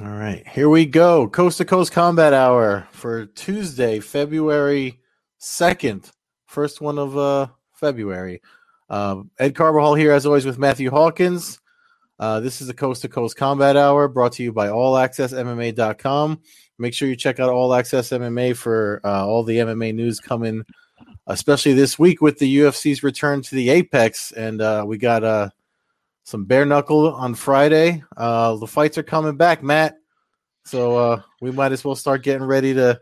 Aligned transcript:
All 0.00 0.14
right, 0.14 0.46
here 0.48 0.68
we 0.68 0.86
go. 0.86 1.28
Coast 1.28 1.58
to 1.58 1.64
Coast 1.64 1.92
Combat 1.92 2.32
Hour 2.32 2.88
for 2.92 3.26
Tuesday, 3.26 4.00
February 4.00 5.00
2nd. 5.40 6.10
First 6.46 6.80
one 6.80 6.98
of 6.98 7.18
uh, 7.18 7.48
February. 7.74 8.40
Uh, 8.88 9.22
Ed 9.38 9.54
Carvajal 9.54 9.94
here, 9.94 10.12
as 10.12 10.24
always, 10.24 10.46
with 10.46 10.58
Matthew 10.58 10.90
Hawkins. 10.90 11.60
Uh, 12.18 12.40
this 12.40 12.60
is 12.60 12.66
the 12.66 12.74
Coast 12.74 13.02
to 13.02 13.08
Coast 13.08 13.36
Combat 13.36 13.76
Hour 13.76 14.08
brought 14.08 14.32
to 14.32 14.42
you 14.42 14.52
by 14.52 14.68
AllAccessMMA.com. 14.68 16.40
Make 16.78 16.94
sure 16.94 17.08
you 17.08 17.16
check 17.16 17.38
out 17.38 17.50
All 17.50 17.74
Access 17.74 18.10
MMA 18.10 18.56
for 18.56 19.00
uh, 19.04 19.26
all 19.26 19.44
the 19.44 19.58
MMA 19.58 19.94
news 19.94 20.18
coming, 20.20 20.64
especially 21.28 21.74
this 21.74 21.98
week 21.98 22.20
with 22.20 22.38
the 22.38 22.58
UFC's 22.58 23.02
return 23.02 23.42
to 23.42 23.54
the 23.54 23.68
Apex. 23.70 24.32
And 24.32 24.60
uh, 24.60 24.84
we 24.86 24.98
got 24.98 25.22
uh, 25.22 25.50
some 26.24 26.46
bare 26.46 26.64
knuckle 26.64 27.14
on 27.14 27.34
Friday. 27.34 28.02
Uh, 28.16 28.56
the 28.56 28.66
fights 28.66 28.98
are 28.98 29.02
coming 29.02 29.36
back, 29.36 29.62
Matt. 29.62 29.98
So 30.64 30.96
uh, 30.96 31.22
we 31.40 31.50
might 31.50 31.72
as 31.72 31.84
well 31.84 31.94
start 31.94 32.22
getting 32.22 32.46
ready 32.46 32.74
to 32.74 33.00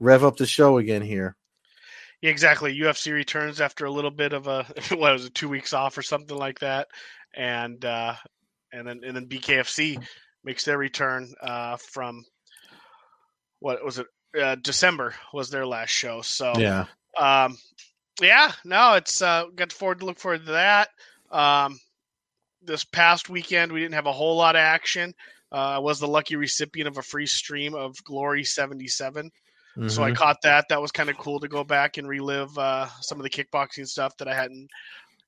rev 0.00 0.24
up 0.24 0.36
the 0.36 0.46
show 0.46 0.78
again 0.78 1.02
here. 1.02 1.36
Yeah, 2.20 2.30
exactly. 2.30 2.78
UFC 2.78 3.12
returns 3.12 3.60
after 3.60 3.86
a 3.86 3.90
little 3.90 4.10
bit 4.10 4.32
of 4.32 4.46
a 4.46 4.64
what 4.90 5.12
was 5.12 5.24
it, 5.24 5.34
two 5.34 5.48
weeks 5.48 5.72
off 5.72 5.96
or 5.96 6.02
something 6.02 6.36
like 6.36 6.58
that, 6.60 6.88
and 7.34 7.82
uh, 7.84 8.14
and 8.72 8.86
then 8.86 9.00
and 9.04 9.16
then 9.16 9.26
BKFC 9.26 10.04
makes 10.44 10.64
their 10.64 10.78
return 10.78 11.32
uh, 11.40 11.76
from 11.78 12.24
what 13.60 13.84
was 13.84 13.98
it? 13.98 14.06
Uh, 14.40 14.54
December 14.56 15.14
was 15.32 15.50
their 15.50 15.66
last 15.66 15.90
show. 15.90 16.20
So 16.20 16.52
Yeah. 16.56 16.86
Um, 17.18 17.56
yeah, 18.20 18.52
no, 18.64 18.94
it's 18.94 19.22
uh, 19.22 19.44
got 19.54 19.72
forward 19.72 20.00
to 20.00 20.06
look 20.06 20.18
forward 20.18 20.46
to 20.46 20.52
that. 20.52 20.88
Um, 21.30 21.78
this 22.62 22.84
past 22.84 23.28
weekend, 23.30 23.72
we 23.72 23.80
didn't 23.80 23.94
have 23.94 24.06
a 24.06 24.12
whole 24.12 24.36
lot 24.36 24.56
of 24.56 24.60
action. 24.60 25.14
Uh, 25.52 25.56
I 25.56 25.78
was 25.78 25.98
the 25.98 26.08
lucky 26.08 26.36
recipient 26.36 26.88
of 26.88 26.98
a 26.98 27.02
free 27.02 27.26
stream 27.26 27.74
of 27.74 28.02
Glory 28.04 28.44
77. 28.44 29.30
So 29.86 30.02
I 30.02 30.10
Mhm. 30.10 30.16
caught 30.16 30.42
that. 30.42 30.68
That 30.68 30.80
was 30.82 30.92
kind 30.92 31.08
of 31.08 31.16
cool 31.16 31.40
to 31.40 31.48
go 31.48 31.64
back 31.64 31.96
and 31.96 32.06
relive 32.08 32.56
uh, 32.58 32.86
some 33.00 33.18
of 33.18 33.24
the 33.24 33.30
kickboxing 33.30 33.88
stuff 33.88 34.16
that 34.18 34.28
I 34.28 34.34
hadn't 34.34 34.68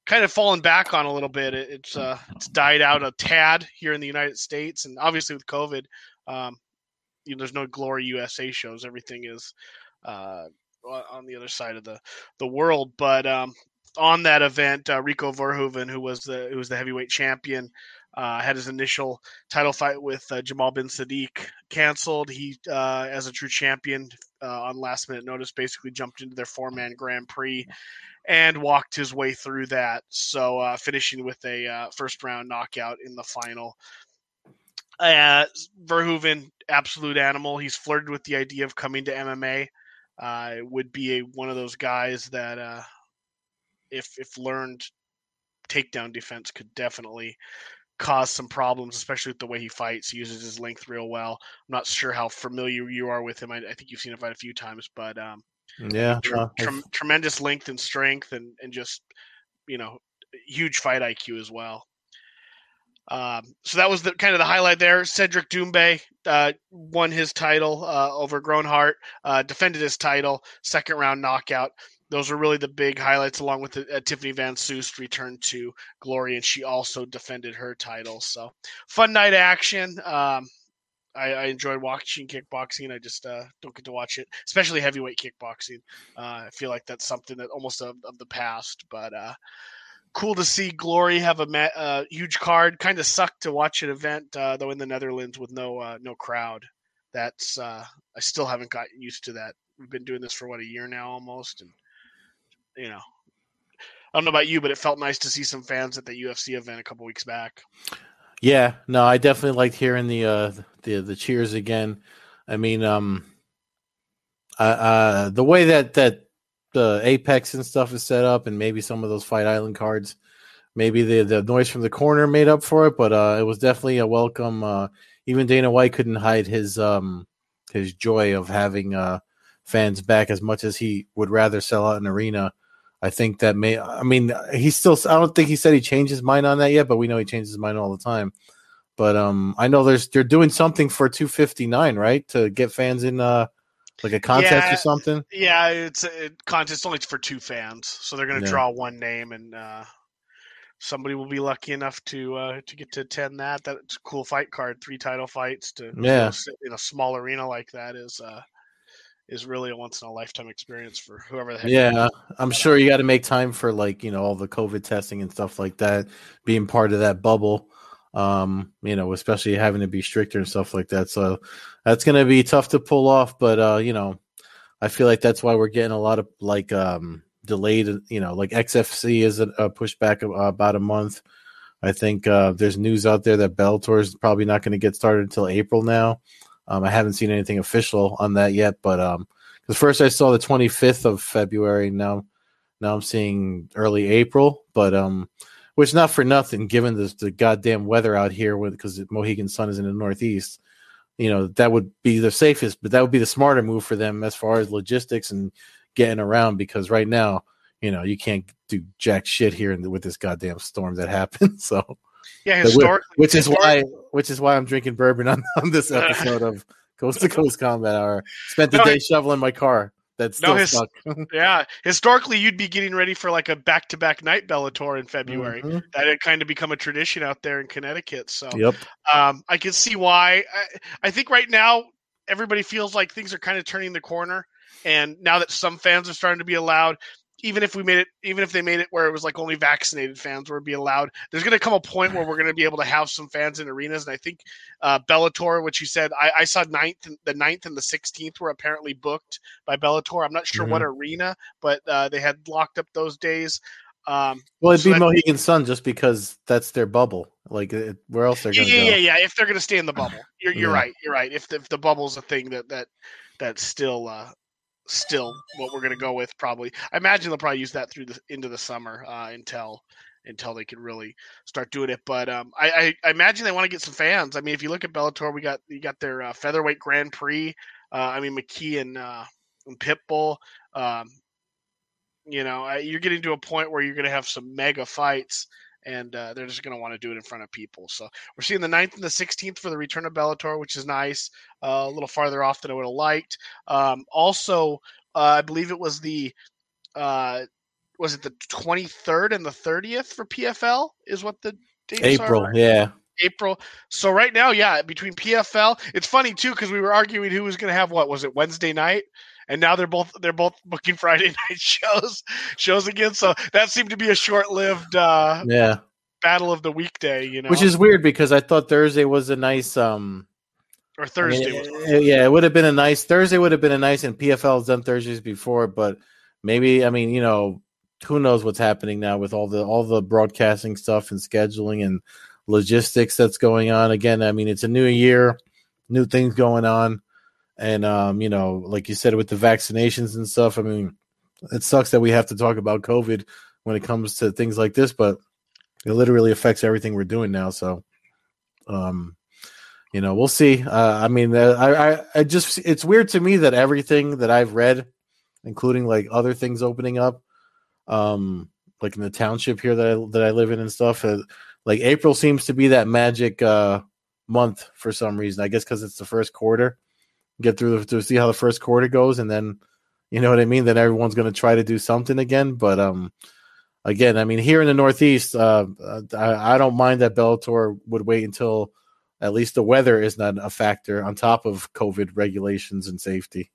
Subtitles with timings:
[0.05, 1.55] kind of fallen back on a little bit.
[1.55, 5.35] It, it's uh, it's died out a tad here in the United States, and obviously
[5.35, 5.85] with COVID,
[6.27, 6.57] um,
[7.25, 8.85] you know, there's no Glory USA shows.
[8.85, 9.55] Everything is
[10.05, 10.47] uh,
[10.85, 11.99] on the other side of the
[12.39, 12.93] the world.
[12.97, 13.55] But um,
[13.97, 17.71] on that event, uh, Rico Verhoeven, who was the who was the heavyweight champion,
[18.15, 22.31] uh, had his initial title fight with uh, Jamal Ben Saddik canceled.
[22.31, 24.09] He, uh, as a true champion,
[24.43, 27.67] uh, on last minute notice, basically jumped into their four man Grand Prix
[28.27, 30.05] and walked his way through that.
[30.09, 33.77] So uh, finishing with a first round knockout in the final.
[35.01, 37.59] Verhoeven, absolute animal.
[37.59, 39.69] He's flirted with the idea of coming to MMA.
[40.23, 42.81] Uh, would be a one of those guys that, uh,
[43.91, 44.87] if if learned
[45.69, 47.37] takedown defense, could definitely
[47.99, 50.11] cause some problems, especially with the way he fights.
[50.11, 51.39] He uses his length real well.
[51.43, 53.51] I'm not sure how familiar you are with him.
[53.51, 55.43] I, I think you've seen him fight a few times, but um,
[55.79, 56.21] Yeah.
[56.23, 59.03] tre- I've- tremendous length and strength, and and just
[59.67, 59.99] you know
[60.47, 61.85] huge fight IQ as well.
[63.09, 65.05] Um, so that was the kind of the highlight there.
[65.05, 71.21] Cedric Doumbé uh, won his title uh, over Grownhart, uh, defended his title, second round
[71.21, 71.73] knockout.
[72.11, 75.73] Those were really the big highlights, along with the, uh, Tiffany Van Soest returned to
[76.01, 78.21] glory, and she also defended her title.
[78.21, 78.53] So
[78.87, 79.99] fun night action.
[80.05, 80.47] Um,
[81.15, 82.93] I, I enjoyed watching kickboxing.
[82.93, 85.81] I just uh, don't get to watch it, especially heavyweight kickboxing.
[86.17, 89.35] Uh, I feel like that's something that almost of, of the past, but uh,
[90.15, 92.79] cool to see Glory have a uh, huge card.
[92.79, 95.99] Kind of sucked to watch an event uh, though in the Netherlands with no uh,
[96.01, 96.65] no crowd.
[97.15, 97.85] That's uh,
[98.17, 99.55] I still haven't gotten used to that.
[99.79, 101.71] We've been doing this for what a year now almost, and
[102.77, 105.99] you know, I don't know about you, but it felt nice to see some fans
[105.99, 107.63] at the UFC event a couple weeks back.
[108.41, 110.53] Yeah, no, I definitely liked hearing the uh
[110.83, 112.03] the the cheers again.
[112.47, 113.25] I mean, um
[114.59, 116.25] uh the way that that
[116.73, 120.17] the Apex and stuff is set up and maybe some of those Fight Island cards,
[120.75, 123.59] maybe the the noise from the corner made up for it, but uh it was
[123.59, 124.89] definitely a welcome uh
[125.27, 127.27] even Dana White couldn't hide his um
[127.73, 129.21] his joy of having uh
[129.65, 132.53] fans back as much as he would rather sell out an arena.
[133.01, 133.79] I think that may.
[133.79, 134.97] I mean, he still.
[135.07, 137.19] I don't think he said he changed his mind on that yet, but we know
[137.19, 138.33] he changes his mind all the time.
[138.97, 143.19] But um, I know there's they're doing something for 259, right, to get fans in
[143.19, 143.49] uh
[144.03, 144.73] like a contest Yeah.
[144.73, 145.25] or something.
[145.33, 148.51] Yeah, it's a contest only for two fans, so they're going to Yeah.
[148.51, 149.85] draw one name, and uh,
[150.79, 153.65] somebody will be lucky enough to uh, to get to attend that.
[153.65, 154.83] That's a cool fight card.
[154.83, 156.25] Three title fights to you Yeah.
[156.27, 158.43] know, sit in a small arena like that is uh,
[159.29, 161.71] is really a once in a lifetime experience for whoever the heck.
[161.71, 162.09] Yeah,
[162.39, 165.23] I'm sure you got to make time for like you know all the COVID testing
[165.23, 166.09] and stuff like that,
[166.45, 167.69] being part of that bubble.
[168.15, 171.09] Um, you know, especially having to be stricter and stuff like that.
[171.09, 171.41] So
[171.85, 173.39] that's gonna be tough to pull off.
[173.39, 174.21] But uh, you know,
[174.81, 177.89] I feel like that's why we're getting a lot of like um delayed.
[178.09, 181.23] You know, like XFC is a, a pushed back a- about a month.
[181.83, 184.95] I think uh, there's news out there that Bellator is probably not going to get
[184.95, 186.21] started until April now.
[186.69, 189.27] Um, I haven't seen anything official on that yet, but um,
[189.73, 191.91] first I saw the 25th of February.
[191.91, 192.25] Now,
[192.81, 195.29] now I'm seeing early April, but um,
[195.75, 199.71] which not for nothing, given the, the goddamn weather out here, because the Mohegan Sun
[199.71, 200.61] is in the Northeast.
[201.19, 203.97] You know that would be the safest, but that would be the smarter move for
[203.97, 205.53] them as far as logistics and
[205.95, 206.57] getting around.
[206.57, 207.45] Because right now,
[207.81, 211.09] you know, you can't do jack shit here in the, with this goddamn storm that
[211.09, 211.61] happened.
[211.61, 211.99] So
[212.45, 212.63] yeah.
[212.63, 216.65] Historically, which is why which is why I'm drinking bourbon on, on this episode of
[216.97, 218.25] Coast to Coast Combat Hour.
[218.49, 219.93] Spent the No, day shoveling my car
[220.23, 220.81] that's No, his-.
[221.33, 225.63] Yeah, historically, you'd be getting ready for like a back-to-back night Bellator in February.
[225.63, 225.83] Mhm.
[225.95, 228.31] That had kind of become a tradition out there in Connecticut.
[228.31, 228.75] So Yep.
[229.13, 230.45] um, I can see why.
[230.55, 230.65] I,
[231.05, 231.85] I think right now
[232.29, 234.47] everybody feels like things are kind of turning the corner,
[234.85, 236.97] and now that some fans are starting to be allowed,
[237.43, 239.57] even if we made it, even if they made it where it was like only
[239.57, 242.55] vaccinated fans would be allowed, there's going to come a point where we're going to
[242.55, 244.07] be able to have some fans in arenas.
[244.07, 244.41] And I think
[244.81, 248.41] uh, Bellator, which you said, I, I saw ninth, and, the 9th and the 16th
[248.41, 250.25] were apparently booked by Bellator.
[250.25, 253.61] I'm not sure what arena, but uh, they had locked up those days.
[254.07, 257.29] Um, Well, it'd So be Mohegan Sun just because that's their bubble.
[257.51, 258.91] Like, it, where else they're going to yeah, go?
[258.91, 259.25] yeah, yeah.
[259.25, 260.75] If they're going to stay in the bubble, you're you're Yeah.
[260.75, 260.93] right.
[261.03, 261.33] You're right.
[261.33, 262.89] If the, if the bubble's a thing that that
[263.39, 264.31] that's still uh
[264.87, 266.73] still what we're going to go with, probably.
[266.93, 269.83] I imagine they'll probably use that through the into the summer uh, until
[270.25, 271.15] until they can really
[271.45, 272.01] start doing it.
[272.07, 274.37] But um, I, I I imagine they want to get some fans.
[274.37, 277.13] I mean, if you look at Bellator, we got you got their uh, featherweight Grand
[277.13, 277.55] Prix.
[277.91, 279.25] Uh, I mean, McKee and uh,
[279.67, 280.37] and Pitbull.
[280.75, 281.09] Um,
[282.25, 285.49] you know, you're getting to a point where you're going to have some mega fights
[285.87, 287.87] and uh, they're just going to want to do it in front of people.
[287.89, 290.87] So we're seeing the 9th and the 16th for the return of Bellator, which is
[290.87, 291.31] nice.
[291.63, 293.39] Uh, a little farther off than I would have liked.
[293.69, 294.81] Um, also,
[295.15, 296.33] uh, I believe it was the
[296.95, 297.43] uh,
[297.99, 301.57] was it the 23rd and the 30th for PFL is what the
[301.89, 302.55] dates April, are.
[302.55, 302.91] yeah.
[303.23, 303.61] April.
[303.91, 307.57] So right now, yeah, between PFL, it's funny too because we were arguing who was
[307.57, 309.05] going to have what was it Wednesday night,
[309.49, 312.23] and now they're both they're both booking Friday night shows
[312.57, 313.15] shows again.
[313.15, 315.77] So that seemed to be a short lived uh, Yeah.
[316.21, 319.37] battle of the weekday, you know, Which is weird because I thought Thursday was a
[319.37, 320.27] nice um
[320.99, 321.51] or I Thursday.
[321.51, 323.79] mean, was uh, yeah, it would have been a nice Thursday would have been a
[323.79, 325.99] nice and PFL has done Thursdays before, but
[326.43, 327.63] maybe I mean, you know,
[328.05, 332.01] who knows what's happening now with all the all the broadcasting stuff and scheduling and
[332.47, 333.91] logistics that's going on.
[333.91, 335.39] Again, I mean, it's a new year,
[335.89, 337.01] new things going on.
[337.63, 340.97] And um, you know, like you said with the vaccinations and stuff, I mean,
[341.53, 343.25] it sucks that we have to talk about COVID
[343.63, 345.19] when it comes to things like this, but
[345.87, 347.51] it literally affects everything we're doing now.
[347.51, 347.85] So,
[348.67, 349.17] um,
[349.93, 350.65] you know, we'll see.
[350.65, 354.31] Uh, I mean, uh, I, I, I just, it's weird to me that everything that
[354.31, 354.87] I've read,
[355.45, 357.23] including like other things opening up,
[357.87, 358.51] um,
[358.81, 361.19] like in the township here that I, that I live in and stuff, uh,
[361.65, 363.83] like April seems to be that magic uh,
[364.27, 365.45] month for some reason.
[365.45, 366.79] I guess because it's the first quarter.
[367.43, 369.59] Get through the, to see how the first quarter goes, and then,
[370.11, 370.65] you know what I mean.
[370.65, 372.55] Then everyone's going to try to do something again.
[372.55, 373.13] But um,
[373.85, 375.67] again, I mean, here in the Northeast, uh,
[376.17, 378.73] I, I don't mind that Bellator would wait until
[379.21, 383.51] at least the weather is not a factor on top of COVID regulations and safety.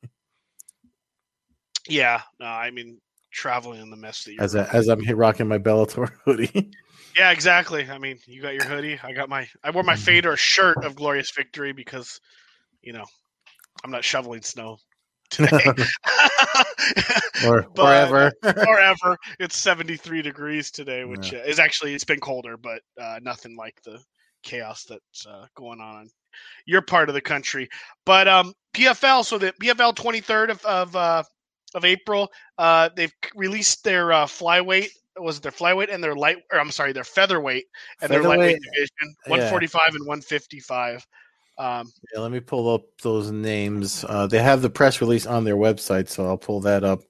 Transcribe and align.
yeah, 1.90 2.22
no, 2.40 2.45
I 2.45 2.72
mean 2.72 3.00
traveling 3.31 3.81
in 3.81 3.90
the 3.90 3.98
mess 3.98 4.24
that 4.24 4.33
you're 4.33 4.44
As 4.44 4.56
I, 4.56 4.63
as 4.66 4.88
I'm 4.88 5.04
rocking 5.16 5.48
my 5.48 5.57
Bellator 5.57 6.10
hoodie. 6.25 6.72
Yeah, 7.16 7.31
exactly. 7.31 7.90
I 7.90 7.98
mean, 7.98 8.19
you 8.28 8.42
got 8.42 8.54
your 8.54 8.66
hoodie. 8.66 9.00
I 9.04 9.12
got 9.13 9.30
my. 9.30 9.48
I 9.63 9.72
wore 9.72 9.83
my 9.83 9.95
Mhm. 9.95 10.00
Fader 10.00 10.38
shirt 10.38 10.83
of 10.83 10.95
Glorious 10.95 11.31
Victory 11.36 11.74
because, 11.74 12.22
you 12.81 12.94
know, 12.94 13.06
I'm 13.83 13.91
not 13.91 14.03
shoveling 14.03 14.41
snow 14.41 14.77
today. 15.29 15.59
or 17.45 17.63
wherever. 17.75 18.31
or. 18.44 19.18
It's 19.39 19.57
73 19.57 20.21
degrees 20.21 20.71
today, 20.71 21.03
which 21.06 21.33
uh, 21.33 21.38
is 21.38 21.59
actually 21.59 21.94
it's 21.94 22.03
been 22.03 22.19
colder, 22.19 22.57
but 22.57 22.81
uh, 23.00 23.19
nothing 23.21 23.56
like 23.57 23.81
the 23.83 24.00
chaos 24.44 24.85
that's 24.85 25.25
uh, 25.25 25.45
going 25.56 25.81
on 25.81 26.03
in 26.03 26.09
your 26.65 26.81
part 26.81 27.09
of 27.09 27.15
the 27.15 27.21
country. 27.21 27.68
But 28.06 28.27
um, 28.27 28.53
PFL, 28.74 29.25
so 29.25 29.38
the 29.38 29.53
PFL 29.62 29.95
23rd 29.95 30.51
of 30.51 30.65
of, 30.65 30.95
uh, 30.95 31.23
of 31.75 31.85
April, 31.85 32.30
uh, 32.57 32.89
they've 32.95 33.13
released 33.35 33.83
their 33.83 34.13
uh, 34.13 34.25
flyweight. 34.25 34.89
Was 35.19 35.38
it 35.38 35.44
their 35.44 35.51
flyweight 35.51 35.94
and 35.94 36.03
their 36.03 36.15
light? 36.15 36.38
Or 36.51 36.59
I'm 36.59 36.71
sorry, 36.71 36.94
their 36.94 37.03
featherweight 37.03 37.65
and 38.01 38.12
their 38.12 38.21
lightweight 38.21 38.59
Featherweight, 38.62 38.73
division, 38.73 39.15
yeah. 39.25 39.31
145 39.31 39.95
and 39.95 40.07
155. 40.07 41.07
Um, 41.57 41.92
Yeah, 42.13 42.21
let 42.21 42.31
me 42.31 42.39
pull 42.39 42.74
up 42.74 42.83
those 43.01 43.31
names. 43.31 44.06
Uh, 44.07 44.27
they 44.27 44.39
have 44.39 44.62
the 44.62 44.69
press 44.69 45.01
release 45.01 45.25
on 45.25 45.44
their 45.44 45.56
website, 45.56 46.07
so 46.09 46.25
I'll 46.25 46.38
pull 46.38 46.62
that 46.62 46.83
up. 46.83 47.01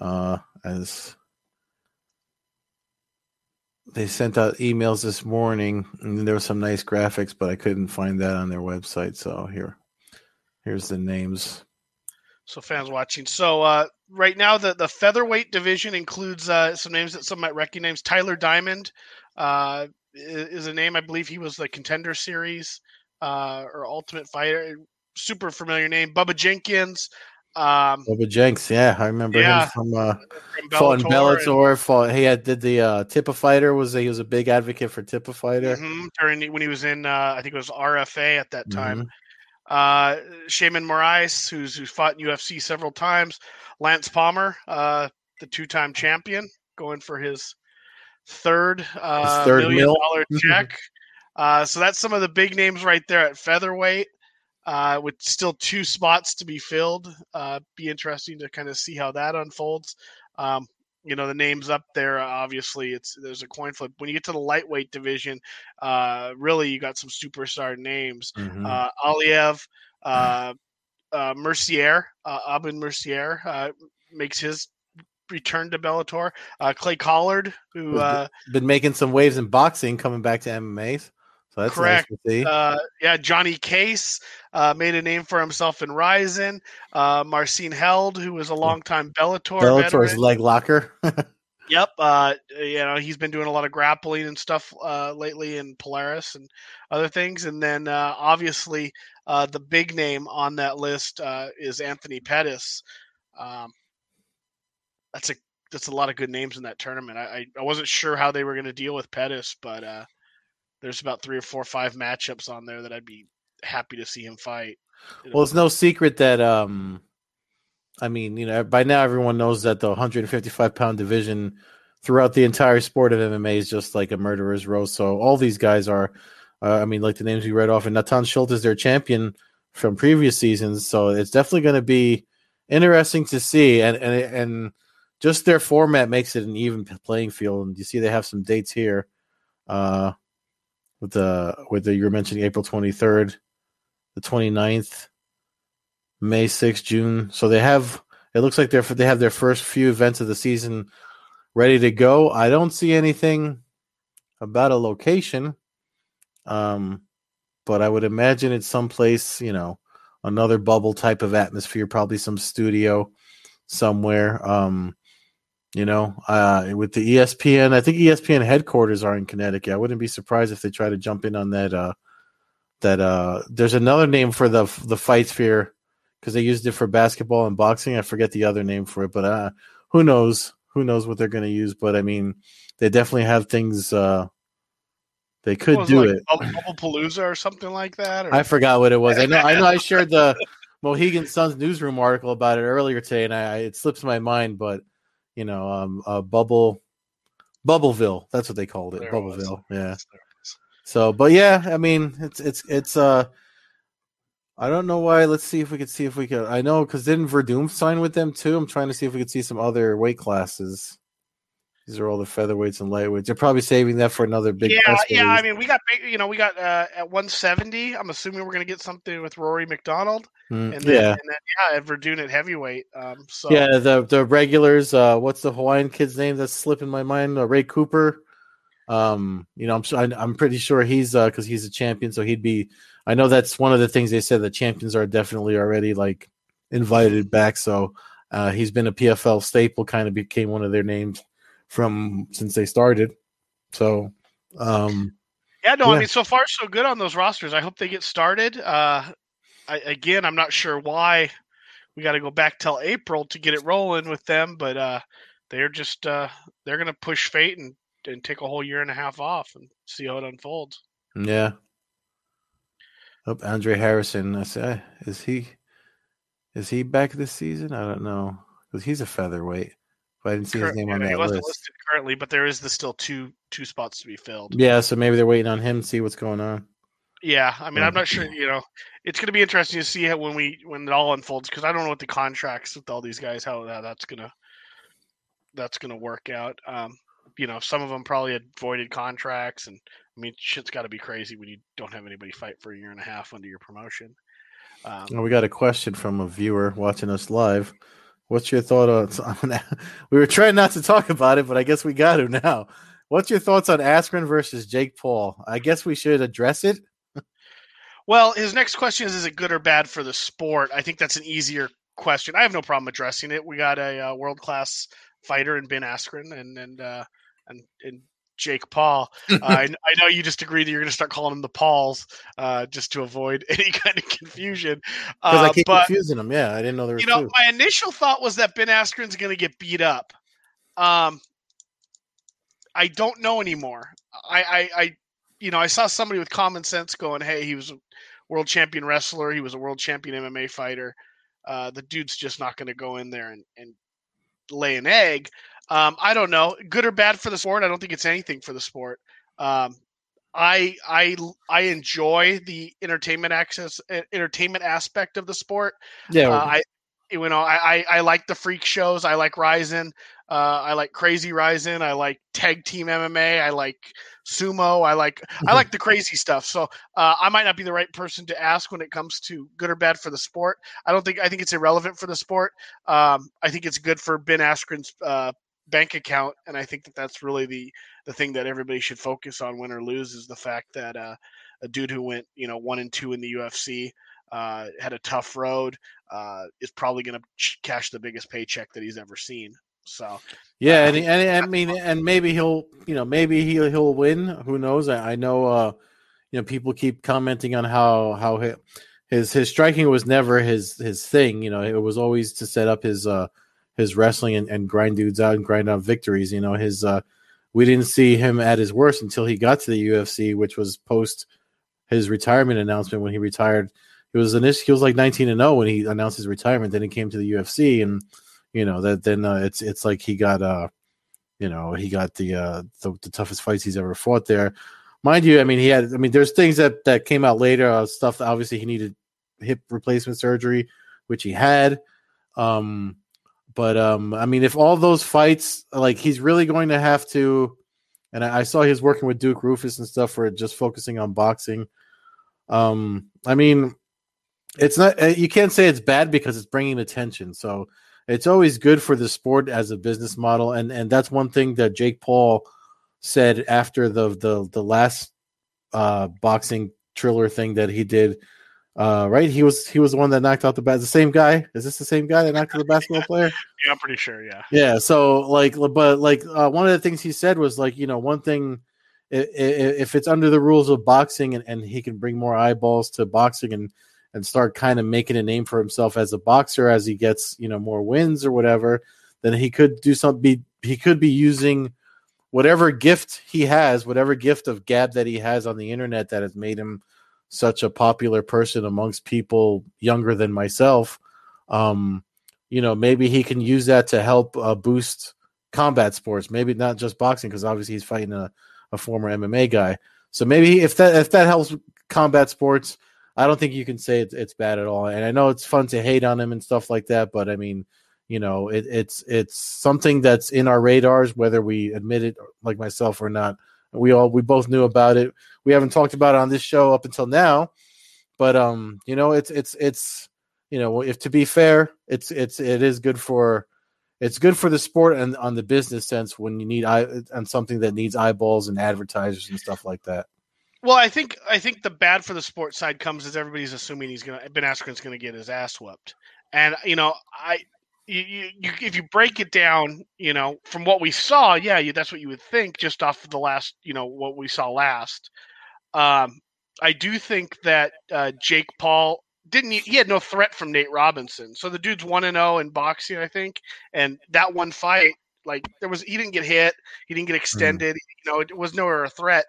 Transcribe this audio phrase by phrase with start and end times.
[0.00, 1.16] Uh, as
[3.94, 7.88] they sent out emails this morning, and there were some nice graphics, but I couldn't
[7.88, 9.16] find that on their website.
[9.16, 9.76] So here,
[10.64, 11.64] here's the names.
[12.46, 13.24] So fans watching.
[13.26, 17.54] So uh, right now, the the featherweight division includes uh, some names that some might
[17.54, 18.02] recognize.
[18.02, 18.92] Tyler Diamond
[19.36, 22.80] uh, is a name I believe he was the Contender Series
[23.22, 24.76] uh, or Ultimate Fighter.
[25.16, 26.12] Super familiar name.
[26.12, 27.08] Bubba Jenkins.
[27.56, 29.62] Um, Bubba Jenks, yeah, I remember Yeah.
[29.66, 33.32] him from uh, from fought in Bellator and- Fought, he had did the uh, Tippa
[33.32, 33.72] Fighter.
[33.74, 35.76] Was he was a big advocate for Tippa Fighter?
[35.76, 39.02] Mhm, during when he was in uh, I think it was RFA at that time.
[39.02, 39.06] Mhm.
[39.70, 40.16] Uh,
[40.48, 43.38] Sheymon Moraes, who's who's fought in UFC several times.
[43.78, 45.08] Lance Palmer, uh,
[45.40, 47.54] the two-time champion, going for his
[48.28, 49.94] third, uh, third million mil.
[49.94, 50.76] dollar check.
[51.36, 54.08] Uh, so that's some of the big names right there at featherweight.
[54.66, 58.96] Uh, with still two spots to be filled, uh, be interesting to kind of see
[58.96, 59.94] how that unfolds.
[60.38, 60.66] Um,
[61.04, 62.18] you know the names up there.
[62.18, 63.92] Obviously, it's there's a coin flip.
[63.98, 65.38] When you get to the lightweight division,
[65.82, 68.66] uh, really you got some superstar names Mhm.
[68.66, 69.66] uh, Aliev,
[70.02, 70.54] uh,
[71.12, 73.70] uh, Mercier, uh, Aubin-Mercier uh,
[74.12, 74.68] makes his
[75.30, 76.30] return to Bellator.
[76.58, 81.10] Uh, Clay Collard, who uh, Been making some waves in boxing, coming back to MMA.
[81.54, 82.10] So that's Correct.
[82.24, 82.44] nice.
[82.44, 84.18] Uh, yeah, Johnny Case
[84.52, 86.60] uh, made a name for himself in Rizin.
[86.92, 90.18] Uh, Marcin Held, who was a longtime Bellator Bellator's veteran.
[90.18, 90.92] leg locker.
[91.70, 91.90] Yep.
[91.98, 95.76] Uh, you know, he's been doing a lot of grappling and stuff uh, lately in
[95.76, 96.48] Polaris and
[96.90, 97.46] other things.
[97.46, 98.92] And then uh, obviously
[99.26, 102.82] uh, the big name on that list uh, is Anthony Pettis.
[103.38, 103.72] Um,
[105.12, 105.34] that's a
[105.72, 107.18] that's a lot of good names in that tournament.
[107.18, 110.04] I I, I wasn't sure how they were going to deal with Pettis, but uh,
[110.84, 113.26] there's about three or four or five matchups on there that I'd be
[113.62, 114.76] happy to see him fight.
[115.32, 117.00] well, it's no secret that um,
[118.02, 121.54] I mean, you know, by now everyone knows that the 155 pound division
[122.02, 124.84] throughout the entire sport of MMA is just like a murderer's row.
[124.84, 126.12] So all these guys are,
[126.60, 129.34] uh, I mean, like the names we read off, and Natan Schulte is their champion
[129.72, 130.86] from previous seasons.
[130.86, 132.26] So it's definitely going to be
[132.68, 134.72] interesting to see, and and and
[135.18, 137.68] just their format makes it an even playing field.
[137.68, 139.06] And you see, they have some dates here,
[139.66, 140.12] uh,
[141.04, 143.36] with the with the you were mentioning April 23rd,
[144.14, 145.08] the 29th.
[146.18, 147.28] May 6th, June.
[147.30, 148.02] So they have
[148.34, 150.86] it looks like they're they have their first few events of the season
[151.54, 152.30] ready to go.
[152.30, 153.58] I don't see anything
[154.40, 155.56] about a location.
[156.46, 157.02] Um
[157.66, 159.78] but I would imagine it's someplace, you know,
[160.22, 163.10] another bubble type of atmosphere, probably some studio
[163.66, 164.42] somewhere.
[164.48, 164.96] Um
[165.74, 169.72] you know, uh with the ESPN, I think ESPN headquarters are in Connecticut.
[169.72, 171.94] I wouldn't be surprised if they try to jump in on that uh
[172.80, 175.74] that uh there's another name for the the fight sphere
[176.24, 177.98] because they used it for basketball and boxing.
[177.98, 179.50] I forget the other name for it, but uh,
[179.90, 180.54] who knows?
[180.68, 181.74] Who knows what they're going to use?
[181.74, 182.36] But I mean,
[182.78, 183.92] they definitely have things.
[183.92, 184.28] Uh,
[185.42, 186.76] they could was do like it.
[186.78, 188.24] Palooza or something like that.
[188.24, 188.34] Or?
[188.34, 189.18] I forgot what it was.
[189.18, 189.36] I know.
[189.36, 189.66] I know.
[189.66, 190.34] I shared the
[190.82, 194.56] Mohegan Sun's newsroom article about it earlier today, and I it slips my mind.
[194.56, 194.80] But
[195.36, 196.82] you know, um, uh, bubble,
[197.66, 198.26] Bubbleville.
[198.32, 199.00] That's what they called it.
[199.00, 199.12] There.
[199.12, 199.64] Bubbleville.
[199.70, 199.92] Yeah.
[199.92, 200.04] It.
[200.84, 203.24] So, but yeah, I mean, it's it's it's uh,
[204.58, 205.24] I don't know why.
[205.24, 206.44] Let's see if we could see if we could.
[206.46, 208.56] I know because didn't Werdum sign with them too?
[208.56, 210.98] I'm trying to see if we could see some other weight classes.
[211.86, 213.26] These are all the featherweights and lightweights.
[213.26, 214.70] They're probably saving that for another big.
[214.70, 215.26] yeah, yeah.
[215.26, 217.94] I mean, we got big- you know we got uh, at 170.
[217.94, 221.20] I'm assuming we're going to get something with Rory MacDonald, Mm, and then, yeah, and
[221.26, 221.36] then
[221.72, 222.86] yeah, at Werdum at heavyweight.
[222.94, 223.78] Um, so yeah.
[223.78, 224.94] The the regulars.
[224.94, 227.36] Uh, what's the Hawaiian kid's name that's slipping my mind?
[227.36, 228.22] Uh, Ray Cooper.
[228.88, 232.22] Um, you know, I'm sure, I'm pretty sure he's uh because he's a champion, so
[232.22, 232.70] he'd be.
[233.06, 234.40] I know that's one of the things they said.
[234.40, 236.30] The champions are definitely already like
[236.70, 237.58] invited back.
[237.58, 237.92] So
[238.30, 239.84] uh, he's been a PFL staple.
[239.84, 241.22] Kind of became one of their names
[241.68, 243.12] from since they started.
[243.72, 244.12] So
[244.58, 245.16] um,
[245.64, 247.54] Yeah, no, I mean, so far so good on those rosters.
[247.54, 248.58] I hope they get started.
[248.58, 249.04] Uh,
[249.66, 251.30] I, again, I'm not sure why
[251.96, 255.00] we got to go back till April to get it rolling with them, but uh,
[255.50, 256.28] they're just uh,
[256.64, 257.74] they're going to push fate and,
[258.06, 260.82] and take a whole year and a half off and see how it unfolds.
[261.16, 261.52] yeah.
[263.26, 264.36] Oh, Andre Harrison.
[264.36, 265.48] I say, is he
[266.54, 267.72] is he back this season?
[267.72, 268.38] I don't know
[268.70, 269.72] because he's a featherweight.
[270.24, 271.48] But I didn't see his name on he that wasn't list.
[271.48, 274.54] listed currently, but there is the still two two spots to be filled.
[274.58, 276.66] Yeah, so maybe they're waiting on him to see what's going on.
[277.22, 277.84] Yeah, I mean.
[277.84, 278.24] I'm not sure.
[278.32, 278.62] You know,
[279.04, 281.62] it's going to be interesting to see how when we when it all unfolds because
[281.62, 284.32] I don't know what the contracts with all these guys how, how that's gonna
[285.52, 286.58] that's gonna work out.
[286.66, 286.96] Um,
[287.38, 289.78] you know, some of them probably had voided contracts, and
[290.16, 292.78] I mean, shit's got to be crazy when you don't have anybody fight for a
[292.78, 294.14] year and a half under your promotion.
[294.86, 297.74] Um, Oh, we got a question from a viewer watching us live.
[298.34, 299.60] What's your thought on?
[300.10, 302.66] we were trying not to talk about it, but I guess we got to now.
[303.06, 305.40] What's your thoughts on Askren versus Jake Paul?
[305.46, 306.80] I guess we should address it.
[308.08, 310.70] Well, his next question is: Is it good or bad for the sport?
[310.74, 312.34] I think that's an easier question.
[312.34, 313.46] I have no problem addressing it.
[313.46, 314.88] We got a uh, world class
[315.22, 317.04] fighter in Ben Askren and and uh,
[317.46, 318.00] and, and
[318.36, 319.10] Jake Paul.
[319.30, 321.48] Uh, I, I know you just agreed that you're going to start calling them the
[321.48, 322.06] Pauls
[322.38, 324.80] uh, just to avoid any kind of confusion.
[324.84, 326.30] Because Uh, I keep but confusing them.
[326.30, 327.30] Yeah, I didn't know there was you know, two.
[327.38, 330.12] my initial thought was that Ben Askren's going to get beat up.
[330.76, 331.20] Um,
[332.74, 333.88] I don't know anymore.
[334.28, 334.96] I, I, I,
[335.40, 337.78] you know, I saw somebody with common sense going, "Hey, he was a
[338.28, 339.32] world champion wrestler.
[339.32, 340.94] He was a world champion MMA fighter.
[341.46, 343.74] Uh, the dude's just not going to go in there and, and
[344.50, 345.28] lay an egg."
[345.70, 347.62] Um, I don't know, good or bad for the sport.
[347.62, 349.00] I don't think it's anything for the sport.
[349.38, 349.76] Um,
[350.34, 351.16] I I
[351.48, 355.74] I enjoy the entertainment access eh, entertainment aspect of the sport.
[356.10, 356.62] Yeah, Uh, I
[357.10, 359.04] you know I, I I like the freak shows.
[359.04, 359.92] I like Rizin.
[360.28, 361.82] Uh, I like Crazy Rizin.
[361.82, 363.40] I like Tag Team MMA.
[363.40, 363.76] I like
[364.26, 364.84] Sumo.
[364.84, 366.44] I like I like the crazy stuff.
[366.46, 366.64] So
[366.96, 369.70] uh, I might not be the right person to ask when it comes to good
[369.70, 370.58] or bad for the sport.
[370.86, 372.52] I don't think I think it's irrelevant for the sport.
[372.88, 375.32] Um, I think it's good for Ben Askren's uh,
[375.68, 377.72] bank account, and I think that that's really the
[378.06, 381.16] the thing that everybody should focus on, win or lose, is the fact that uh,
[381.62, 383.90] a dude who went you know one and two in the UFC,
[384.32, 385.76] uh, had a tough road,
[386.10, 389.54] uh, is probably going to ch- cash the biggest paycheck that he's ever seen.
[389.84, 390.20] So
[390.58, 394.28] yeah, and, and I mean, and maybe he'll, you know, maybe he'll he'll win.
[394.28, 394.88] Who knows?
[394.88, 395.72] I, I know, uh,
[396.30, 398.56] you know, people keep commenting on how how
[399.08, 401.42] his his striking was never his his thing.
[401.42, 403.28] You know, it was always to set up his uh
[403.76, 406.32] his wrestling and, and grind dudes out and grind out victories.
[406.32, 407.00] You know, his uh
[407.52, 410.76] we didn't see him at his worst until he got to the UFC, which was
[410.76, 411.26] post
[411.86, 413.70] his retirement announcement when he retired.
[414.12, 414.66] It was an issue.
[414.66, 416.72] he was like 19 and 0 when he announced his retirement.
[416.72, 418.02] Then he came to the UFC, and
[418.52, 420.68] you know that then uh, it's it's like he got uh
[421.38, 424.54] you know he got the uh the, the, toughest fights he's ever fought there.
[425.02, 427.68] Mind you, I mean he had I mean there's things that that came out later
[427.68, 428.94] uh, stuff that obviously he needed
[429.40, 430.68] hip replacement surgery,
[431.08, 431.80] which he had.
[432.36, 432.96] Um,
[433.54, 437.56] but um, I mean, if all those fights, like he's really going to have to,
[438.12, 441.12] and I, I saw he's working with Duke Roufus and stuff for just focusing on
[441.12, 441.66] boxing.
[442.48, 443.74] Um, I mean,
[444.58, 447.34] it's not uh, you can't say it's bad because it's bringing attention.
[447.34, 447.68] So
[448.08, 451.54] it's always good for the sport as a business model, and and that's one thing
[451.54, 452.46] that Jake Paul
[453.00, 455.12] said after the the the last
[455.72, 458.18] uh, boxing Triller thing that he did
[458.76, 459.30] uh, right?
[459.30, 460.80] He was he was the one that knocked out the bat.
[460.80, 461.46] The same guy?
[461.54, 463.30] Is this the same guy that knocked out the basketball player?
[463.64, 464.24] Yeah, I'm pretty sure.
[464.24, 464.42] Yeah.
[464.50, 464.78] Yeah.
[464.78, 467.98] So like, but like uh, one of the things he said was like, you know,
[467.98, 468.60] one thing
[469.10, 473.06] if it's under the rules of boxing and, and he can bring more eyeballs to
[473.06, 473.70] boxing and
[474.12, 477.36] and start kind of making a name for himself as a boxer as he gets
[477.38, 478.82] you know more wins or whatever,
[479.22, 480.20] then he could do something.
[480.20, 481.72] Be he could be using
[482.30, 486.22] whatever gift he has, whatever gift of gab that he has on the internet that
[486.22, 486.82] has made him
[487.28, 490.98] such a popular person amongst people younger than myself.
[491.48, 492.04] Um,
[492.50, 495.14] you know, maybe he can use that to help uh, boost
[495.52, 496.30] combat sports.
[496.30, 498.30] Maybe not just boxing, because obviously he's fighting a,
[498.72, 499.78] a former MMA guy.
[500.10, 501.54] So maybe if that if that helps
[501.88, 502.78] combat sports,
[503.16, 504.86] I don't think you can say it's, it's bad at all.
[504.86, 507.36] And I know it's fun to hate on him and stuff like that, but I
[507.36, 507.66] mean,
[508.08, 512.58] you know, it, it's it's something that's in our radars, whether we admit it, like
[512.58, 513.36] myself, or not.
[513.74, 515.12] We all we both knew about it.
[515.44, 517.50] We haven't talked about it on this show up until now,
[518.18, 520.08] but um, you know, it's it's it's
[520.50, 523.46] you know, if to be fair, it's it's it is good for
[524.00, 527.28] it's good for the sport and on the business sense when you need eye and
[527.28, 530.06] something that needs eyeballs and advertisers and stuff like that.
[530.62, 533.90] Well, I think I think the bad for the sports side comes as everybody's assuming
[533.90, 535.94] he's gonna Ben Askren's gonna get his ass whooped,
[536.32, 537.40] and you know I
[537.86, 541.72] you, you, if you break it down, you know, from what we saw, yeah, you,
[541.72, 544.48] that's what you would think just off of the last, you know, what we saw
[544.50, 545.10] last.
[545.74, 546.20] Um,
[546.62, 549.52] I do think that uh, Jake Paul didn't.
[549.52, 552.50] He had no threat from Nate Robinson, so the dude's one and zero oh in
[552.50, 553.40] boxing, I think,
[553.72, 554.94] and that one fight,
[555.26, 556.54] like there was, he didn't get hit,
[556.86, 557.22] he didn't get hmm.
[557.22, 557.78] extended, mm.
[558.04, 559.24] you know, it was nowhere a threat.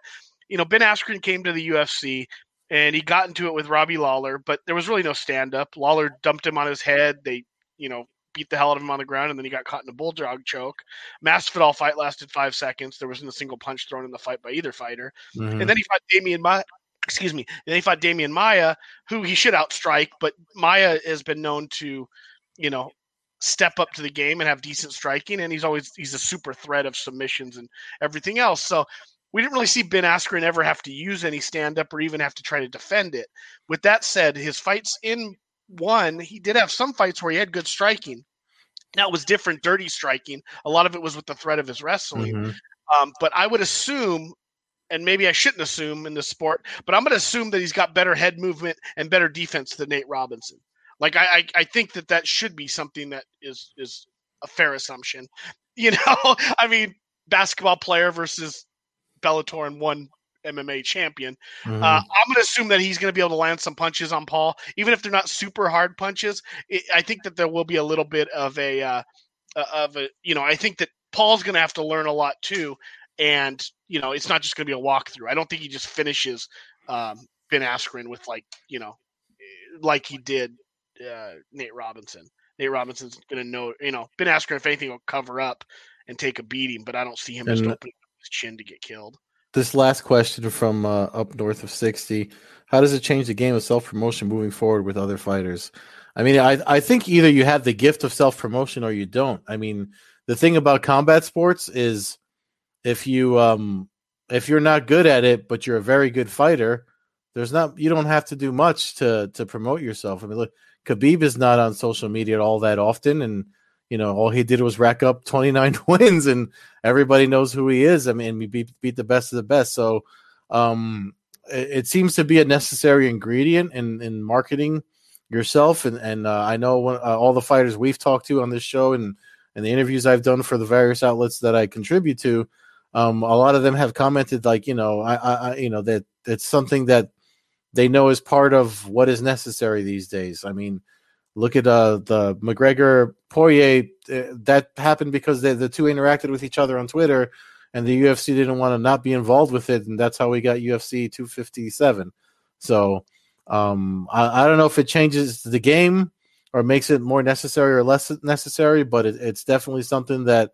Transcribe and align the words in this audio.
You 0.50 0.58
know, 0.58 0.66
Ben 0.66 0.82
Askren 0.82 1.22
came 1.22 1.44
to 1.44 1.52
the 1.52 1.70
UFC 1.70 2.26
and 2.70 2.96
he 2.96 3.02
got 3.02 3.28
into 3.28 3.48
it 3.48 3.54
with 3.54 3.68
Robbie 3.68 3.98
Lawler, 3.98 4.38
but 4.38 4.60
there 4.66 4.76
was 4.76 4.88
really 4.88 5.04
no 5.04 5.14
stand 5.14 5.56
up. 5.56 5.76
Lawler 5.76 6.18
dumped 6.22 6.46
him 6.46 6.58
on 6.58 6.68
his 6.68 6.82
head. 6.82 7.18
They, 7.24 7.44
you 7.78 7.90
know, 7.90 8.06
beat 8.36 8.50
the 8.50 8.58
hell 8.58 8.72
out 8.72 8.78
of 8.78 8.84
him 8.84 8.92
on 8.92 9.00
the 9.00 9.06
ground, 9.06 9.32
and 9.32 9.40
then 9.40 9.46
he 9.46 9.50
got 9.50 9.66
caught 9.66 9.84
in 9.84 9.90
a 9.90 9.94
bulldog 9.94 10.46
choke. 10.46 10.84
Masvidal 11.26 11.76
fight 11.76 11.98
lasted 11.98 12.32
five 12.32 12.54
seconds. 12.54 12.98
There 12.98 13.08
wasn't 13.08 13.30
a 13.30 13.34
single 13.34 13.58
punch 13.58 13.88
thrown 13.90 14.06
in 14.06 14.12
the 14.12 14.18
fight 14.20 14.42
by 14.42 14.52
either 14.52 14.72
fighter. 14.72 15.12
Mm-hmm. 15.36 15.62
And 15.62 15.70
then 15.70 15.78
he 15.78 15.84
fought 15.84 16.02
Demian 16.14 16.40
Maia. 16.40 16.64
Excuse 17.06 17.34
me. 17.34 17.46
And 17.48 17.62
then 17.68 17.76
he 17.76 17.82
fought 17.82 18.02
Demian 18.02 18.32
Maia, 18.32 18.76
who 19.10 19.24
he 19.24 19.36
should 19.36 19.54
outstrike, 19.54 20.10
but 20.20 20.34
Maia 20.56 21.00
has 21.06 21.24
been 21.24 21.42
known 21.42 21.68
to, 21.70 22.08
you 22.58 22.70
know, 22.70 22.92
step 23.40 23.80
up 23.80 23.92
to 23.92 24.02
the 24.02 24.10
game 24.10 24.42
and 24.42 24.48
have 24.48 24.62
decent 24.62 24.94
striking, 24.94 25.42
and 25.42 25.52
he's 25.52 25.64
always 25.64 25.94
he's 25.96 26.14
a 26.14 26.20
super 26.20 26.54
threat 26.54 26.86
of 26.86 26.96
submissions 26.96 27.58
and 27.58 27.70
everything 28.02 28.40
else. 28.40 28.62
So 28.62 28.86
we 29.34 29.42
didn't 29.42 29.54
really 29.54 29.66
see 29.68 29.84
Ben 29.84 30.04
Askren 30.04 30.44
ever 30.44 30.64
have 30.64 30.82
to 30.84 30.92
use 30.92 31.26
any 31.26 31.40
stand 31.40 31.78
up 31.78 31.94
or 31.94 32.02
even 32.02 32.22
have 32.22 32.34
to 32.36 32.44
try 32.44 32.60
to 32.60 32.68
defend 32.68 33.16
it. 33.16 33.28
With 33.68 33.82
that 33.82 34.04
said, 34.04 34.38
his 34.38 34.58
fights 34.58 34.98
in 35.04 35.36
one, 35.68 36.20
he 36.20 36.40
did 36.40 36.56
have 36.56 36.72
some 36.72 36.94
fights 36.94 37.22
where 37.22 37.32
he 37.32 37.38
had 37.38 37.52
good 37.52 37.68
striking. 37.68 38.24
Now 38.96 39.08
it 39.08 39.12
was 39.12 39.26
different, 39.26 39.62
dirty 39.62 39.90
striking. 39.90 40.42
A 40.66 40.70
lot 40.70 40.86
of 40.86 40.96
it 40.96 41.02
was 41.02 41.16
with 41.16 41.26
the 41.26 41.36
threat 41.36 41.60
of 41.60 41.68
his 41.68 41.82
wrestling. 41.82 42.34
Mm-hmm. 42.34 43.02
Um, 43.02 43.14
but 43.20 43.32
I 43.36 43.48
would 43.48 43.62
assume, 43.62 44.34
and 44.90 45.04
maybe 45.04 45.28
I 45.28 45.32
shouldn't 45.32 45.62
assume 45.62 46.06
in 46.06 46.14
this 46.14 46.28
sport, 46.28 46.66
but 46.86 46.96
I'm 46.96 47.04
going 47.04 47.12
to 47.12 47.18
assume 47.18 47.50
that 47.52 47.60
he's 47.60 47.74
got 47.74 47.96
better 47.96 48.16
head 48.16 48.40
movement 48.40 48.78
and 48.96 49.10
better 49.10 49.28
defense 49.28 49.76
than 49.76 49.90
Nate 49.90 50.08
Robinson. 50.08 50.60
Like 51.00 51.16
I, 51.16 51.26
I, 51.26 51.46
I 51.56 51.64
think 51.64 51.94
that 51.94 52.08
that 52.08 52.28
should 52.28 52.56
be 52.56 52.68
something 52.68 53.10
that 53.10 53.26
is 53.42 53.74
is 53.78 54.08
a 54.44 54.48
fair 54.48 54.74
assumption. 54.74 55.28
You 55.78 55.92
know, 55.92 56.36
I 56.58 56.68
mean, 56.70 56.96
basketball 57.28 57.76
player 57.76 58.10
versus 58.10 58.66
Bellator 59.22 59.68
and 59.68 59.78
one 59.82 60.08
MMA 60.46 60.84
champion. 60.84 61.36
Mm-hmm. 61.64 61.84
Uh, 61.84 61.98
I'm 61.98 62.28
going 62.28 62.36
to 62.36 62.42
assume 62.42 62.68
that 62.70 62.80
he's 62.80 62.98
going 62.98 63.10
to 63.10 63.14
be 63.14 63.22
able 63.22 63.30
to 63.30 63.36
land 63.36 63.60
some 63.60 63.76
punches 63.76 64.14
on 64.14 64.26
Paul, 64.26 64.56
even 64.78 64.94
if 64.94 65.02
they're 65.02 65.12
not 65.12 65.30
super 65.30 65.70
hard 65.70 65.98
punches. 65.98 66.42
It, 66.70 66.84
I 66.94 67.02
think 67.02 67.24
that 67.24 67.36
there 67.36 67.48
will 67.48 67.66
be 67.66 67.78
a 67.78 67.84
little 67.84 68.06
bit 68.06 68.30
of 68.30 68.58
a 68.58 68.82
uh, 68.82 69.04
uh 69.56 69.66
of 69.74 69.98
a 69.98 70.10
you 70.24 70.36
know 70.36 70.44
I 70.44 70.56
think 70.56 70.78
that 70.78 70.90
Paul's 71.12 71.44
going 71.44 71.56
to 71.56 71.62
have 71.62 71.74
to 71.74 71.86
learn 71.86 72.08
a 72.08 72.14
lot 72.14 72.36
too, 72.42 72.76
and 73.20 73.64
you 73.88 74.00
know 74.00 74.12
it's 74.12 74.30
not 74.30 74.42
just 74.42 74.56
going 74.56 74.68
to 74.68 74.74
be 74.74 74.80
a 74.80 74.84
walkthrough. 74.84 75.30
I 75.30 75.34
don't 75.34 75.50
think 75.50 75.62
he 75.62 75.68
just 75.68 75.88
finishes 75.88 76.48
um, 76.88 77.20
Ben 77.50 77.62
Askren 77.62 78.08
with 78.08 78.28
like 78.28 78.46
you 78.68 78.80
know 78.80 78.98
like 79.82 80.06
he 80.06 80.18
did 80.18 80.54
uh, 81.02 81.34
Nate 81.52 81.74
Robinson. 81.74 82.26
Nate 82.58 82.72
Robinson's 82.72 83.20
going 83.30 83.44
to 83.44 83.50
know 83.50 83.74
you 83.82 83.92
know 83.92 84.08
Ben 84.18 84.28
Askren 84.28 84.58
if 84.58 84.66
anything 84.66 84.90
will 84.90 85.00
cover 85.08 85.42
up 85.42 85.64
and 86.08 86.20
take 86.20 86.40
a 86.40 86.44
beating, 86.44 86.84
but 86.84 86.96
I 86.96 87.04
don't 87.04 87.18
see 87.18 87.34
him 87.34 87.48
and, 87.48 87.58
just 87.58 87.70
opening 87.70 87.94
his 88.20 88.30
chin 88.30 88.58
to 88.58 88.64
get 88.64 88.82
killed 88.82 89.18
this 89.56 89.74
last 89.74 90.02
question 90.02 90.50
from 90.50 90.86
uh, 90.86 91.06
up 91.06 91.34
north 91.34 91.64
of 91.64 91.72
60 91.72 92.30
how 92.68 92.82
does 92.82 92.94
it 92.94 93.02
change 93.02 93.28
the 93.28 93.34
game 93.34 93.56
of 93.56 93.64
self-promotion 93.64 94.28
moving 94.28 94.52
forward 94.52 94.86
with 94.86 94.98
other 94.98 95.18
fighters? 95.18 95.72
I 96.16 96.24
mean 96.24 96.38
i, 96.40 96.62
I 96.68 96.80
think 96.80 97.08
either 97.10 97.30
you 97.30 97.46
have 97.46 97.64
the 97.64 97.74
gift 97.74 98.04
of 98.04 98.14
self-promotion 98.14 98.84
or 98.84 98.92
you 98.92 99.06
don't. 99.06 99.42
I 99.48 99.58
mean 99.58 99.94
the 100.28 100.36
thing 100.36 100.58
about 100.58 100.84
combat 100.84 101.24
sports 101.24 101.70
is 101.70 102.18
if 102.84 103.08
you 103.08 103.40
um 103.40 103.90
if 104.30 104.50
you're 104.50 104.60
not 104.60 104.88
good 104.88 105.06
at 105.06 105.24
it 105.24 105.48
but 105.48 105.66
you're 105.66 105.78
a 105.78 105.82
very 105.82 106.10
good 106.10 106.30
fighter 106.30 106.86
there's 107.34 107.52
not 107.52 107.80
you 107.80 107.90
don't 107.90 108.06
have 108.06 108.26
to 108.26 108.36
do 108.36 108.52
much 108.52 108.96
to 108.96 109.30
to 109.34 109.46
promote 109.46 109.82
yourself. 109.82 110.24
I 110.24 110.28
mean 110.28 110.38
look 110.38 110.52
khabib 110.86 111.24
is 111.24 111.38
not 111.38 111.60
on 111.60 111.74
social 111.74 112.10
media 112.10 112.42
all 112.42 112.60
that 112.60 112.80
often 112.80 113.22
and 113.22 113.46
you 113.90 113.98
know, 113.98 114.16
all 114.16 114.30
he 114.30 114.44
did 114.44 114.62
was 114.62 114.80
rack 114.80 115.04
up 115.04 115.26
29 115.26 115.78
wins 115.88 116.26
and 116.26 116.50
everybody 116.84 117.28
knows 117.28 117.54
who 117.54 117.68
he 117.68 117.84
is. 117.84 118.08
I 118.08 118.14
mean, 118.14 118.38
we 118.38 118.48
beat, 118.48 118.72
beat 118.82 118.96
the 118.96 119.04
best 119.04 119.32
of 119.32 119.38
the 119.38 119.44
best. 119.44 119.74
So, 119.74 120.04
um, 120.50 121.14
it, 121.52 121.70
it 121.72 121.88
seems 121.88 122.16
to 122.16 122.24
be 122.24 122.40
a 122.40 122.46
necessary 122.46 123.10
ingredient 123.10 123.74
in 123.74 124.02
in 124.02 124.24
marketing 124.24 124.84
yourself 125.30 125.86
and 125.86 125.98
and 125.98 126.28
uh, 126.28 126.44
I 126.44 126.58
know 126.58 126.80
when, 126.80 126.96
uh, 126.96 127.18
all 127.18 127.34
the 127.34 127.42
fighters 127.42 127.78
we've 127.78 127.98
talked 127.98 128.28
to 128.28 128.42
on 128.42 128.50
this 128.50 128.64
show 128.64 128.94
and 128.94 129.16
and 129.56 129.66
the 129.66 129.72
interviews 129.72 130.06
I've 130.06 130.22
done 130.22 130.44
for 130.44 130.58
the 130.58 130.66
various 130.66 131.02
outlets 131.02 131.40
that 131.40 131.56
I 131.56 131.66
contribute 131.66 132.20
to, 132.20 132.48
um, 132.94 133.24
a 133.24 133.36
lot 133.38 133.56
of 133.56 133.64
them 133.64 133.74
have 133.74 133.94
commented 133.94 134.46
like 134.46 134.68
you 134.68 134.74
know 134.74 135.02
I, 135.02 135.16
I 135.16 135.56
you 135.56 135.70
know 135.70 135.82
that 135.84 136.06
it's 136.26 136.46
something 136.46 136.86
that 136.88 137.10
they 137.74 137.88
know 137.88 138.10
is 138.10 138.22
part 138.22 138.54
of 138.54 138.88
what 138.88 139.10
is 139.10 139.22
necessary 139.22 139.84
these 139.84 140.08
days. 140.08 140.46
I 140.46 140.54
mean, 140.54 140.82
look 141.36 141.56
at 141.56 141.68
uh, 141.68 141.98
the 141.98 142.36
McGregor 142.38 143.14
Poirier. 143.30 143.84
Uh, 144.12 144.24
that 144.44 144.72
happened 144.78 145.12
because 145.12 145.42
they, 145.42 145.54
the 145.54 145.70
two 145.70 145.84
interacted 145.84 146.32
with 146.32 146.44
each 146.44 146.58
other 146.58 146.80
on 146.80 146.88
Twitter, 146.88 147.32
and 147.74 147.86
the 147.86 148.04
UFC 148.04 148.28
didn't 148.28 148.58
want 148.58 148.74
to 148.74 148.78
not 148.78 149.04
be 149.04 149.14
involved 149.14 149.52
with 149.52 149.70
it, 149.70 149.86
and 149.86 150.00
that's 150.00 150.18
how 150.18 150.30
we 150.30 150.42
got 150.42 150.58
UFC 150.58 151.12
257. 151.12 152.12
So 152.60 153.06
um, 153.48 154.08
I, 154.12 154.44
I, 154.44 154.48
don't 154.48 154.58
know 154.58 154.66
if 154.66 154.80
it 154.80 154.88
changes 154.88 155.44
the 155.44 155.60
game 155.60 156.12
or 156.54 156.64
makes 156.64 156.90
it 156.90 157.02
more 157.02 157.22
necessary 157.22 157.76
or 157.76 157.84
less 157.84 158.12
necessary, 158.24 158.84
but 158.84 159.06
it, 159.06 159.16
it's 159.16 159.44
definitely 159.44 159.84
something 159.84 160.24
that, 160.26 160.52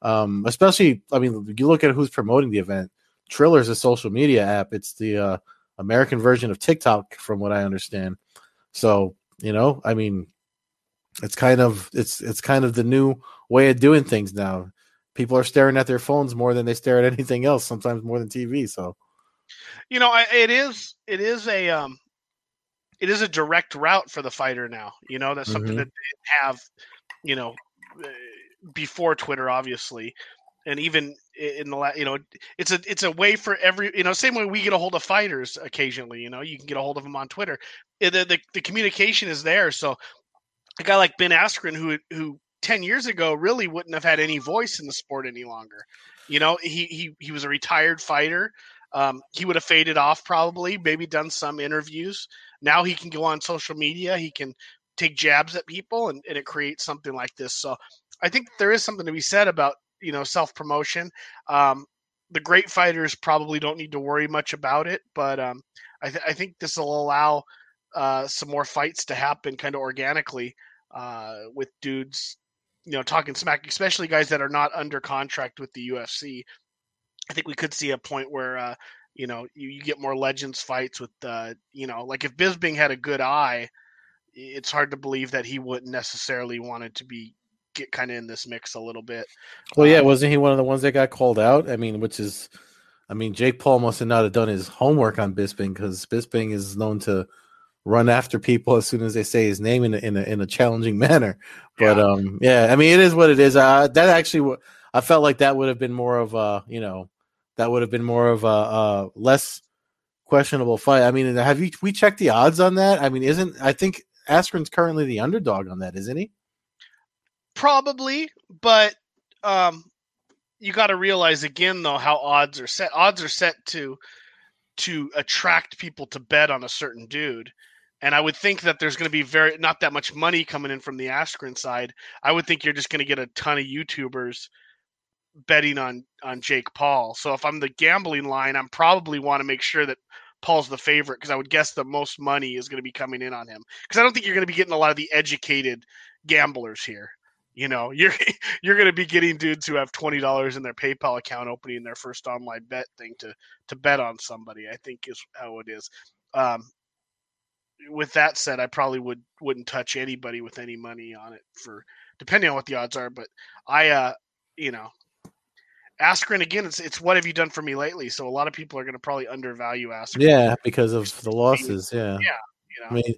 um, 0.00 0.44
especially, 0.46 1.02
I 1.12 1.18
mean, 1.18 1.54
you 1.58 1.66
look 1.66 1.84
at 1.84 1.90
who's 1.90 2.08
promoting 2.08 2.50
the 2.50 2.60
event. 2.60 2.90
Triller 3.28 3.60
is 3.60 3.68
a 3.68 3.76
social 3.76 4.10
media 4.10 4.44
app. 4.46 4.72
It's 4.72 4.94
the 4.94 5.18
uh, 5.18 5.38
American 5.76 6.18
version 6.18 6.50
of 6.50 6.58
TikTok, 6.58 7.14
from 7.16 7.40
what 7.40 7.52
I 7.52 7.64
understand. 7.64 8.16
So 8.72 9.16
you 9.42 9.52
know, 9.52 9.80
I 9.84 9.94
mean, 9.94 10.26
it's 11.22 11.34
kind 11.34 11.60
of 11.60 11.90
it's 11.92 12.20
it's 12.20 12.40
kind 12.40 12.64
of 12.64 12.74
the 12.74 12.84
new 12.84 13.16
way 13.48 13.70
of 13.70 13.80
doing 13.80 14.04
things 14.04 14.32
now. 14.34 14.70
People 15.14 15.36
are 15.36 15.44
staring 15.44 15.76
at 15.76 15.86
their 15.86 15.98
phones 15.98 16.34
more 16.34 16.54
than 16.54 16.66
they 16.66 16.74
stare 16.74 16.98
at 16.98 17.12
anything 17.12 17.44
else. 17.44 17.64
Sometimes 17.64 18.02
more 18.02 18.18
than 18.18 18.28
TV. 18.28 18.68
So, 18.68 18.96
you 19.88 19.98
know, 19.98 20.12
it 20.32 20.50
is 20.50 20.94
it 21.06 21.20
is 21.20 21.48
a 21.48 21.70
um, 21.70 21.98
it 23.00 23.10
is 23.10 23.22
a 23.22 23.28
direct 23.28 23.74
route 23.74 24.10
for 24.10 24.22
the 24.22 24.30
fighter 24.30 24.68
now. 24.68 24.92
You 25.08 25.18
know, 25.18 25.34
that's 25.34 25.50
something 25.50 25.72
mm-hmm. 25.72 25.78
that 25.78 25.88
they 25.88 26.46
have, 26.46 26.60
you 27.24 27.36
know, 27.36 27.54
eh, 28.04 28.08
before 28.72 29.14
Twitter, 29.14 29.50
obviously 29.50 30.14
and 30.66 30.78
even 30.78 31.14
in 31.40 31.70
the 31.70 31.76
last, 31.76 31.96
you 31.96 32.04
know, 32.04 32.18
it's 32.58 32.70
a 32.70 32.80
it's 32.86 33.02
a 33.02 33.10
way 33.10 33.36
for 33.36 33.56
every 33.56 33.90
you 33.94 34.04
know 34.04 34.12
same 34.12 34.34
way 34.34 34.44
we 34.44 34.62
get 34.62 34.72
a 34.72 34.78
hold 34.78 34.94
of 34.94 35.02
fighters 35.02 35.58
occasionally. 35.62 36.20
You 36.20 36.30
know, 36.30 36.42
you 36.42 36.58
can 36.58 36.66
get 36.66 36.76
a 36.76 36.80
hold 36.82 36.96
of 36.96 37.02
them 37.02 37.16
on 37.16 37.28
Twitter. 37.28 37.58
The 38.00 38.10
the, 38.10 38.38
the 38.52 38.60
communication 38.60 39.28
is 39.28 39.42
there. 39.42 39.70
So 39.70 39.96
a 40.78 40.82
guy 40.82 40.96
like 40.96 41.16
Ben 41.18 41.30
Askren, 41.30 41.74
who 41.74 41.98
who 42.10 42.38
ten 42.62 42.82
years 42.82 43.06
ago 43.06 43.32
really 43.32 43.66
wouldn't 43.66 43.94
have 43.94 44.04
had 44.04 44.20
any 44.20 44.38
voice 44.38 44.78
in 44.80 44.86
the 44.86 44.92
sport 44.92 45.26
any 45.26 45.44
longer. 45.44 45.84
You 46.28 46.38
know, 46.38 46.58
he 46.62 46.84
he 46.86 47.16
he 47.18 47.32
was 47.32 47.44
a 47.44 47.48
retired 47.48 48.00
fighter. 48.00 48.52
Um, 48.92 49.20
he 49.32 49.44
would 49.44 49.56
have 49.56 49.64
faded 49.64 49.96
off 49.96 50.24
probably, 50.24 50.76
maybe 50.76 51.06
done 51.06 51.30
some 51.30 51.60
interviews. 51.60 52.26
Now 52.60 52.82
he 52.82 52.94
can 52.94 53.08
go 53.08 53.24
on 53.24 53.40
social 53.40 53.76
media. 53.76 54.18
He 54.18 54.32
can 54.32 54.52
take 54.96 55.16
jabs 55.16 55.54
at 55.54 55.66
people, 55.66 56.08
and, 56.08 56.22
and 56.28 56.36
it 56.36 56.44
creates 56.44 56.84
something 56.84 57.14
like 57.14 57.34
this. 57.36 57.54
So 57.54 57.76
I 58.22 58.28
think 58.28 58.48
there 58.58 58.72
is 58.72 58.82
something 58.82 59.06
to 59.06 59.12
be 59.12 59.20
said 59.20 59.48
about 59.48 59.74
you 60.02 60.12
know 60.12 60.24
self 60.24 60.54
promotion. 60.54 61.10
Um, 61.48 61.86
the 62.30 62.40
great 62.40 62.70
fighters 62.70 63.14
probably 63.14 63.58
don't 63.58 63.78
need 63.78 63.92
to 63.92 64.00
worry 64.00 64.28
much 64.28 64.52
about 64.52 64.86
it, 64.86 65.02
but 65.14 65.40
um, 65.40 65.60
I, 66.02 66.10
th- 66.10 66.24
I, 66.26 66.32
think 66.32 66.54
this 66.60 66.76
will 66.76 67.02
allow 67.02 67.42
uh, 67.94 68.26
some 68.28 68.48
more 68.48 68.64
fights 68.64 69.04
to 69.06 69.14
happen 69.14 69.56
kind 69.56 69.74
of 69.74 69.80
organically 69.80 70.54
uh, 70.94 71.34
with 71.54 71.68
dudes, 71.82 72.36
you 72.84 72.92
know, 72.92 73.02
talking 73.02 73.34
smack, 73.34 73.66
especially 73.66 74.06
guys 74.06 74.28
that 74.28 74.40
are 74.40 74.48
not 74.48 74.70
under 74.74 75.00
contract 75.00 75.58
with 75.58 75.72
the 75.72 75.90
UFC. 75.90 76.42
I 77.28 77.34
think 77.34 77.48
we 77.48 77.54
could 77.54 77.74
see 77.74 77.90
a 77.90 77.98
point 77.98 78.30
where 78.30 78.58
uh, 78.58 78.74
you 79.14 79.26
know 79.26 79.46
you, 79.54 79.68
you, 79.68 79.82
get 79.82 80.00
more 80.00 80.16
legends 80.16 80.62
fights 80.62 81.00
with 81.00 81.10
uh, 81.24 81.54
you 81.72 81.86
know 81.86 82.04
like 82.04 82.24
if 82.24 82.36
Bisping 82.36 82.76
had 82.76 82.90
a 82.90 82.96
good 82.96 83.20
eye, 83.20 83.68
it's 84.34 84.70
hard 84.70 84.90
to 84.92 84.96
believe 84.96 85.32
that 85.32 85.44
he 85.44 85.58
wouldn't 85.58 85.90
necessarily 85.90 86.58
wanted 86.58 86.94
to 86.96 87.04
be 87.04 87.34
get 87.74 87.92
kind 87.92 88.10
of 88.10 88.16
in 88.16 88.26
this 88.26 88.46
mix 88.46 88.74
a 88.74 88.80
little 88.80 89.02
bit. 89.02 89.26
Well, 89.76 89.86
yeah, 89.86 89.98
um, 89.98 90.06
wasn't 90.06 90.30
he 90.30 90.36
one 90.36 90.52
of 90.52 90.58
the 90.58 90.64
ones 90.64 90.82
that 90.82 90.92
got 90.92 91.10
called 91.10 91.38
out? 91.38 91.70
I 91.70 91.76
mean, 91.76 92.00
which 92.00 92.20
is, 92.20 92.48
I 93.08 93.14
mean, 93.14 93.34
Jake 93.34 93.58
Paul 93.58 93.80
must 93.80 93.98
have 93.98 94.08
not 94.08 94.24
have 94.24 94.32
done 94.32 94.48
his 94.48 94.68
homework 94.68 95.18
on 95.18 95.34
Bisping 95.34 95.74
because 95.74 96.06
Bisping 96.06 96.52
is 96.52 96.76
known 96.76 96.98
to 97.00 97.26
run 97.84 98.08
after 98.08 98.38
people 98.38 98.76
as 98.76 98.86
soon 98.86 99.02
as 99.02 99.14
they 99.14 99.22
say 99.22 99.46
his 99.46 99.60
name 99.60 99.84
in 99.84 99.94
a, 99.94 99.98
in 99.98 100.16
a, 100.16 100.22
in 100.22 100.40
a 100.40 100.46
challenging 100.46 100.98
manner. 100.98 101.38
But 101.78 101.96
yeah. 101.96 102.02
um, 102.02 102.38
yeah, 102.40 102.68
I 102.70 102.76
mean, 102.76 102.92
it 102.92 103.00
is 103.00 103.14
what 103.14 103.30
it 103.30 103.38
is. 103.38 103.56
Uh, 103.56 103.88
that 103.88 104.08
actually, 104.08 104.56
I 104.92 105.00
felt 105.00 105.22
like 105.22 105.38
that 105.38 105.56
would 105.56 105.68
have 105.68 105.78
been 105.78 105.92
more 105.92 106.18
of 106.18 106.34
a, 106.34 106.64
you 106.68 106.80
know, 106.80 107.08
that 107.56 107.70
would 107.70 107.82
have 107.82 107.90
been 107.90 108.04
more 108.04 108.28
of 108.28 108.44
a, 108.44 108.46
a 108.46 109.08
less 109.14 109.60
questionable 110.24 110.78
fight. 110.78 111.02
I 111.02 111.10
mean, 111.10 111.36
have 111.36 111.60
you 111.60 111.70
we 111.82 111.92
checked 111.92 112.18
the 112.18 112.30
odds 112.30 112.60
on 112.60 112.76
that? 112.76 113.02
I 113.02 113.08
mean, 113.10 113.22
isn't 113.22 113.60
I 113.60 113.72
think 113.72 114.02
Askren's 114.28 114.70
currently 114.70 115.04
the 115.04 115.20
underdog 115.20 115.68
on 115.68 115.80
that, 115.80 115.96
isn't 115.96 116.16
he? 116.16 116.30
Probably, 117.60 118.30
but 118.62 118.94
um, 119.44 119.84
you 120.60 120.72
got 120.72 120.86
to 120.86 120.96
realize 120.96 121.44
again 121.44 121.82
though 121.82 121.98
how 121.98 122.16
odds 122.16 122.58
are 122.58 122.66
set. 122.66 122.90
Odds 122.94 123.22
are 123.22 123.28
set 123.28 123.54
to 123.66 123.98
to 124.78 125.10
attract 125.14 125.76
people 125.76 126.06
to 126.06 126.20
bet 126.20 126.50
on 126.50 126.64
a 126.64 126.70
certain 126.70 127.04
dude. 127.04 127.52
And 128.00 128.14
I 128.14 128.20
would 128.22 128.34
think 128.34 128.62
that 128.62 128.78
there's 128.78 128.96
going 128.96 129.10
to 129.10 129.12
be 129.12 129.20
very 129.20 129.58
not 129.58 129.78
that 129.80 129.92
much 129.92 130.14
money 130.14 130.42
coming 130.42 130.70
in 130.70 130.80
from 130.80 130.96
the 130.96 131.08
Askren 131.08 131.58
side. 131.58 131.92
I 132.22 132.32
would 132.32 132.46
think 132.46 132.64
you're 132.64 132.72
just 132.72 132.88
going 132.88 133.00
to 133.00 133.04
get 133.04 133.18
a 133.18 133.26
ton 133.34 133.58
of 133.58 133.66
YouTubers 133.66 134.48
betting 135.46 135.76
on 135.76 136.02
on 136.22 136.40
Jake 136.40 136.72
Paul. 136.72 137.14
So 137.14 137.34
if 137.34 137.44
I'm 137.44 137.60
the 137.60 137.68
gambling 137.68 138.24
line, 138.24 138.56
I'm 138.56 138.70
probably 138.70 139.18
want 139.18 139.40
to 139.40 139.46
make 139.46 139.60
sure 139.60 139.84
that 139.84 139.98
Paul's 140.40 140.70
the 140.70 140.78
favorite 140.78 141.18
because 141.20 141.30
I 141.30 141.36
would 141.36 141.50
guess 141.50 141.74
the 141.74 141.84
most 141.84 142.18
money 142.18 142.56
is 142.56 142.70
going 142.70 142.78
to 142.78 142.82
be 142.82 142.90
coming 142.90 143.20
in 143.20 143.34
on 143.34 143.48
him. 143.48 143.62
Because 143.82 144.00
I 144.00 144.02
don't 144.02 144.14
think 144.14 144.24
you're 144.24 144.34
going 144.34 144.46
to 144.46 144.50
be 144.50 144.56
getting 144.56 144.72
a 144.72 144.78
lot 144.78 144.90
of 144.90 144.96
the 144.96 145.12
educated 145.12 145.84
gamblers 146.26 146.82
here. 146.82 147.10
You 147.60 147.68
know, 147.68 147.90
you're 147.94 148.14
you're 148.62 148.76
going 148.76 148.86
to 148.86 148.92
be 148.92 149.04
getting 149.04 149.36
dudes 149.36 149.66
who 149.66 149.74
have 149.74 149.92
twenty 149.92 150.18
dollars 150.18 150.56
in 150.56 150.62
their 150.62 150.72
PayPal 150.72 151.18
account 151.18 151.48
opening 151.48 151.82
their 151.82 151.94
first 151.94 152.26
online 152.26 152.64
bet 152.68 152.86
thing 152.96 153.12
to 153.18 153.34
to 153.68 153.76
bet 153.76 154.00
on 154.00 154.18
somebody. 154.18 154.66
I 154.66 154.76
think 154.82 155.00
is 155.06 155.22
how 155.34 155.58
it 155.60 155.66
is. 155.68 155.90
Um, 156.32 156.62
with 157.90 158.12
that 158.14 158.38
said, 158.38 158.60
I 158.60 158.66
probably 158.66 158.98
would 158.98 159.20
wouldn't 159.42 159.66
touch 159.66 159.96
anybody 159.96 160.40
with 160.40 160.58
any 160.58 160.74
money 160.74 161.14
on 161.14 161.34
it 161.34 161.42
for 161.52 161.84
depending 162.18 162.48
on 162.48 162.56
what 162.56 162.64
the 162.64 162.76
odds 162.76 162.96
are. 162.96 163.10
But 163.10 163.26
I, 163.68 163.90
uh, 163.90 164.14
you 164.56 164.72
know, 164.72 164.88
Askren 166.00 166.40
again. 166.40 166.64
It's 166.64 166.80
it's 166.80 166.98
what 166.98 167.16
have 167.16 167.26
you 167.26 167.34
done 167.34 167.50
for 167.50 167.60
me 167.60 167.74
lately? 167.74 168.08
So 168.08 168.26
a 168.26 168.30
lot 168.30 168.48
of 168.48 168.54
people 168.54 168.78
are 168.78 168.84
going 168.84 168.94
to 168.94 168.98
probably 168.98 169.28
undervalue 169.28 169.88
Askren. 169.88 170.22
Yeah, 170.22 170.54
because 170.64 170.94
of 170.94 171.20
the 171.20 171.30
losses. 171.30 171.90
Yeah, 171.92 172.16
yeah. 172.22 172.36
You 172.70 172.84
know? 172.84 172.90
I 172.90 172.94
mean, 172.94 173.14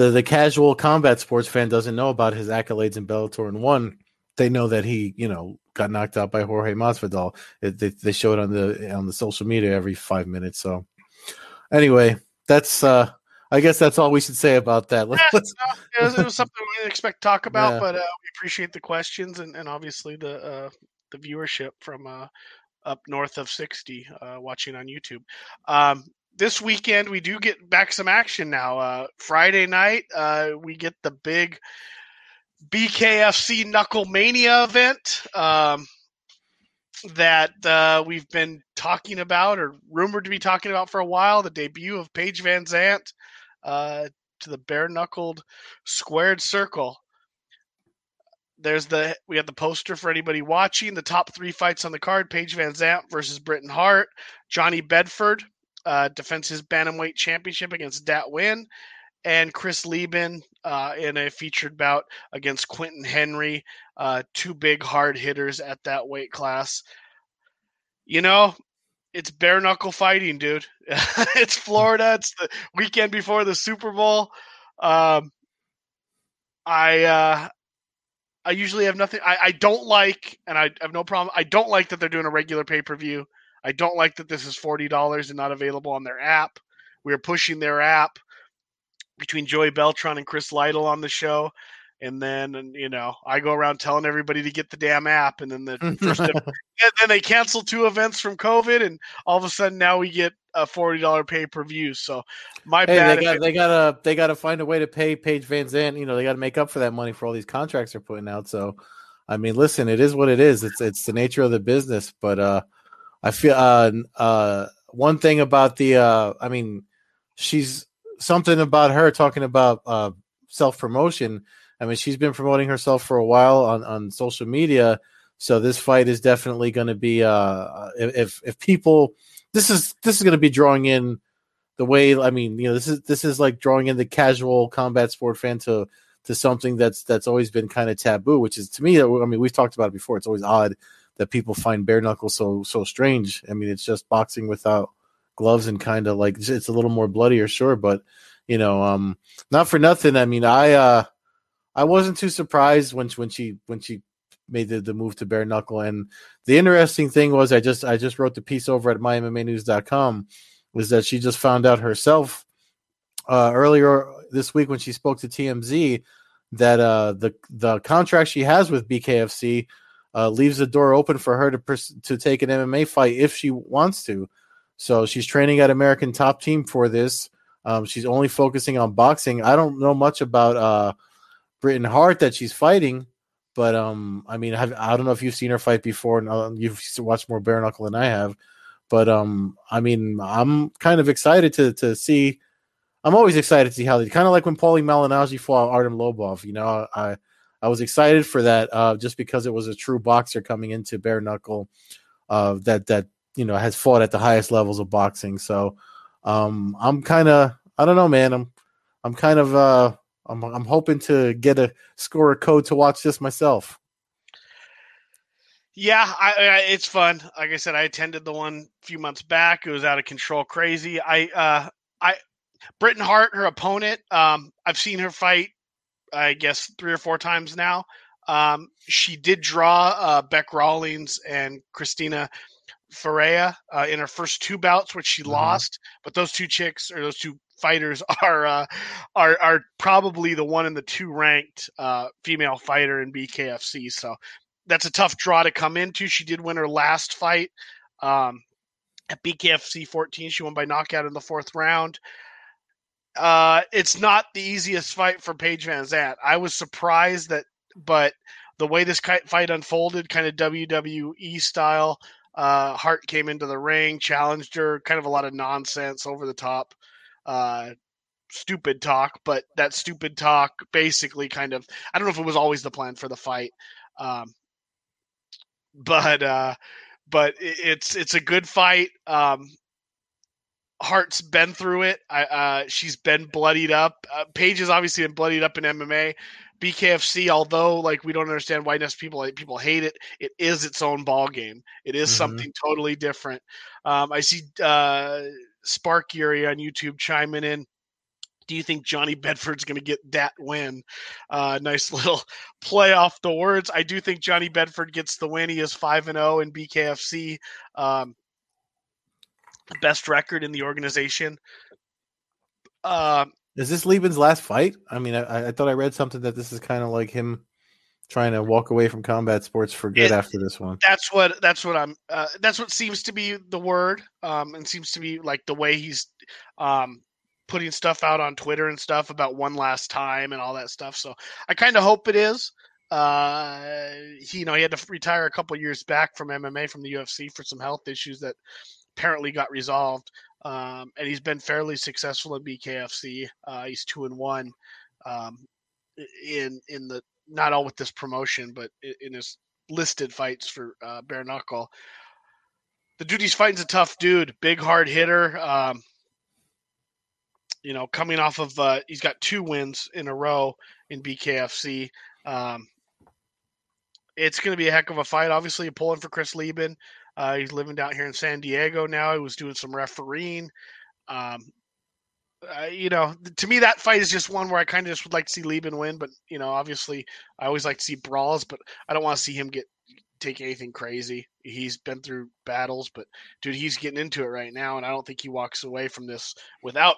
the 0.00 0.08
the 0.08 0.22
casual 0.22 0.74
combat 0.74 1.20
sports 1.20 1.46
fan 1.46 1.68
doesn't 1.68 1.94
know 1.94 2.08
about 2.08 2.32
his 2.32 2.48
accolades 2.48 2.96
in 2.96 3.06
Bellator 3.06 3.48
and 3.48 3.60
one. 3.60 3.98
They 4.38 4.48
know 4.48 4.66
that 4.68 4.86
he, 4.86 5.12
you 5.18 5.28
know, 5.28 5.58
got 5.74 5.90
knocked 5.90 6.16
out 6.16 6.32
by 6.32 6.42
Jorge 6.42 6.72
Masvidal. 6.72 7.36
It, 7.60 7.78
they, 7.78 7.90
they 7.90 8.12
show 8.12 8.32
it 8.32 8.38
on 8.38 8.50
the 8.50 8.94
on 8.94 9.04
the 9.04 9.12
social 9.12 9.46
media 9.46 9.76
every 9.76 9.92
five 9.92 10.26
minutes. 10.26 10.58
So, 10.58 10.86
anyway, 11.70 12.16
that's 12.48 12.82
uh 12.82 13.10
I 13.50 13.60
guess 13.60 13.78
that's 13.78 13.98
all 13.98 14.10
we 14.10 14.22
should 14.22 14.36
say 14.36 14.56
about 14.56 14.88
that. 14.88 15.06
Yeah, 15.06 15.16
no, 15.34 15.38
it, 15.38 16.02
was, 16.02 16.18
it, 16.18 16.24
was, 16.24 16.34
something 16.34 16.54
we 16.70 16.76
didn't 16.78 16.92
expect 16.92 17.20
to 17.20 17.28
talk 17.28 17.44
about, 17.44 17.74
yeah. 17.74 17.80
but 17.80 17.94
uh, 17.96 17.98
we 17.98 18.28
appreciate 18.36 18.72
the 18.72 18.80
questions 18.80 19.40
and, 19.40 19.54
and 19.54 19.68
obviously 19.68 20.16
the 20.16 20.42
uh, 20.42 20.70
the 21.12 21.18
viewership 21.18 21.72
from 21.80 22.06
uh, 22.06 22.26
up 22.84 23.02
north 23.06 23.36
of 23.36 23.50
60 23.50 24.06
uh, 24.22 24.36
watching 24.38 24.76
on 24.76 24.86
YouTube. 24.86 25.22
Um, 25.68 26.04
this 26.40 26.60
weekend 26.60 27.10
we 27.10 27.20
do 27.20 27.38
get 27.38 27.68
back 27.68 27.92
some 27.92 28.08
action 28.08 28.48
now. 28.48 28.78
Uh, 28.78 29.06
Friday 29.18 29.66
night 29.66 30.04
uh, 30.16 30.52
we 30.58 30.74
get 30.74 30.94
the 31.02 31.10
big 31.10 31.60
BKFC 32.70 33.66
Knuckle 33.66 34.06
Mania 34.06 34.64
event 34.64 35.22
um, 35.34 35.86
that 37.14 37.50
uh, 37.66 38.02
we've 38.06 38.28
been 38.30 38.62
talking 38.74 39.18
about 39.18 39.58
or 39.58 39.74
rumored 39.90 40.24
to 40.24 40.30
be 40.30 40.38
talking 40.38 40.72
about 40.72 40.88
for 40.88 40.98
a 40.98 41.04
while. 41.04 41.42
The 41.42 41.50
debut 41.50 41.98
of 41.98 42.12
Paige 42.14 42.42
VanZant 42.42 43.12
uh, 43.62 44.08
to 44.40 44.50
the 44.50 44.58
bare 44.58 44.88
knuckled 44.88 45.42
squared 45.84 46.40
circle. 46.40 46.96
There's 48.58 48.86
the 48.86 49.14
we 49.28 49.36
have 49.36 49.46
the 49.46 49.52
poster 49.52 49.94
for 49.94 50.10
anybody 50.10 50.40
watching. 50.40 50.94
The 50.94 51.02
top 51.02 51.34
three 51.34 51.52
fights 51.52 51.84
on 51.84 51.92
the 51.92 51.98
card: 51.98 52.30
Paige 52.30 52.56
VanZant 52.56 53.10
versus 53.10 53.38
Britain 53.38 53.68
Hart, 53.68 54.08
Johnny 54.48 54.80
Bedford 54.80 55.44
uh, 55.86 56.08
defends 56.08 56.48
his 56.48 56.62
bantamweight 56.62 57.14
championship 57.14 57.72
against 57.72 58.04
Dat 58.04 58.26
Nguyen, 58.26 58.64
and 59.24 59.52
Chris 59.52 59.84
Leben 59.84 60.42
uh, 60.64 60.94
in 60.98 61.16
a 61.16 61.30
featured 61.30 61.76
bout 61.76 62.04
against 62.32 62.68
Quentin 62.68 63.04
Henry. 63.04 63.64
Uh, 63.96 64.22
two 64.34 64.54
big 64.54 64.82
hard 64.82 65.18
hitters 65.18 65.60
at 65.60 65.82
that 65.84 66.08
weight 66.08 66.30
class. 66.30 66.82
You 68.06 68.22
know, 68.22 68.54
it's 69.12 69.30
bare 69.30 69.60
knuckle 69.60 69.92
fighting, 69.92 70.38
dude. 70.38 70.66
it's 71.36 71.56
Florida. 71.56 72.14
It's 72.14 72.34
the 72.34 72.48
weekend 72.74 73.12
before 73.12 73.44
the 73.44 73.54
Super 73.54 73.92
Bowl. 73.92 74.30
Um, 74.78 75.30
I 76.66 77.04
uh, 77.04 77.48
I 78.44 78.50
usually 78.52 78.86
have 78.86 78.96
nothing. 78.96 79.20
I, 79.24 79.36
I 79.42 79.52
don't 79.52 79.84
like, 79.84 80.38
and 80.46 80.56
I 80.56 80.70
have 80.80 80.92
no 80.92 81.04
problem. 81.04 81.32
I 81.36 81.42
don't 81.44 81.68
like 81.68 81.88
that 81.88 82.00
they're 82.00 82.08
doing 82.08 82.26
a 82.26 82.30
regular 82.30 82.64
pay 82.64 82.82
per 82.82 82.96
view. 82.96 83.26
I 83.64 83.72
don't 83.72 83.96
like 83.96 84.16
that 84.16 84.28
this 84.28 84.46
is 84.46 84.56
forty 84.56 84.88
dollars 84.88 85.30
and 85.30 85.36
not 85.36 85.52
available 85.52 85.92
on 85.92 86.04
their 86.04 86.20
app. 86.20 86.58
We 87.04 87.12
are 87.12 87.18
pushing 87.18 87.58
their 87.58 87.80
app 87.80 88.18
between 89.18 89.46
Joey 89.46 89.70
Beltran 89.70 90.18
and 90.18 90.26
Chris 90.26 90.52
Lytle 90.52 90.86
on 90.86 91.00
the 91.00 91.08
show. 91.08 91.52
And 92.02 92.20
then, 92.20 92.72
you 92.74 92.88
know, 92.88 93.14
I 93.26 93.40
go 93.40 93.52
around 93.52 93.78
telling 93.78 94.06
everybody 94.06 94.42
to 94.42 94.50
get 94.50 94.70
the 94.70 94.76
damn 94.78 95.06
app. 95.06 95.42
And 95.42 95.52
then 95.52 95.66
the 95.66 95.76
first, 96.00 96.20
and 96.20 96.32
then 96.98 97.08
they 97.08 97.20
cancel 97.20 97.60
two 97.60 97.86
events 97.86 98.20
from 98.20 98.38
COVID. 98.38 98.84
And 98.84 98.98
all 99.26 99.36
of 99.36 99.44
a 99.44 99.50
sudden 99.50 99.76
now 99.76 99.98
we 99.98 100.08
get 100.08 100.32
a 100.54 100.66
$40 100.66 101.26
pay 101.28 101.46
per 101.46 101.62
view. 101.62 101.92
So 101.92 102.22
my 102.64 102.80
hey, 102.80 102.96
bad. 102.96 103.18
They 103.18 103.22
got, 103.22 103.40
they 103.40 103.52
gotta, 103.52 103.98
they 104.02 104.14
gotta 104.14 104.34
find 104.34 104.62
a 104.62 104.66
way 104.66 104.78
to 104.78 104.86
pay 104.86 105.14
Paige 105.14 105.46
VanZant. 105.46 105.98
You 105.98 106.06
know, 106.06 106.16
they 106.16 106.24
got 106.24 106.32
to 106.32 106.38
make 106.38 106.56
up 106.56 106.70
for 106.70 106.78
that 106.78 106.94
money 106.94 107.12
for 107.12 107.26
all 107.26 107.34
these 107.34 107.44
contracts 107.44 107.92
they're 107.92 108.00
putting 108.00 108.28
out. 108.28 108.48
So, 108.48 108.76
I 109.28 109.36
mean, 109.36 109.54
listen, 109.54 109.88
it 109.88 110.00
is 110.00 110.14
what 110.14 110.30
it 110.30 110.40
is. 110.40 110.64
It's, 110.64 110.80
it's 110.80 111.04
the 111.04 111.12
nature 111.12 111.42
of 111.42 111.50
the 111.50 111.60
business. 111.60 112.14
But, 112.22 112.38
uh, 112.38 112.62
I 113.22 113.30
feel, 113.30 113.54
uh, 113.54 113.92
uh, 114.16 114.66
one 114.88 115.18
thing 115.18 115.40
about 115.40 115.76
the, 115.76 115.96
uh, 115.96 116.34
I 116.40 116.48
mean, 116.48 116.84
she's 117.34 117.86
something 118.18 118.58
about 118.58 118.90
her 118.92 119.10
talking 119.10 119.42
about, 119.42 119.82
uh, 119.86 120.12
self 120.48 120.78
promotion 120.78 121.44
I 121.80 121.86
mean, 121.86 121.96
she's 121.96 122.18
been 122.18 122.34
promoting 122.34 122.68
herself 122.68 123.02
for 123.02 123.16
a 123.16 123.24
while 123.24 123.64
on, 123.64 123.82
on 123.82 124.10
social 124.10 124.46
media. 124.46 125.00
So 125.38 125.58
this 125.58 125.78
fight 125.78 126.08
is 126.08 126.20
definitely 126.20 126.70
going 126.70 126.88
to 126.88 126.94
be 126.94 127.24
uh 127.24 127.88
if 127.98 128.42
if 128.44 128.58
people 128.58 129.14
this 129.54 129.70
is 129.70 129.94
this 130.02 130.16
is 130.16 130.22
going 130.22 130.32
to 130.32 130.38
be 130.38 130.50
drawing 130.50 130.84
in 130.84 131.18
the 131.78 131.86
way 131.86 132.14
I 132.14 132.30
mean 132.30 132.58
you 132.58 132.68
know 132.68 132.74
this 132.74 132.86
is 132.86 133.00
this 133.02 133.24
is 133.24 133.40
like 133.40 133.58
drawing 133.58 133.86
in 133.86 133.96
the 133.96 134.04
casual 134.04 134.68
combat 134.68 135.12
sport 135.12 135.38
fan 135.38 135.58
to 135.60 135.88
to 136.24 136.34
something 136.34 136.76
that's 136.76 137.04
that's 137.04 137.26
always 137.26 137.50
been 137.50 137.68
kind 137.68 137.88
of 137.88 137.96
taboo, 137.96 138.38
which 138.38 138.58
is 138.58 138.68
to 138.70 138.82
me 138.82 139.00
I 139.00 139.06
mean 139.06 139.40
we've 139.40 139.50
talked 139.50 139.76
about 139.76 139.88
it 139.88 139.94
before. 139.94 140.18
It's 140.18 140.26
always 140.26 140.42
odd 140.42 140.74
that 141.20 141.28
people 141.30 141.52
find 141.52 141.84
bare 141.84 142.00
knuckle 142.00 142.30
so 142.30 142.62
so 142.62 142.82
strange. 142.82 143.44
I 143.48 143.52
mean 143.52 143.68
it's 143.68 143.84
just 143.84 144.08
boxing 144.08 144.48
without 144.48 144.88
gloves 145.36 145.66
and 145.66 145.78
kind 145.78 146.06
of 146.06 146.16
like 146.16 146.38
it's 146.38 146.68
a 146.68 146.72
little 146.72 146.90
more 146.90 147.08
bloodier, 147.08 147.46
sure, 147.46 147.76
but 147.76 148.02
you 148.48 148.56
know 148.56 148.82
um 148.82 149.18
not 149.50 149.68
for 149.68 149.78
nothing. 149.78 150.16
I 150.16 150.24
mean 150.24 150.46
I 150.46 150.72
uh 150.72 151.04
I 151.74 151.84
wasn't 151.84 152.16
too 152.16 152.30
surprised 152.30 152.94
when 152.94 153.10
when 153.10 153.28
she 153.28 153.58
when 153.66 153.80
she 153.80 154.00
made 154.48 154.70
the, 154.70 154.80
the 154.80 154.94
move 154.94 155.14
to 155.16 155.26
bare 155.26 155.44
knuckle. 155.44 155.80
And 155.80 156.06
the 156.46 156.56
interesting 156.56 157.10
thing 157.10 157.32
was 157.32 157.52
I 157.52 157.60
just 157.60 157.84
I 157.84 157.98
just 157.98 158.18
wrote 158.18 158.34
the 158.34 158.40
piece 158.40 158.66
over 158.66 158.90
at 158.90 158.96
mymmanews.com 158.96 160.26
was 160.72 160.88
that 160.88 161.04
she 161.04 161.18
just 161.18 161.36
found 161.36 161.66
out 161.66 161.80
herself 161.80 162.46
uh, 163.28 163.50
earlier 163.52 164.10
this 164.30 164.54
week 164.54 164.70
when 164.70 164.78
she 164.78 164.92
spoke 164.92 165.18
to 165.18 165.28
TMZ 165.28 166.02
that 166.52 166.80
uh, 166.80 167.12
the 167.12 167.34
the 167.50 167.78
contract 167.80 168.30
she 168.30 168.42
has 168.42 168.70
with 168.70 168.88
BKFC 168.88 169.66
uh, 170.14 170.28
leaves 170.28 170.58
the 170.58 170.66
door 170.66 170.94
open 170.94 171.18
for 171.18 171.36
her 171.36 171.50
to 171.50 171.58
pers- 171.58 171.94
to 172.02 172.16
take 172.16 172.42
an 172.42 172.50
MMA 172.50 172.86
fight 172.86 173.16
if 173.16 173.34
she 173.34 173.50
wants 173.50 174.04
to. 174.04 174.28
So 174.76 175.06
she's 175.06 175.26
training 175.26 175.60
at 175.60 175.70
American 175.70 176.12
Top 176.12 176.40
Team 176.40 176.64
for 176.64 176.88
this. 176.88 177.28
Um, 177.64 177.84
she's 177.84 178.06
only 178.06 178.28
focusing 178.28 178.78
on 178.78 178.92
boxing. 178.92 179.42
I 179.42 179.54
don't 179.56 179.78
know 179.78 179.94
much 179.94 180.20
about 180.20 180.56
uh, 180.56 180.92
Hart 181.62 182.20
that 182.20 182.34
she's 182.34 182.52
fighting, 182.52 183.06
but 183.54 183.74
um, 183.74 184.24
I 184.26 184.38
mean, 184.38 184.54
have, 184.54 184.72
I 184.72 184.96
don't 184.96 185.04
know 185.04 185.12
if 185.12 185.22
you've 185.22 185.34
seen 185.34 185.50
her 185.50 185.58
fight 185.58 185.82
before, 185.82 186.18
and 186.18 186.28
uh, 186.28 186.50
you've 186.54 186.82
watched 186.98 187.28
more 187.28 187.40
bare 187.40 187.60
knuckle 187.60 187.84
than 187.84 187.94
I 187.94 188.06
have, 188.06 188.34
but 188.88 189.08
um, 189.08 189.58
I 189.70 189.80
mean, 189.80 190.18
I'm 190.20 190.70
kind 190.70 191.00
of 191.00 191.08
excited 191.08 191.52
to 191.54 191.74
to 191.74 191.94
see. 191.94 192.40
I'm 193.04 193.14
always 193.14 193.36
excited 193.36 193.70
to 193.70 193.74
see 193.74 193.84
how 193.84 193.98
they 193.98 194.08
kind 194.08 194.26
of 194.26 194.32
like 194.32 194.46
when 194.46 194.56
Paulie 194.56 194.82
Malignaggi 194.82 195.38
fought 195.40 195.70
Artem 195.70 195.96
Lobov. 195.96 196.44
You 196.44 196.54
know, 196.54 196.86
I 196.94 197.16
I 197.62 197.68
was 197.68 197.80
excited 197.80 198.26
for 198.26 198.42
that 198.42 198.68
uh, 198.72 198.96
just 198.96 199.16
because 199.16 199.46
it 199.46 199.52
was 199.52 199.68
a 199.68 199.74
true 199.74 199.98
boxer 199.98 200.40
coming 200.40 200.70
into 200.70 200.98
bare 200.98 201.20
knuckle 201.20 201.68
uh, 202.28 202.54
that 202.62 202.86
that 202.86 203.06
you 203.36 203.44
know 203.44 203.56
has 203.56 203.74
fought 203.74 204.02
at 204.02 204.10
the 204.10 204.18
highest 204.18 204.50
levels 204.50 204.78
of 204.78 204.90
boxing. 204.90 205.38
So 205.38 205.76
um, 206.24 206.76
I'm 206.80 207.02
kind 207.02 207.28
of 207.28 207.52
I 207.78 207.84
don't 207.84 207.96
know, 207.96 208.08
man. 208.08 208.32
I'm 208.32 208.52
I'm 209.04 209.14
kind 209.14 209.38
of 209.38 209.54
uh, 209.54 209.96
I'm 210.26 210.42
I'm 210.44 210.64
hoping 210.64 210.98
to 211.00 211.34
get 211.34 211.58
a 211.58 211.72
score 211.96 212.32
a 212.32 212.36
code 212.36 212.66
to 212.66 212.74
watch 212.74 213.02
this 213.02 213.20
myself. 213.20 213.78
Yeah, 215.74 216.12
I, 216.20 216.34
I, 216.36 216.58
it's 216.68 216.84
fun. 216.84 217.22
Like 217.38 217.52
I 217.52 217.56
said, 217.56 217.74
I 217.74 217.82
attended 217.82 218.24
the 218.24 218.32
one 218.32 218.68
a 218.82 218.86
few 218.86 218.98
months 218.98 219.22
back. 219.22 219.66
It 219.66 219.70
was 219.70 219.84
out 219.84 219.98
of 219.98 220.04
control, 220.04 220.44
crazy. 220.44 221.00
I, 221.00 221.26
uh, 221.34 221.68
I, 222.00 222.16
Britain 222.80 223.02
Hart, 223.02 223.30
her 223.34 223.46
opponent. 223.46 224.00
Um, 224.10 224.52
I've 224.66 224.76
seen 224.76 224.98
her 224.98 225.10
fight, 225.10 225.50
I 226.12 226.34
guess 226.34 226.72
three 226.78 226.92
or 226.92 226.98
four 226.98 227.18
times 227.18 227.56
now. 227.56 227.84
Um, 228.28 228.68
she 228.88 229.16
did 229.16 229.40
draw 229.40 229.94
uh, 229.98 230.22
Bec 230.22 230.52
Rawlings 230.52 231.18
and 231.28 231.60
Christina 231.72 232.28
Ferea 232.92 233.54
uh, 233.72 233.86
in 233.88 233.98
her 233.98 234.06
first 234.06 234.42
two 234.42 234.58
bouts, 234.58 234.94
which 234.94 235.06
she 235.06 235.22
mm-hmm. 235.22 235.32
lost. 235.32 235.78
But 236.04 236.14
those 236.14 236.32
two 236.32 236.46
chicks 236.46 236.90
or 236.90 237.00
those 237.00 237.18
two 237.18 237.38
fighters 237.60 238.02
are 238.22 238.46
uh, 238.46 238.66
are 239.14 239.38
are 239.40 239.60
probably 239.78 240.34
the 240.34 240.44
one 240.44 240.66
and 240.66 240.76
the 240.76 240.82
two 240.82 241.12
ranked 241.12 241.70
uh, 241.78 242.08
female 242.24 242.56
fighter 242.56 243.02
in 243.02 243.12
BKFC. 243.12 243.90
So 243.92 244.14
that's 244.66 244.86
a 244.86 244.92
tough 244.92 245.16
draw 245.16 245.42
to 245.42 245.50
come 245.50 245.76
into. 245.76 246.06
She 246.06 246.24
did 246.24 246.40
win 246.40 246.56
her 246.56 246.68
last 246.68 247.14
fight 247.14 247.50
um, 248.02 248.42
at 249.08 249.22
BKFC 249.22 249.86
14. 249.86 250.30
She 250.30 250.42
won 250.42 250.54
by 250.54 250.64
knockout 250.64 251.06
in 251.06 251.12
the 251.12 251.20
fourth 251.20 251.54
round. 251.54 251.98
Uh, 253.16 253.62
it's 253.72 254.00
not 254.00 254.26
the 254.34 254.42
easiest 254.42 254.94
fight 254.94 255.20
for 255.20 255.34
Paige 255.34 255.66
VanZant. 255.66 256.14
I 256.24 256.36
was 256.36 256.54
surprised 256.54 257.30
that, 257.30 257.44
but 257.76 258.14
the 258.58 258.66
way 258.66 258.84
this 258.84 259.00
fight 259.00 259.50
unfolded, 259.50 260.08
kind 260.08 260.26
of 260.26 260.36
WWE 260.36 261.40
style. 261.40 261.98
Uh, 262.34 262.76
Hart 262.76 263.06
came 263.06 263.28
into 263.28 263.46
the 263.46 263.58
ring, 263.58 263.98
challenged 263.98 264.54
her, 264.54 264.80
kind 264.80 264.98
of 264.98 265.04
a 265.06 265.10
lot 265.10 265.24
of 265.24 265.34
nonsense, 265.34 266.06
over 266.06 266.26
the 266.26 266.34
top 266.34 266.74
uh, 267.26 267.70
stupid 268.30 268.80
talk, 268.80 269.20
but 269.24 269.44
that 269.56 269.74
stupid 269.74 270.16
talk 270.16 270.52
basically 270.72 271.28
kind 271.28 271.52
of 271.52 271.66
I 271.92 271.98
don't 271.98 272.06
know 272.06 272.12
if 272.12 272.18
it 272.18 272.24
was 272.24 272.36
always 272.36 272.62
the 272.62 272.70
plan 272.70 272.94
for 272.94 273.08
the 273.08 273.16
fight. 273.16 273.52
Um, 273.98 274.32
but 275.74 276.22
uh, 276.22 276.54
but 277.08 277.34
it's 277.40 277.96
it's 277.96 278.14
a 278.14 278.20
good 278.20 278.48
fight. 278.48 278.90
Um, 279.06 279.50
Hart's 280.82 281.20
been 281.20 281.52
through 281.52 281.82
it. 281.82 282.00
I, 282.08 282.24
uh, 282.24 282.64
she's 282.68 282.96
been 282.96 283.26
bloodied 283.26 283.70
up. 283.70 284.06
Uh, 284.14 284.24
Paige 284.34 284.60
has 284.60 284.70
obviously 284.70 285.04
been 285.04 285.14
bloodied 285.14 285.42
up 285.42 285.58
in 285.58 285.64
MMA. 285.64 286.14
BKFC, 286.60 287.28
although 287.28 287.80
like 287.80 288.04
we 288.04 288.12
don't 288.12 288.28
understand 288.28 288.64
why 288.64 288.78
people 288.78 289.18
like 289.18 289.34
people 289.34 289.56
hate 289.56 289.82
it, 289.82 289.96
it 290.20 290.32
is 290.38 290.64
its 290.64 290.82
own 290.82 291.04
ball 291.04 291.26
game. 291.26 291.62
It 291.84 291.94
is 291.94 292.10
mm-hmm. 292.10 292.16
something 292.18 292.52
totally 292.62 292.96
different. 292.96 293.42
Um, 293.84 294.12
I 294.12 294.20
see 294.20 294.42
uh, 294.62 295.22
Spark 295.64 296.14
Yuri 296.14 296.46
on 296.46 296.56
YouTube 296.56 296.98
chiming 296.98 297.44
in. 297.44 297.66
Do 298.46 298.56
you 298.56 298.62
think 298.62 298.84
Johnny 298.84 299.14
Bedford's 299.14 299.64
going 299.64 299.78
to 299.78 299.84
get 299.84 300.00
that 300.12 300.32
win? 300.38 300.82
Uh, 301.30 301.58
nice 301.62 301.92
little 301.94 302.22
play 302.60 302.92
off 302.92 303.22
the 303.22 303.32
words. 303.32 303.70
I 303.72 303.82
do 303.82 304.00
think 304.00 304.20
Johnny 304.20 304.48
Bedford 304.48 304.92
gets 304.92 305.16
the 305.16 305.28
win. 305.28 305.48
He 305.48 305.60
is 305.60 305.72
five 305.72 306.08
and 306.08 306.16
zero 306.16 306.36
oh 306.36 306.40
in 306.40 306.52
BKFC, 306.52 307.38
um, 307.76 308.14
best 309.80 310.08
record 310.08 310.44
in 310.44 310.52
the 310.52 310.62
organization. 310.62 311.38
Uh, 312.84 313.26
is 313.56 313.68
this 313.68 313.84
Leben's 313.84 314.18
last 314.18 314.42
fight? 314.42 314.76
I 314.90 314.98
mean, 314.98 315.14
I, 315.14 315.48
I 315.48 315.52
thought 315.52 315.68
I 315.68 315.72
read 315.72 315.94
something 315.94 316.20
that 316.22 316.36
this 316.36 316.52
is 316.52 316.60
kind 316.60 316.82
of 316.82 316.90
like 316.90 317.10
him 317.10 317.44
trying 318.10 318.32
to 318.32 318.42
walk 318.42 318.70
away 318.70 318.88
from 318.88 319.02
combat 319.02 319.44
sports 319.44 319.72
for 319.72 319.90
good 319.90 320.06
it, 320.06 320.10
after 320.10 320.38
this 320.38 320.60
one. 320.60 320.78
That's 320.86 321.12
what 321.12 321.40
that's 321.40 321.64
what 321.64 321.76
I'm 321.76 321.94
uh, 322.08 322.26
that's 322.40 322.58
what 322.58 322.70
seems 322.70 323.02
to 323.04 323.12
be 323.12 323.36
the 323.48 323.58
word 323.58 324.02
um 324.22 324.54
and 324.54 324.66
seems 324.66 324.90
to 324.92 325.00
be 325.00 325.18
like 325.20 325.40
the 325.46 325.54
way 325.54 325.76
he's 325.76 326.08
um 326.58 327.00
putting 327.48 327.70
stuff 327.70 328.04
out 328.04 328.20
on 328.20 328.36
Twitter 328.36 328.68
and 328.68 328.78
stuff 328.78 329.10
about 329.10 329.36
one 329.36 329.54
last 329.54 329.90
time 329.90 330.32
and 330.32 330.40
all 330.42 330.54
that 330.54 330.70
stuff. 330.70 330.96
So 330.96 331.14
I 331.48 331.54
kind 331.54 331.76
of 331.76 331.84
hope 331.84 332.08
it 332.08 332.16
is. 332.16 332.52
Uh 332.90 333.60
he, 334.20 334.40
you 334.40 334.44
know, 334.44 334.54
he 334.54 334.62
had 334.62 334.76
to 334.76 334.86
retire 334.88 335.26
a 335.26 335.30
couple 335.30 335.56
years 335.56 335.84
back 335.84 336.16
from 336.16 336.28
MMA 336.28 336.68
from 336.68 336.82
the 336.82 336.92
UFC 336.92 337.32
for 337.32 337.44
some 337.44 337.60
health 337.60 337.86
issues 337.86 338.18
that 338.20 338.34
apparently 339.00 339.32
got 339.32 339.50
resolved. 339.50 340.10
Um 340.44 340.90
and 340.98 341.06
he's 341.06 341.20
been 341.20 341.38
fairly 341.38 341.76
successful 341.76 342.36
in 342.36 342.44
BKFC. 342.44 343.26
Uh 343.46 343.64
he's 343.64 343.84
2 343.84 344.06
and 344.06 344.16
1 344.16 344.52
um 345.06 345.38
in 346.26 346.60
in 346.68 346.88
the 346.88 347.02
not 347.28 347.52
all 347.52 347.64
with 347.64 347.76
this 347.76 347.92
promotion, 347.92 348.52
but 348.52 348.70
in 349.00 349.14
his 349.14 349.38
listed 349.70 350.12
fights 350.12 350.48
for 350.48 350.74
uh, 350.82 351.00
bare 351.02 351.24
knuckle. 351.24 351.70
The 352.98 353.04
dude 353.04 353.20
he's 353.20 353.34
fighting's 353.34 353.60
a 353.60 353.66
tough 353.66 353.96
dude, 353.98 354.34
big 354.42 354.60
hard 354.60 354.88
hitter. 354.88 355.38
Um, 355.38 355.82
you 357.62 357.72
know, 357.72 357.86
coming 357.86 358.18
off 358.18 358.38
of 358.38 358.58
uh, 358.58 358.80
he's 358.88 359.00
got 359.00 359.20
two 359.20 359.42
wins 359.42 359.88
in 359.94 360.08
a 360.08 360.14
row 360.14 360.54
in 360.90 361.02
BKFC. 361.02 361.88
Um, 362.26 362.66
it's 364.16 364.40
going 364.40 364.52
to 364.52 364.58
be 364.58 364.68
a 364.68 364.72
heck 364.72 364.90
of 364.90 364.98
a 364.98 365.04
fight. 365.04 365.30
Obviously, 365.30 365.70
pulling 365.70 366.00
for 366.00 366.08
Chris 366.08 366.34
Leben. 366.34 366.76
Uh, 367.20 367.36
he's 367.36 367.52
living 367.52 367.74
down 367.74 367.94
here 367.94 368.06
in 368.06 368.14
San 368.14 368.40
Diego 368.40 368.86
now. 368.86 369.12
He 369.12 369.20
was 369.20 369.36
doing 369.36 369.52
some 369.52 369.76
refereeing. 369.76 370.50
Um, 371.06 371.52
uh, 372.48 372.64
you 372.64 372.88
know, 372.88 373.14
to 373.36 373.46
me, 373.46 373.58
that 373.58 373.78
fight 373.78 374.00
is 374.00 374.10
just 374.10 374.30
one 374.30 374.48
where 374.48 374.58
I 374.58 374.64
kind 374.64 374.86
of 374.86 374.90
just 374.90 375.04
would 375.04 375.12
like 375.12 375.26
to 375.26 375.32
see 375.32 375.42
Leben 375.42 375.76
win. 375.76 375.98
But 375.98 376.08
you 376.30 376.38
know, 376.38 376.48
obviously, 376.48 377.04
I 377.38 377.44
always 377.44 377.66
like 377.66 377.76
to 377.76 377.84
see 377.84 377.96
brawls, 377.96 378.44
but 378.44 378.58
I 378.88 378.94
don't 378.94 379.02
want 379.02 379.18
to 379.18 379.22
see 379.22 379.34
him 379.34 379.48
get 379.48 379.66
take 380.18 380.40
anything 380.40 380.72
crazy. 380.72 381.28
He's 381.44 381.76
been 381.76 382.00
through 382.00 382.30
battles, 382.46 382.90
but 382.94 383.04
dude, 383.42 383.54
he's 383.54 383.76
getting 383.76 384.00
into 384.00 384.22
it 384.22 384.28
right 384.28 384.54
now, 384.54 384.78
and 384.78 384.86
I 384.86 384.88
don't 384.88 385.06
think 385.06 385.20
he 385.20 385.28
walks 385.28 385.64
away 385.64 385.88
from 385.88 386.06
this 386.06 386.34
without 386.62 386.96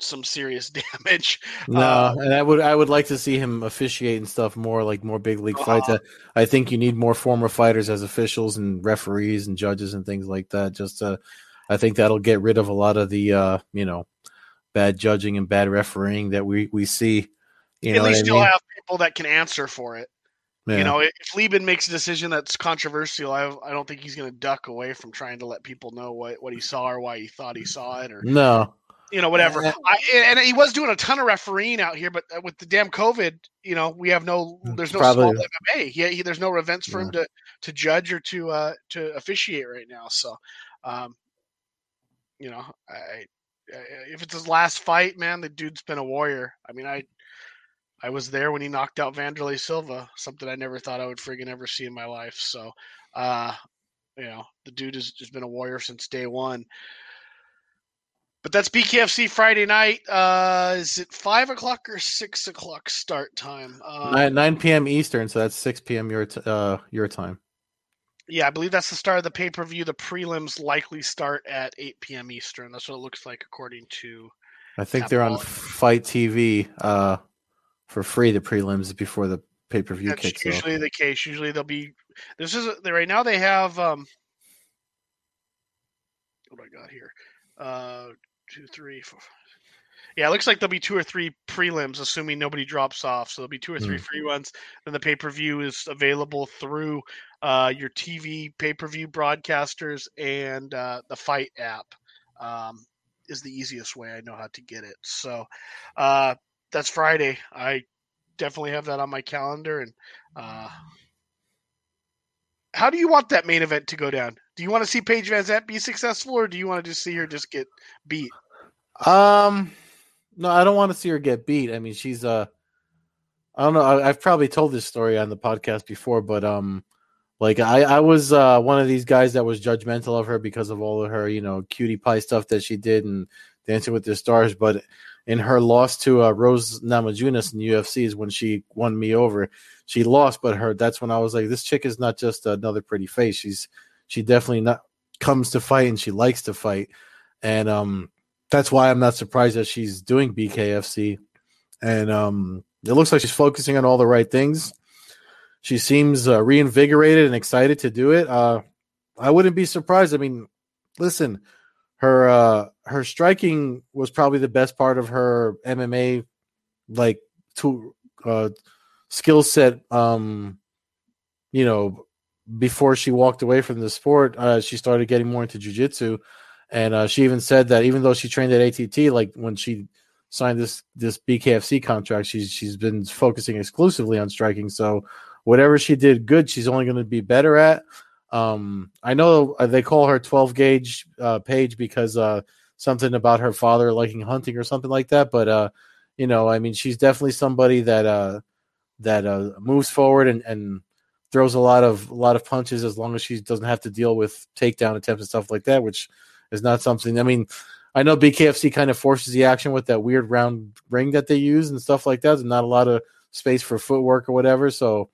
some 0.00 0.24
serious 0.24 0.70
damage. 1.04 1.40
No, 1.66 1.80
uh, 1.80 2.14
and 2.18 2.34
I 2.34 2.42
would 2.42 2.60
I 2.60 2.74
would 2.74 2.88
like 2.88 3.06
to 3.06 3.18
see 3.18 3.38
him 3.38 3.62
officiate 3.62 4.18
and 4.18 4.28
stuff 4.28 4.56
more 4.56 4.82
like 4.82 5.04
more 5.04 5.18
big 5.18 5.40
league 5.40 5.56
uh-huh. 5.56 5.80
fights. 5.80 6.04
I 6.34 6.44
think 6.44 6.70
you 6.70 6.78
need 6.78 6.96
more 6.96 7.14
former 7.14 7.48
fighters 7.48 7.90
as 7.90 8.02
officials 8.02 8.56
and 8.56 8.84
referees 8.84 9.46
and 9.46 9.56
judges 9.56 9.94
and 9.94 10.04
things 10.04 10.26
like 10.26 10.50
that. 10.50 10.72
Just 10.72 10.98
to, 10.98 11.18
I 11.68 11.76
think 11.76 11.96
that'll 11.96 12.18
get 12.18 12.40
rid 12.40 12.58
of 12.58 12.68
a 12.68 12.72
lot 12.72 12.96
of 12.96 13.10
the 13.10 13.32
uh, 13.32 13.58
you 13.72 13.84
know 13.84 14.06
bad 14.74 14.98
judging 14.98 15.36
and 15.36 15.48
bad 15.48 15.68
refereeing 15.68 16.30
that 16.30 16.46
we 16.46 16.68
we 16.72 16.84
see. 16.84 17.28
You 17.80 17.94
At 17.94 18.02
least 18.02 18.26
you'll 18.26 18.42
have 18.42 18.60
people 18.74 18.98
that 18.98 19.14
can 19.14 19.26
answer 19.26 19.68
for 19.68 19.96
it. 19.96 20.08
Yeah. 20.68 20.78
You 20.78 20.84
know, 20.84 20.98
if 21.00 21.34
Leben 21.34 21.64
makes 21.64 21.88
a 21.88 21.90
decision 21.90 22.30
that's 22.30 22.56
controversial, 22.56 23.32
I, 23.32 23.50
I 23.64 23.70
don't 23.70 23.88
think 23.88 24.00
he's 24.00 24.14
going 24.14 24.30
to 24.30 24.36
duck 24.36 24.66
away 24.66 24.92
from 24.92 25.10
trying 25.10 25.38
to 25.38 25.46
let 25.46 25.62
people 25.62 25.92
know 25.92 26.12
what, 26.12 26.42
what 26.42 26.52
he 26.52 26.60
saw 26.60 26.90
or 26.90 27.00
why 27.00 27.18
he 27.18 27.26
thought 27.26 27.56
he 27.56 27.64
saw 27.64 28.02
it 28.02 28.12
or 28.12 28.20
no, 28.22 28.74
you 29.10 29.22
know, 29.22 29.30
whatever. 29.30 29.64
I, 29.64 29.98
and 30.14 30.38
he 30.38 30.52
was 30.52 30.72
doing 30.72 30.90
a 30.90 30.96
ton 30.96 31.18
of 31.18 31.26
refereeing 31.26 31.80
out 31.80 31.96
here, 31.96 32.10
but 32.10 32.24
uh, 32.34 32.40
with 32.42 32.58
the 32.58 32.66
damn 32.66 32.90
COVID, 32.90 33.38
you 33.62 33.74
know, 33.74 33.90
we 33.90 34.10
have 34.10 34.24
no, 34.24 34.60
mm, 34.66 34.76
there's 34.76 34.92
no 34.92 35.00
Probably. 35.00 35.34
small 35.34 35.46
MMA. 35.76 35.88
He, 35.88 36.08
he, 36.08 36.22
there's 36.22 36.40
no 36.40 36.54
events 36.56 36.88
for 36.88 37.00
yeah. 37.00 37.06
him 37.06 37.12
to 37.12 37.26
to 37.62 37.72
judge 37.72 38.12
or 38.12 38.20
to 38.20 38.50
uh 38.50 38.72
to 38.90 39.14
officiate 39.14 39.68
right 39.68 39.86
now. 39.88 40.06
So, 40.08 40.36
um, 40.84 41.16
you 42.38 42.50
know, 42.50 42.64
I, 42.88 42.94
I 42.94 43.26
if 44.12 44.22
it's 44.22 44.34
his 44.34 44.48
last 44.48 44.80
fight, 44.80 45.18
man, 45.18 45.40
the 45.40 45.48
dude's 45.48 45.82
been 45.82 45.98
a 45.98 46.04
warrior. 46.04 46.52
I 46.68 46.72
mean, 46.72 46.86
I 46.86 47.02
I 48.02 48.10
was 48.10 48.30
there 48.30 48.52
when 48.52 48.62
he 48.62 48.68
knocked 48.68 49.00
out 49.00 49.14
Wanderlei 49.14 49.58
Silva, 49.58 50.08
something 50.16 50.48
I 50.48 50.54
never 50.54 50.78
thought 50.78 51.00
I 51.00 51.06
would 51.06 51.18
friggin' 51.18 51.48
ever 51.48 51.66
see 51.66 51.84
in 51.84 51.94
my 51.94 52.04
life. 52.04 52.36
So, 52.38 52.70
uh, 53.14 53.54
you 54.16 54.24
know, 54.24 54.44
the 54.64 54.70
dude 54.70 54.94
has 54.94 55.10
just 55.10 55.32
been 55.32 55.42
a 55.42 55.48
warrior 55.48 55.80
since 55.80 56.08
day 56.08 56.26
one. 56.26 56.64
But 58.48 58.52
that's 58.54 58.70
BKFC 58.70 59.28
Friday 59.28 59.66
night. 59.66 60.00
Uh, 60.08 60.76
is 60.78 60.96
it 60.96 61.12
five 61.12 61.50
o'clock 61.50 61.86
or 61.86 61.98
six 61.98 62.48
o'clock 62.48 62.88
start 62.88 63.36
time? 63.36 63.78
Uh, 63.84 64.10
nine, 64.10 64.32
9 64.32 64.56
p.m. 64.56 64.88
Eastern, 64.88 65.28
so 65.28 65.40
that's 65.40 65.54
six 65.54 65.80
p.m. 65.80 66.10
your 66.10 66.24
t- 66.24 66.40
uh, 66.46 66.78
your 66.90 67.06
time. 67.08 67.38
Yeah, 68.26 68.46
I 68.46 68.50
believe 68.50 68.70
that's 68.70 68.88
the 68.88 68.96
start 68.96 69.18
of 69.18 69.24
the 69.24 69.30
pay 69.30 69.50
per 69.50 69.64
view. 69.64 69.84
The 69.84 69.92
prelims 69.92 70.58
likely 70.58 71.02
start 71.02 71.44
at 71.46 71.74
eight 71.76 72.00
p.m. 72.00 72.30
Eastern. 72.30 72.72
That's 72.72 72.88
what 72.88 72.94
it 72.94 73.00
looks 73.00 73.26
like 73.26 73.44
according 73.44 73.84
to. 74.00 74.30
I 74.78 74.84
think 74.86 75.08
they're 75.08 75.20
on 75.20 75.38
FITE 75.38 76.04
TV 76.04 76.68
uh, 76.80 77.18
for 77.88 78.02
free. 78.02 78.30
The 78.30 78.40
prelims 78.40 78.96
before 78.96 79.26
the 79.26 79.42
pay 79.68 79.82
per 79.82 79.94
view 79.94 80.14
kicks 80.14 80.42
usually 80.42 80.76
off. 80.76 80.80
the 80.80 80.90
case. 80.90 81.26
Usually 81.26 81.52
they'll 81.52 81.64
be. 81.64 81.92
This 82.38 82.54
is 82.54 82.66
right 82.82 83.06
now. 83.06 83.22
They 83.22 83.36
have. 83.36 83.78
Um, 83.78 84.06
what 86.48 86.56
do 86.56 86.64
I 86.64 86.80
got 86.80 86.90
here? 86.90 87.12
Uh, 87.58 88.12
two, 88.54 88.66
three, 88.66 89.00
four. 89.00 89.20
Yeah, 90.16 90.26
it 90.26 90.30
looks 90.30 90.46
like 90.46 90.58
there'll 90.58 90.70
be 90.70 90.80
two 90.80 90.96
or 90.96 91.04
three 91.04 91.34
prelims, 91.46 92.00
assuming 92.00 92.38
nobody 92.38 92.64
drops 92.64 93.04
off. 93.04 93.30
So 93.30 93.42
there'll 93.42 93.48
be 93.48 93.58
two 93.58 93.74
or 93.74 93.78
three 93.78 93.98
mm. 93.98 94.00
free 94.00 94.22
ones. 94.22 94.52
Then 94.84 94.92
the 94.92 95.00
pay 95.00 95.14
per 95.14 95.30
view 95.30 95.60
is 95.60 95.84
available 95.88 96.46
through 96.46 97.02
uh, 97.40 97.72
your 97.76 97.90
TV 97.90 98.52
pay 98.58 98.74
per 98.74 98.88
view 98.88 99.06
broadcasters 99.06 100.08
and 100.18 100.72
uh, 100.74 101.02
the 101.08 101.16
FITE 101.16 101.52
app. 101.58 101.86
Um, 102.40 102.84
is 103.28 103.42
the 103.42 103.52
easiest 103.52 103.94
way 103.94 104.10
I 104.10 104.22
know 104.22 104.34
how 104.34 104.48
to 104.54 104.60
get 104.62 104.84
it. 104.84 104.96
So 105.02 105.44
uh, 105.96 106.34
that's 106.72 106.88
Friday. 106.88 107.38
I 107.52 107.82
definitely 108.38 108.72
have 108.72 108.86
that 108.86 109.00
on 109.00 109.10
my 109.10 109.20
calendar. 109.20 109.80
And 109.80 109.92
uh, 110.34 110.68
how 112.74 112.90
do 112.90 112.98
you 112.98 113.08
want 113.08 113.30
that 113.30 113.46
main 113.46 113.62
event 113.62 113.88
to 113.88 113.96
go 113.96 114.10
down? 114.10 114.36
Do 114.58 114.64
you 114.64 114.72
want 114.72 114.82
to 114.82 114.90
see 114.90 115.00
Paige 115.00 115.30
VanZant 115.30 115.68
be 115.68 115.78
successful, 115.78 116.34
or 116.34 116.48
do 116.48 116.58
you 116.58 116.66
want 116.66 116.84
to 116.84 116.90
just 116.90 117.04
see 117.04 117.14
her 117.14 117.28
just 117.28 117.48
get 117.52 117.68
beat? 118.08 118.32
Um, 119.06 119.70
no, 120.36 120.50
I 120.50 120.64
don't 120.64 120.74
want 120.74 120.90
to 120.90 120.98
see 120.98 121.10
her 121.10 121.20
get 121.20 121.46
beat. 121.46 121.72
I 121.72 121.78
mean, 121.78 121.94
she's 121.94 122.24
uh, 122.24 122.46
I 123.54 123.62
don't 123.62 123.74
know. 123.74 123.82
I, 123.82 124.04
have 124.08 124.20
probably 124.20 124.48
told 124.48 124.72
this 124.72 124.84
story 124.84 125.16
on 125.16 125.28
the 125.28 125.36
podcast 125.36 125.86
before, 125.86 126.22
but 126.22 126.42
um, 126.42 126.82
like 127.38 127.60
I 127.60 127.82
I 127.82 128.00
was 128.00 128.32
uh 128.32 128.60
one 128.60 128.80
of 128.80 128.88
these 128.88 129.04
guys 129.04 129.34
that 129.34 129.44
was 129.44 129.60
judgmental 129.60 130.18
of 130.18 130.26
her 130.26 130.40
because 130.40 130.70
of 130.70 130.80
all 130.80 131.04
of 131.04 131.10
her 131.12 131.28
you 131.28 131.40
know 131.40 131.62
cutie 131.70 131.96
pie 131.96 132.18
stuff 132.18 132.48
that 132.48 132.64
she 132.64 132.76
did 132.76 133.04
and 133.04 133.28
Dancing 133.64 133.94
with 133.94 134.04
the 134.04 134.16
Stars, 134.16 134.56
but 134.56 134.82
in 135.28 135.38
her 135.38 135.60
loss 135.60 135.98
to 135.98 136.24
uh, 136.24 136.32
Rose 136.32 136.80
Namajunas 136.80 137.54
in 137.54 137.60
UFC 137.60 138.04
is 138.04 138.16
when 138.16 138.30
she 138.30 138.64
won 138.74 138.98
me 138.98 139.14
over 139.14 139.50
she 139.86 140.02
lost, 140.02 140.42
but 140.42 140.56
her 140.56 140.74
that's 140.74 141.00
when 141.00 141.12
I 141.12 141.18
was 141.18 141.32
like, 141.32 141.48
this 141.48 141.62
chick 141.62 141.86
is 141.86 141.98
not 142.00 142.18
just 142.18 142.44
another 142.44 142.82
pretty 142.82 143.06
face. 143.06 143.36
She's 143.36 143.68
she 144.08 144.22
definitely 144.22 144.62
not 144.62 144.82
comes 145.20 145.50
to 145.50 145.60
fight 145.60 145.88
and 145.88 145.98
she 145.98 146.10
likes 146.10 146.42
to 146.42 146.54
fight, 146.54 146.88
and 147.42 147.68
um 147.68 148.10
that's 148.50 148.72
why 148.72 148.90
I'm 148.90 148.98
not 148.98 149.14
surprised 149.14 149.56
that 149.56 149.66
she's 149.66 150.02
doing 150.02 150.34
BKFC, 150.34 151.18
and 151.80 152.10
um 152.10 152.64
it 152.84 152.92
looks 152.92 153.12
like 153.12 153.20
she's 153.20 153.30
focusing 153.30 153.76
on 153.76 153.84
all 153.84 153.98
the 153.98 154.06
right 154.06 154.28
things. 154.28 154.72
She 155.60 155.78
seems 155.78 156.28
uh, 156.28 156.42
reinvigorated 156.42 157.26
and 157.26 157.34
excited 157.34 157.80
to 157.80 157.90
do 157.90 158.12
it. 158.12 158.28
Uh, 158.28 158.62
I 159.18 159.30
wouldn't 159.30 159.56
be 159.56 159.64
surprised. 159.64 160.14
I 160.14 160.18
mean, 160.18 160.46
listen, 161.00 161.40
her 161.96 162.28
uh, 162.28 162.68
her 162.84 163.04
striking 163.04 163.82
was 163.92 164.10
probably 164.10 164.38
the 164.38 164.48
best 164.48 164.78
part 164.78 164.98
of 164.98 165.08
her 165.08 165.56
MMA 165.66 166.24
like 166.88 167.20
to 167.56 167.94
uh, 168.24 168.50
skill 169.08 169.42
set 169.42 169.80
um 169.90 170.58
you 171.52 171.64
know 171.64 172.06
before 172.56 172.96
she 172.96 173.10
walked 173.10 173.42
away 173.42 173.60
from 173.60 173.80
the 173.80 173.90
sport 173.90 174.34
uh, 174.38 174.60
she 174.60 174.76
started 174.76 175.06
getting 175.08 175.26
more 175.26 175.42
into 175.42 175.58
jiu-jitsu. 175.58 176.18
And 176.70 176.94
uh, 176.94 177.06
she 177.06 177.24
even 177.24 177.40
said 177.40 177.68
that 177.68 177.84
even 177.84 178.02
though 178.02 178.14
she 178.14 178.28
trained 178.28 178.52
at 178.52 178.80
ATT 178.80 179.12
like 179.12 179.32
when 179.34 179.56
she 179.56 179.86
signed 180.30 180.58
this 180.58 180.82
this 180.94 181.18
BKFC 181.18 181.82
contract 181.82 182.26
she's 182.26 182.50
she's 182.50 182.76
been 182.76 183.04
focusing 183.04 183.56
exclusively 183.56 184.18
on 184.18 184.28
striking. 184.28 184.68
So 184.68 185.04
whatever 185.44 185.78
she 185.78 185.96
did 185.96 186.26
good 186.26 186.48
she's 186.48 186.68
only 186.68 186.84
going 186.84 186.96
to 186.96 187.04
be 187.04 187.20
better 187.20 187.56
at. 187.56 187.82
Um 188.32 188.90
I 189.02 189.14
know 189.14 189.54
uh, 189.58 189.66
they 189.66 189.82
call 189.82 190.06
her 190.06 190.18
12 190.18 190.54
gauge 190.54 191.06
uh, 191.18 191.38
Paige 191.40 191.76
because 191.76 192.16
uh 192.16 192.42
something 192.76 193.14
about 193.14 193.40
her 193.40 193.52
father 193.52 193.92
liking 193.92 194.20
hunting 194.20 194.56
or 194.56 194.64
something 194.64 194.90
like 194.90 195.08
that. 195.08 195.30
But 195.30 195.48
uh 195.48 195.70
you 196.16 196.26
know 196.26 196.48
I 196.48 196.58
mean 196.58 196.74
she's 196.74 196.98
definitely 196.98 197.32
somebody 197.32 197.82
that 197.82 198.06
uh 198.06 198.40
that 199.00 199.26
uh, 199.26 199.50
moves 199.60 199.90
forward 199.90 200.28
and, 200.28 200.42
and 200.42 200.80
throws 201.32 201.54
a 201.54 201.60
lot 201.60 201.84
of 201.84 202.10
a 202.10 202.14
lot 202.14 202.36
of 202.36 202.44
punches 202.44 202.84
as 202.84 202.98
long 202.98 203.14
as 203.14 203.22
she 203.22 203.40
doesn't 203.40 203.64
have 203.64 203.80
to 203.80 203.90
deal 203.90 204.16
with 204.16 204.46
takedown 204.56 204.96
attempts 204.96 205.22
and 205.22 205.28
stuff 205.28 205.50
like 205.50 205.64
that, 205.64 205.82
which 205.82 206.08
is 206.50 206.62
not 206.62 206.80
something. 206.80 207.18
I 207.18 207.22
mean, 207.22 207.46
I 207.94 208.02
know 208.02 208.16
BKFC 208.16 208.72
kind 208.72 208.90
of 208.90 208.98
forces 208.98 209.32
the 209.32 209.44
action 209.44 209.72
with 209.72 209.86
that 209.86 210.02
weird 210.02 210.30
round 210.30 210.72
ring 210.90 211.12
that 211.12 211.26
they 211.26 211.36
use 211.36 211.70
and 211.70 211.80
stuff 211.80 212.06
like 212.06 212.20
that. 212.22 212.36
There's 212.36 212.44
not 212.44 212.64
a 212.64 212.68
lot 212.68 212.88
of 212.88 213.02
space 213.30 213.62
for 213.62 213.78
footwork 213.78 214.28
or 214.28 214.32
whatever. 214.32 214.70
So 214.70 215.10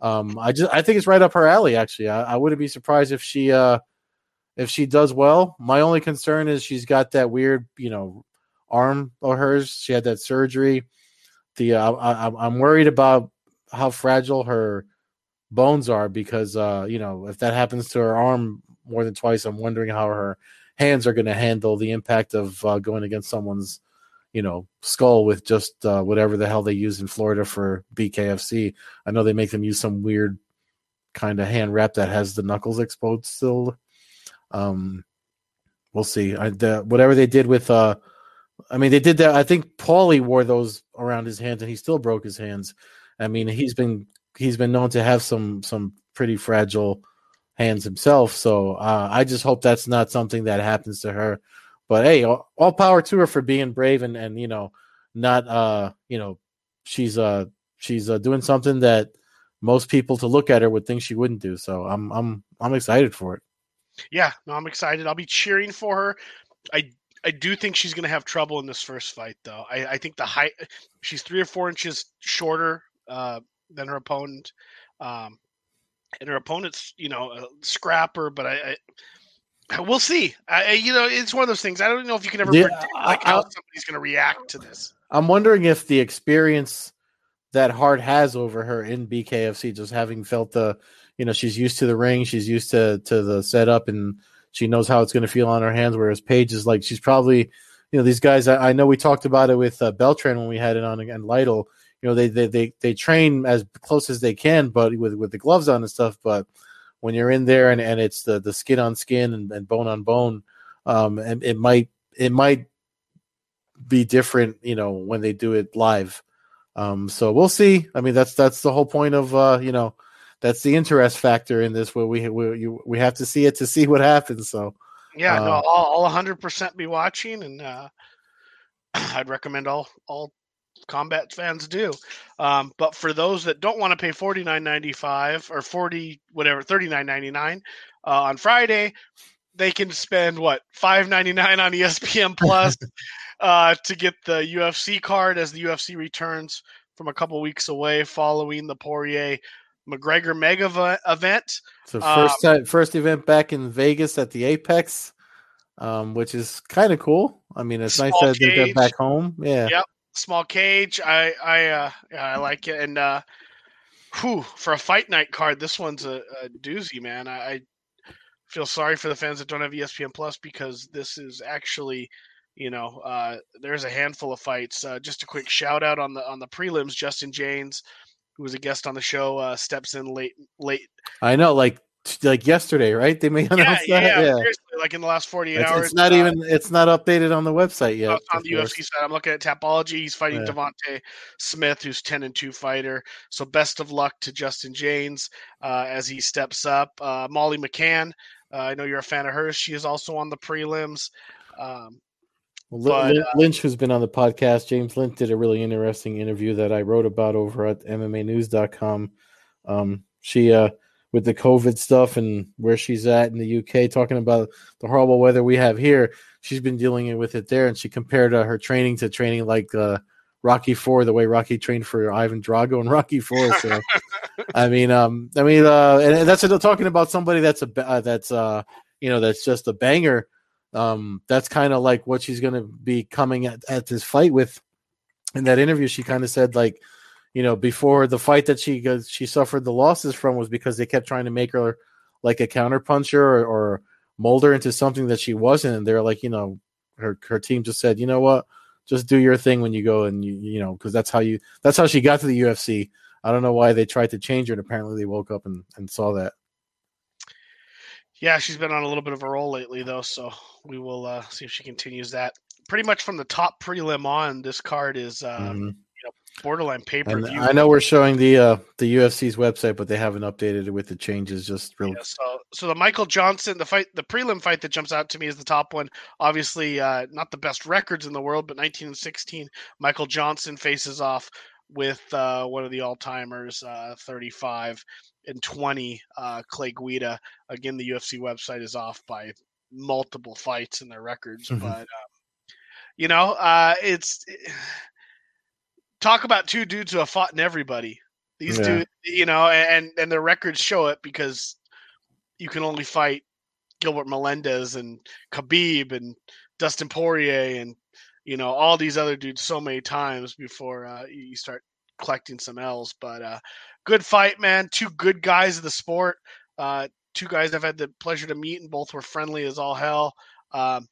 um, 0.00 0.38
I 0.38 0.52
just 0.52 0.72
I 0.72 0.82
think 0.82 0.98
it's 0.98 1.06
right 1.06 1.22
up 1.22 1.34
her 1.34 1.46
alley. 1.46 1.76
Actually, 1.76 2.08
I, 2.08 2.34
I 2.34 2.36
wouldn't 2.36 2.58
be 2.58 2.68
surprised 2.68 3.12
if 3.12 3.22
she 3.22 3.52
uh, 3.52 3.80
if 4.56 4.70
she 4.70 4.86
does 4.86 5.12
well. 5.12 5.56
My 5.58 5.80
only 5.80 6.00
concern 6.00 6.48
is 6.48 6.62
she's 6.62 6.84
got 6.84 7.12
that 7.12 7.30
weird 7.30 7.66
you 7.76 7.90
know 7.90 8.24
arm 8.70 9.12
of 9.22 9.36
hers. 9.36 9.70
She 9.70 9.92
had 9.92 10.04
that 10.04 10.20
surgery 10.20 10.84
the 11.58 11.74
uh, 11.74 11.92
I, 11.92 12.46
I'm 12.46 12.58
worried 12.58 12.86
about 12.86 13.30
how 13.70 13.90
fragile 13.90 14.44
her 14.44 14.86
bones 15.50 15.88
are 15.88 16.08
because 16.08 16.56
uh, 16.56 16.86
you 16.88 16.98
know 16.98 17.26
if 17.28 17.38
that 17.38 17.54
happens 17.54 17.88
to 17.90 17.98
her 18.00 18.16
arm 18.16 18.62
more 18.86 19.04
than 19.04 19.14
twice, 19.14 19.44
I'm 19.44 19.58
wondering 19.58 19.90
how 19.90 20.06
her 20.06 20.38
hands 20.76 21.06
are 21.06 21.12
going 21.12 21.26
to 21.26 21.34
handle 21.34 21.76
the 21.76 21.90
impact 21.92 22.34
of 22.34 22.64
uh, 22.64 22.78
going 22.78 23.02
against 23.02 23.30
someone's 23.30 23.80
you 24.32 24.42
know 24.42 24.66
skull 24.82 25.24
with 25.24 25.44
just 25.44 25.84
uh, 25.84 26.02
whatever 26.02 26.36
the 26.36 26.46
hell 26.46 26.62
they 26.62 26.72
use 26.72 27.00
in 27.00 27.06
Florida 27.06 27.44
for 27.44 27.84
BKFC. 27.94 28.74
I 29.06 29.10
know 29.10 29.22
they 29.22 29.32
make 29.32 29.50
them 29.50 29.64
use 29.64 29.80
some 29.80 30.02
weird 30.02 30.38
kind 31.14 31.40
of 31.40 31.48
hand 31.48 31.72
wrap 31.72 31.94
that 31.94 32.08
has 32.08 32.34
the 32.34 32.42
knuckles 32.42 32.78
exposed 32.78 33.26
still. 33.26 33.76
Um, 34.50 35.04
we'll 35.92 36.04
see. 36.04 36.36
I, 36.36 36.50
the, 36.50 36.82
whatever 36.86 37.14
they 37.14 37.26
did 37.26 37.46
with 37.46 37.70
uh 37.70 37.96
I 38.70 38.78
mean, 38.78 38.90
they 38.90 39.00
did 39.00 39.18
that. 39.18 39.34
I 39.34 39.42
think 39.42 39.76
Paulie 39.76 40.20
wore 40.20 40.44
those 40.44 40.82
around 40.96 41.26
his 41.26 41.38
hands, 41.38 41.62
and 41.62 41.68
he 41.68 41.76
still 41.76 41.98
broke 41.98 42.24
his 42.24 42.36
hands. 42.36 42.74
I 43.18 43.28
mean, 43.28 43.48
he's 43.48 43.74
been 43.74 44.06
he's 44.38 44.56
been 44.56 44.72
known 44.72 44.90
to 44.90 45.02
have 45.02 45.22
some 45.22 45.62
some 45.62 45.94
pretty 46.14 46.36
fragile 46.36 47.02
hands 47.54 47.82
himself. 47.84 48.32
So 48.32 48.74
uh, 48.74 49.08
I 49.10 49.24
just 49.24 49.42
hope 49.42 49.62
that's 49.62 49.88
not 49.88 50.10
something 50.10 50.44
that 50.44 50.60
happens 50.60 51.00
to 51.00 51.12
her. 51.12 51.40
But 51.88 52.04
hey, 52.04 52.22
all, 52.24 52.50
all, 52.56 52.72
power 52.72 53.02
to 53.02 53.18
her 53.18 53.26
for 53.26 53.42
being 53.42 53.72
brave 53.72 54.02
and 54.02 54.16
and 54.16 54.38
you 54.38 54.46
know 54.48 54.72
not 55.14 55.48
uh 55.48 55.92
you 56.08 56.18
know 56.18 56.38
she's 56.84 57.18
uh 57.18 57.46
she's 57.78 58.08
uh, 58.08 58.18
doing 58.18 58.42
something 58.42 58.80
that 58.80 59.08
most 59.60 59.88
people 59.88 60.16
to 60.18 60.26
look 60.26 60.50
at 60.50 60.62
her 60.62 60.70
would 60.70 60.86
think 60.86 61.02
she 61.02 61.14
wouldn't 61.14 61.42
do. 61.42 61.56
So 61.56 61.84
I'm 61.84 62.12
I'm 62.12 62.44
I'm 62.60 62.74
excited 62.74 63.14
for 63.14 63.34
it. 63.34 63.42
Yeah, 64.12 64.32
no, 64.46 64.54
I'm 64.54 64.68
excited. 64.68 65.06
I'll 65.06 65.14
be 65.14 65.26
cheering 65.26 65.72
for 65.72 65.96
her. 65.96 66.16
I 66.72 66.90
I 67.24 67.32
do 67.32 67.56
think 67.56 67.74
she's 67.74 67.94
going 67.94 68.04
to 68.04 68.08
have 68.08 68.24
trouble 68.24 68.60
in 68.60 68.66
this 68.66 68.82
first 68.82 69.14
fight, 69.14 69.36
though. 69.42 69.64
I, 69.68 69.86
I 69.86 69.98
think 69.98 70.16
the 70.16 70.24
height, 70.24 70.52
she's 71.00 71.22
three 71.22 71.40
or 71.40 71.44
four 71.44 71.68
inches 71.68 72.04
shorter 72.20 72.84
uh, 73.08 73.40
than 73.70 73.88
her 73.88 73.96
opponent. 73.96 74.52
Um, 75.00 75.38
and 76.20 76.28
her 76.28 76.36
opponent's 76.36 76.94
you 76.96 77.08
know 77.08 77.32
a 77.32 77.46
scrapper, 77.62 78.30
but 78.30 78.46
I, 78.46 78.76
I 79.70 79.80
we'll 79.80 79.98
see. 79.98 80.34
I, 80.48 80.72
you 80.72 80.92
know, 80.92 81.06
it's 81.06 81.34
one 81.34 81.42
of 81.42 81.48
those 81.48 81.60
things. 81.62 81.80
I 81.80 81.88
don't 81.88 82.06
know 82.06 82.16
if 82.16 82.24
you 82.24 82.30
can 82.30 82.40
ever 82.40 82.52
Yeah, 82.52 82.62
predict 82.62 82.86
like 83.04 83.26
I- 83.26 83.30
how 83.30 83.42
somebody's 83.42 83.84
going 83.86 83.94
to 83.94 84.00
react 84.00 84.48
to 84.50 84.58
this. 84.58 84.94
I'm 85.10 85.28
wondering 85.28 85.64
if 85.64 85.86
the 85.86 86.00
experience 86.00 86.92
that 87.52 87.70
Hart 87.70 88.00
has 88.00 88.36
over 88.36 88.62
her 88.62 88.82
in 88.82 89.06
BKFC, 89.06 89.74
just 89.74 89.92
having 89.92 90.22
felt 90.22 90.52
the, 90.52 90.76
you 91.16 91.24
know, 91.24 91.32
she's 91.32 91.56
used 91.56 91.78
to 91.78 91.86
the 91.86 91.96
ring, 91.96 92.24
she's 92.24 92.48
used 92.48 92.70
to 92.72 93.00
to 93.06 93.22
the 93.22 93.42
setup, 93.42 93.88
and 93.88 94.16
she 94.52 94.66
knows 94.66 94.88
how 94.88 95.00
it's 95.02 95.12
going 95.12 95.22
to 95.22 95.28
feel 95.28 95.48
on 95.48 95.62
her 95.62 95.72
hands. 95.72 95.96
Whereas 95.96 96.20
Paige 96.20 96.52
is 96.52 96.66
like, 96.66 96.82
she's 96.82 97.00
probably, 97.00 97.50
you 97.90 97.98
know, 97.98 98.02
these 98.02 98.20
guys. 98.20 98.48
I, 98.48 98.70
I 98.70 98.72
know 98.72 98.86
we 98.86 98.96
talked 98.96 99.24
about 99.24 99.50
it 99.50 99.56
with 99.56 99.80
uh, 99.80 99.92
Beltran 99.92 100.38
when 100.38 100.48
we 100.48 100.58
had 100.58 100.76
it 100.76 100.84
on 100.84 101.00
and 101.00 101.24
Lytle. 101.24 101.68
You 102.02 102.08
know, 102.08 102.14
they 102.14 102.28
they 102.28 102.46
they 102.46 102.74
they 102.80 102.94
train 102.94 103.44
as 103.46 103.64
close 103.80 104.08
as 104.08 104.20
they 104.20 104.34
can, 104.34 104.68
but 104.68 104.96
with 104.96 105.14
with 105.14 105.32
the 105.32 105.38
gloves 105.38 105.68
on 105.68 105.82
and 105.82 105.90
stuff. 105.90 106.18
But 106.22 106.46
when 107.00 107.14
you're 107.14 107.30
in 107.30 107.44
there 107.44 107.70
and, 107.70 107.80
and 107.80 108.00
it's 108.00 108.22
the 108.22 108.40
the 108.40 108.52
skin 108.52 108.78
on 108.78 108.94
skin 108.94 109.34
and, 109.34 109.50
and 109.50 109.66
bone 109.66 109.86
on 109.86 110.02
bone, 110.02 110.42
um, 110.86 111.18
and 111.18 111.42
it 111.42 111.56
might 111.58 111.88
it 112.16 112.32
might 112.32 112.66
be 113.86 114.04
different, 114.04 114.56
you 114.62 114.74
know, 114.74 114.92
when 114.92 115.20
they 115.20 115.32
do 115.32 115.52
it 115.52 115.76
live. 115.76 116.22
Um, 116.76 117.08
so 117.08 117.32
we'll 117.32 117.48
see. 117.48 117.88
I 117.94 118.00
mean, 118.00 118.14
that's 118.14 118.34
that's 118.34 118.62
the 118.62 118.72
whole 118.72 118.86
point 118.86 119.14
of 119.14 119.34
uh, 119.34 119.58
you 119.60 119.72
know, 119.72 119.94
that's 120.40 120.62
the 120.62 120.76
interest 120.76 121.18
factor 121.18 121.62
in 121.62 121.72
this, 121.72 121.94
where 121.94 122.06
we 122.06 122.28
we 122.28 122.58
you, 122.58 122.80
we 122.86 122.98
have 122.98 123.14
to 123.14 123.26
see 123.26 123.46
it 123.46 123.56
to 123.56 123.66
see 123.66 123.86
what 123.86 124.00
happens. 124.00 124.48
So 124.48 124.74
Yeah, 125.16 125.38
no, 125.38 125.52
Uh, 125.52 125.62
I'll, 125.66 126.04
I'll 126.04 126.22
100% 126.22 126.76
be 126.76 126.86
watching, 126.86 127.42
and 127.42 127.60
uh, 127.60 127.88
I'd 128.94 129.28
recommend 129.28 129.66
all 129.66 129.88
all 130.06 130.32
combat 130.86 131.32
fans 131.32 131.68
do. 131.68 131.92
Um, 132.38 132.72
but 132.76 132.94
for 132.94 133.12
those 133.12 133.44
that 133.44 133.60
don't 133.60 133.78
want 133.78 133.92
to 133.92 133.96
pay 133.96 134.10
49.95 134.10 135.50
or 135.50 135.62
40 135.62 136.20
whatever 136.32 136.62
39.99 136.62 137.60
uh, 138.06 138.22
on 138.22 138.36
Friday, 138.36 138.94
they 139.54 139.72
can 139.72 139.90
spend 139.90 140.38
what 140.38 140.62
5.99 140.80 141.58
on 141.58 141.74
E 141.74 141.80
ESPN 141.80 142.36
Plus 142.36 142.76
uh, 143.40 143.74
to 143.84 143.96
get 143.96 144.14
the 144.24 144.40
UFC 144.40 145.00
card 145.00 145.36
as 145.36 145.52
the 145.52 145.64
UFC 145.64 145.96
returns 145.96 146.62
from 146.96 147.08
a 147.08 147.14
couple 147.14 147.40
weeks 147.40 147.68
away 147.68 148.04
following 148.04 148.66
the 148.66 148.76
Poirier 148.76 149.38
McGregor 149.88 150.36
mega 150.36 150.98
event. 151.06 151.60
So 151.86 152.00
Um, 152.00 152.14
first 152.14 152.42
time, 152.42 152.64
first 152.64 152.94
event 152.94 153.26
back 153.26 153.52
in 153.52 153.70
Vegas 153.70 154.18
at 154.18 154.30
the 154.30 154.44
Apex, 154.44 155.12
um, 155.78 156.14
which 156.14 156.34
is 156.34 156.60
kind 156.60 156.92
of 156.92 156.98
cool. 156.98 157.42
I 157.56 157.62
mean, 157.62 157.80
it's 157.80 157.98
nice 157.98 158.10
Small 158.10 158.26
that 158.26 158.38
they're 158.38 158.74
back 158.74 158.96
home. 158.96 159.36
Yeah, 159.38 159.68
Yep. 159.70 159.84
Small 160.18 160.44
cage. 160.44 161.00
I 161.04 161.32
I 161.42 161.66
uh 161.66 161.90
yeah, 162.10 162.24
I 162.24 162.36
like 162.36 162.68
it. 162.68 162.80
And 162.80 162.98
uh 162.98 163.20
whew, 164.20 164.42
for 164.42 164.72
a 164.72 164.78
fight 164.78 165.08
night 165.08 165.30
card, 165.30 165.60
this 165.60 165.78
one's 165.78 166.04
a, 166.04 166.22
a 166.42 166.48
doozy, 166.60 167.00
man. 167.00 167.28
I, 167.28 167.38
I 167.38 167.60
feel 168.48 168.66
sorry 168.66 168.96
for 168.96 169.08
the 169.08 169.16
fans 169.16 169.38
that 169.38 169.48
don't 169.48 169.60
have 169.60 169.72
ESPN 169.72 170.12
Plus 170.14 170.38
because 170.38 170.88
this 170.92 171.18
is 171.18 171.42
actually, 171.44 172.08
you 172.56 172.70
know, 172.70 173.00
uh 173.04 173.36
there's 173.60 173.84
a 173.84 173.90
handful 173.90 174.32
of 174.32 174.40
fights. 174.40 174.84
Uh, 174.84 174.98
just 174.98 175.22
a 175.22 175.26
quick 175.26 175.48
shout 175.48 175.82
out 175.82 175.98
on 175.98 176.14
the 176.14 176.28
on 176.28 176.38
the 176.38 176.48
prelims, 176.48 176.94
Justin 176.94 177.32
James, 177.32 177.82
who 178.36 178.42
was 178.42 178.54
a 178.54 178.58
guest 178.58 178.86
on 178.86 178.94
the 178.94 179.00
show, 179.00 179.38
uh 179.38 179.56
steps 179.56 179.94
in 179.94 180.06
late 180.06 180.34
late 180.58 180.88
I 181.22 181.36
know. 181.36 181.54
Like 181.54 181.78
like 182.22 182.46
yesterday, 182.46 182.92
right? 182.92 183.20
They 183.20 183.28
may 183.28 183.42
yeah, 183.50 183.54
announce 183.54 183.88
yeah, 183.88 184.00
that. 184.00 184.24
yeah, 184.24 184.42
like 184.78 184.94
in 184.94 185.00
the 185.00 185.06
last 185.06 185.28
48 185.28 185.60
It's, 185.60 185.70
hours. 185.70 185.84
it's 185.86 185.94
not 185.94 186.12
uh, 186.12 186.16
even. 186.16 186.42
It's 186.44 186.70
not 186.70 186.88
updated 186.88 187.36
on 187.36 187.44
the 187.44 187.52
website 187.52 187.96
yet. 187.98 188.10
Uh, 188.10 188.18
on 188.34 188.42
the 188.42 188.54
course. 188.54 188.72
UFC 188.74 188.84
side. 188.84 189.02
I'm 189.02 189.10
looking 189.12 189.32
at 189.32 189.40
Tapology. 189.40 189.96
He's 189.98 190.14
fighting 190.14 190.40
Yeah. 190.46 190.52
Devonte 190.52 191.00
Smith, 191.38 191.82
who's 191.82 192.02
10 192.02 192.22
and 192.22 192.34
2 192.34 192.52
fighter. 192.52 193.02
So 193.30 193.44
best 193.44 193.80
of 193.80 193.90
luck 193.90 194.14
to 194.22 194.32
Justin 194.32 194.72
James 194.74 195.28
uh, 195.62 195.86
as 195.88 196.06
he 196.08 196.20
steps 196.20 196.64
up. 196.66 196.92
Uh, 197.00 197.26
Molly 197.30 197.58
McCann, 197.58 198.12
uh, 198.52 198.58
I 198.58 198.74
know 198.74 198.84
you're 198.84 198.98
a 198.98 199.02
fan 199.02 199.26
of 199.26 199.34
hers. 199.34 199.56
She 199.56 199.74
is 199.74 199.84
also 199.84 200.16
on 200.16 200.30
the 200.30 200.36
prelims. 200.38 201.10
Um, 201.58 202.00
Well, 202.70 203.02
But, 203.02 203.14
Lin- 203.14 203.24
Lynch, 203.34 203.60
who's 203.62 203.76
been 203.76 203.90
on 203.90 204.00
the 204.00 204.08
podcast, 204.08 204.68
James 204.68 204.96
Lynch 204.96 205.16
did 205.16 205.30
a 205.30 205.36
really 205.36 205.62
interesting 205.62 206.18
interview 206.18 206.54
that 206.54 206.72
I 206.72 206.82
wrote 206.82 207.06
about 207.06 207.34
over 207.34 207.66
at 207.66 207.80
MMAnews.com. 207.84 209.10
Um, 209.64 210.04
she, 210.20 210.52
uh, 210.52 210.70
with 211.12 211.24
the 211.24 211.34
COVID 211.34 211.78
stuff 211.78 212.16
and 212.16 212.48
where 212.56 212.76
she's 212.76 213.06
at 213.06 213.30
in 213.32 213.38
the 213.38 213.58
UK, 213.58 213.90
talking 213.90 214.18
about 214.18 214.50
the 214.80 214.88
horrible 214.88 215.18
weather 215.18 215.42
we 215.42 215.56
have 215.56 215.78
here, 215.78 216.12
she's 216.40 216.60
been 216.60 216.76
dealing 216.76 217.16
with 217.16 217.34
it 217.34 217.48
there, 217.48 217.66
and 217.66 217.78
she 217.78 217.88
compared 217.88 218.34
uh, 218.34 218.44
her 218.44 218.58
training 218.58 218.96
to 218.98 219.08
training 219.08 219.46
like 219.46 219.74
uh, 219.74 219.98
Rocky 220.42 220.74
Four, 220.74 221.04
the 221.04 221.12
way 221.12 221.26
Rocky 221.26 221.58
trained 221.58 221.86
for 221.86 222.12
Ivan 222.12 222.42
Drago 222.42 222.80
and 222.80 222.90
Rocky 222.90 223.20
Four. 223.20 223.52
So, 223.54 223.80
I 224.54 224.68
mean, 224.68 224.90
um, 224.90 225.30
I 225.36 225.42
mean, 225.42 225.64
uh, 225.64 225.98
and, 225.98 226.28
that's 226.28 226.46
talking 226.58 226.86
about 226.86 227.10
somebody 227.10 227.40
that's 227.40 227.62
a 227.62 227.70
uh, 227.76 228.00
that's 228.00 228.30
uh, 228.30 228.62
you 229.00 229.08
know, 229.08 229.20
that's 229.20 229.44
just 229.44 229.68
a 229.68 229.72
banger 229.72 230.28
um 230.74 231.22
that's 231.28 231.48
kind 231.48 231.72
of 231.72 231.82
like 231.82 232.06
what 232.06 232.22
she's 232.22 232.40
going 232.40 232.54
to 232.54 232.62
be 232.62 233.02
coming 233.04 233.46
at, 233.46 233.62
at 233.68 233.86
this 233.86 234.04
fight 234.04 234.32
with 234.32 234.60
in 235.34 235.44
that 235.44 235.58
interview 235.58 235.86
she 235.86 236.02
kind 236.02 236.22
of 236.22 236.30
said 236.30 236.54
like 236.54 236.80
you 237.34 237.42
know 237.42 237.56
before 237.56 238.06
the 238.06 238.18
fight 238.18 238.46
that 238.46 238.60
she 238.60 238.80
goes 238.80 239.08
she 239.08 239.26
suffered 239.26 239.64
the 239.64 239.72
losses 239.72 240.14
from 240.14 240.36
was 240.36 240.48
because 240.48 240.76
they 240.76 240.86
kept 240.86 241.06
trying 241.06 241.24
to 241.24 241.30
make 241.30 241.52
her 241.52 241.78
like 242.22 242.40
a 242.40 242.46
counter 242.46 242.80
puncher 242.80 243.22
or, 243.22 243.46
or 243.46 243.82
mold 244.16 244.42
her 244.42 244.52
into 244.52 244.72
something 244.72 245.06
that 245.08 245.20
she 245.20 245.34
wasn't 245.34 245.76
and 245.76 245.86
they're 245.86 246.02
like 246.02 246.22
you 246.22 246.30
know 246.30 246.58
her 246.96 247.18
her 247.28 247.38
team 247.38 247.62
just 247.62 247.80
said 247.80 247.98
you 247.98 248.06
know 248.06 248.20
what 248.20 248.46
just 248.86 249.06
do 249.06 249.18
your 249.18 249.36
thing 249.36 249.60
when 249.60 249.72
you 249.72 249.84
go 249.84 250.04
and 250.04 250.24
you 250.24 250.32
you 250.32 250.58
know 250.58 250.72
because 250.72 250.92
that's 250.92 251.10
how 251.10 251.20
you 251.20 251.38
that's 251.62 251.76
how 251.76 251.86
she 251.86 252.00
got 252.00 252.20
to 252.20 252.26
the 252.26 252.40
UFC 252.40 252.90
I 253.22 253.32
don't 253.32 253.42
know 253.42 253.52
why 253.52 253.72
they 253.72 253.84
tried 253.84 254.10
to 254.10 254.18
change 254.18 254.48
her 254.48 254.54
and 254.54 254.60
apparently 254.60 254.96
they 254.96 255.04
woke 255.04 255.30
up 255.30 255.44
and, 255.46 255.64
and 255.76 255.90
saw 255.90 256.14
that 256.14 256.32
yeah, 258.20 258.38
she's 258.38 258.56
been 258.56 258.72
on 258.72 258.82
a 258.82 258.88
little 258.88 259.02
bit 259.02 259.12
of 259.12 259.22
a 259.22 259.28
roll 259.28 259.50
lately, 259.50 259.82
though. 259.82 260.02
So 260.02 260.32
we 260.64 260.78
will 260.78 261.06
uh, 261.06 261.22
see 261.22 261.44
if 261.44 261.52
she 261.52 261.62
continues 261.62 262.10
that. 262.12 262.34
Pretty 262.68 262.86
much 262.86 263.02
from 263.02 263.16
the 263.16 263.24
top 263.24 263.62
prelim 263.62 264.04
on, 264.04 264.42
this 264.42 264.60
card 264.60 264.96
is 264.96 265.22
uh, 265.22 265.38
Mhm. 265.38 265.76
Borderline 266.42 266.82
pay 266.82 267.02
per 267.02 267.20
view. 267.20 267.40
I 267.40 267.52
know 267.52 267.68
we're 267.68 267.80
showing 267.80 268.16
the 268.16 268.36
uh, 268.36 268.56
the 268.78 268.96
UFC's 268.96 269.36
website, 269.36 269.76
but 269.76 269.88
they 269.88 269.96
haven't 269.96 270.22
updated 270.22 270.66
it 270.66 270.70
with 270.70 270.88
the 270.88 270.96
changes. 270.96 271.46
Just 271.46 271.78
real. 271.78 271.90
Yeah, 271.90 272.02
so 272.02 272.38
so 272.52 272.66
the 272.66 272.74
Michael 272.74 273.06
Johnson, 273.06 273.58
the 273.58 273.66
fight, 273.66 273.86
the 273.94 274.02
prelim 274.02 274.40
fight 274.40 274.60
that 274.60 274.70
jumps 274.70 274.92
out 274.92 275.08
to 275.10 275.18
me 275.18 275.26
is 275.26 275.36
the 275.36 275.44
top 275.44 275.74
one. 275.74 275.88
Obviously, 276.20 276.80
uh, 276.80 277.06
not 277.10 277.30
the 277.30 277.36
best 277.36 277.66
records 277.66 278.06
in 278.06 278.12
the 278.12 278.22
world, 278.22 278.46
but 278.46 278.56
19 278.56 278.88
and 278.88 278.96
16. 278.96 279.48
Michael 279.78 280.06
Johnson 280.06 280.56
faces 280.56 281.00
off 281.00 281.30
with 281.70 282.02
uh, 282.14 282.46
one 282.46 282.64
of 282.64 282.70
the 282.70 282.80
all 282.80 282.96
timers, 282.96 283.62
uh, 283.62 283.94
35 284.00 284.82
and 285.26 285.42
20. 285.42 286.00
Uh, 286.16 286.42
Clay 286.48 286.72
Guida. 286.72 287.18
Again, 287.48 287.76
the 287.76 287.88
UFC 287.90 288.18
website 288.18 288.62
is 288.62 288.74
off 288.74 289.02
by 289.06 289.32
multiple 289.70 290.34
fights 290.34 290.80
in 290.80 290.88
their 290.88 291.02
records, 291.02 291.48
Mhm. 291.50 291.60
but 291.60 291.80
um, 291.80 291.86
you 292.96 293.06
know, 293.08 293.32
uh, 293.32 293.74
it's 293.82 294.24
talk 296.00 296.24
about 296.24 296.46
two 296.46 296.64
dudes 296.64 296.92
who 296.92 296.98
have 296.98 297.10
fought 297.10 297.32
in 297.32 297.40
everybody. 297.40 298.00
These 298.38 298.58
Yeah. 298.58 298.64
dudes, 298.64 298.90
you 299.04 299.26
know, 299.26 299.48
and 299.48 299.90
and 299.98 300.10
their 300.10 300.20
records 300.20 300.60
show 300.60 300.86
it 300.88 301.00
because 301.02 301.56
you 302.38 302.48
can 302.48 302.62
only 302.62 302.84
fight 302.84 303.24
Gilbert 303.80 304.06
Melendez 304.08 304.76
and 304.76 305.00
Khabib 305.32 305.92
and 305.92 306.14
Dustin 306.58 306.88
Poirier 306.88 307.60
and 307.60 307.74
you 308.24 308.36
know 308.36 308.50
all 308.52 308.76
these 308.76 308.96
other 308.98 309.16
dudes 309.16 309.42
so 309.42 309.60
many 309.60 309.80
times 309.80 310.34
before 310.34 310.86
uh, 310.86 311.04
you 311.06 311.36
start 311.36 311.62
collecting 312.00 312.38
some 312.38 312.58
L's. 312.58 312.94
But 313.00 313.22
uh, 313.22 313.40
good 313.84 314.04
fight, 314.04 314.38
man. 314.38 314.68
Two 314.72 314.90
good 314.90 315.22
guys 315.22 315.56
of 315.56 315.64
the 315.64 315.70
sport. 315.70 316.18
Uh, 316.58 316.88
two 317.14 317.26
guys 317.26 317.54
I've 317.54 317.62
had 317.64 317.78
the 317.78 317.88
pleasure 318.00 318.26
to 318.28 318.34
meet, 318.34 318.60
and 318.60 318.70
both 318.70 318.94
were 318.94 319.02
friendly 319.02 319.44
as 319.44 319.58
all 319.58 319.74
hell. 319.74 320.14
Um, 320.52 320.86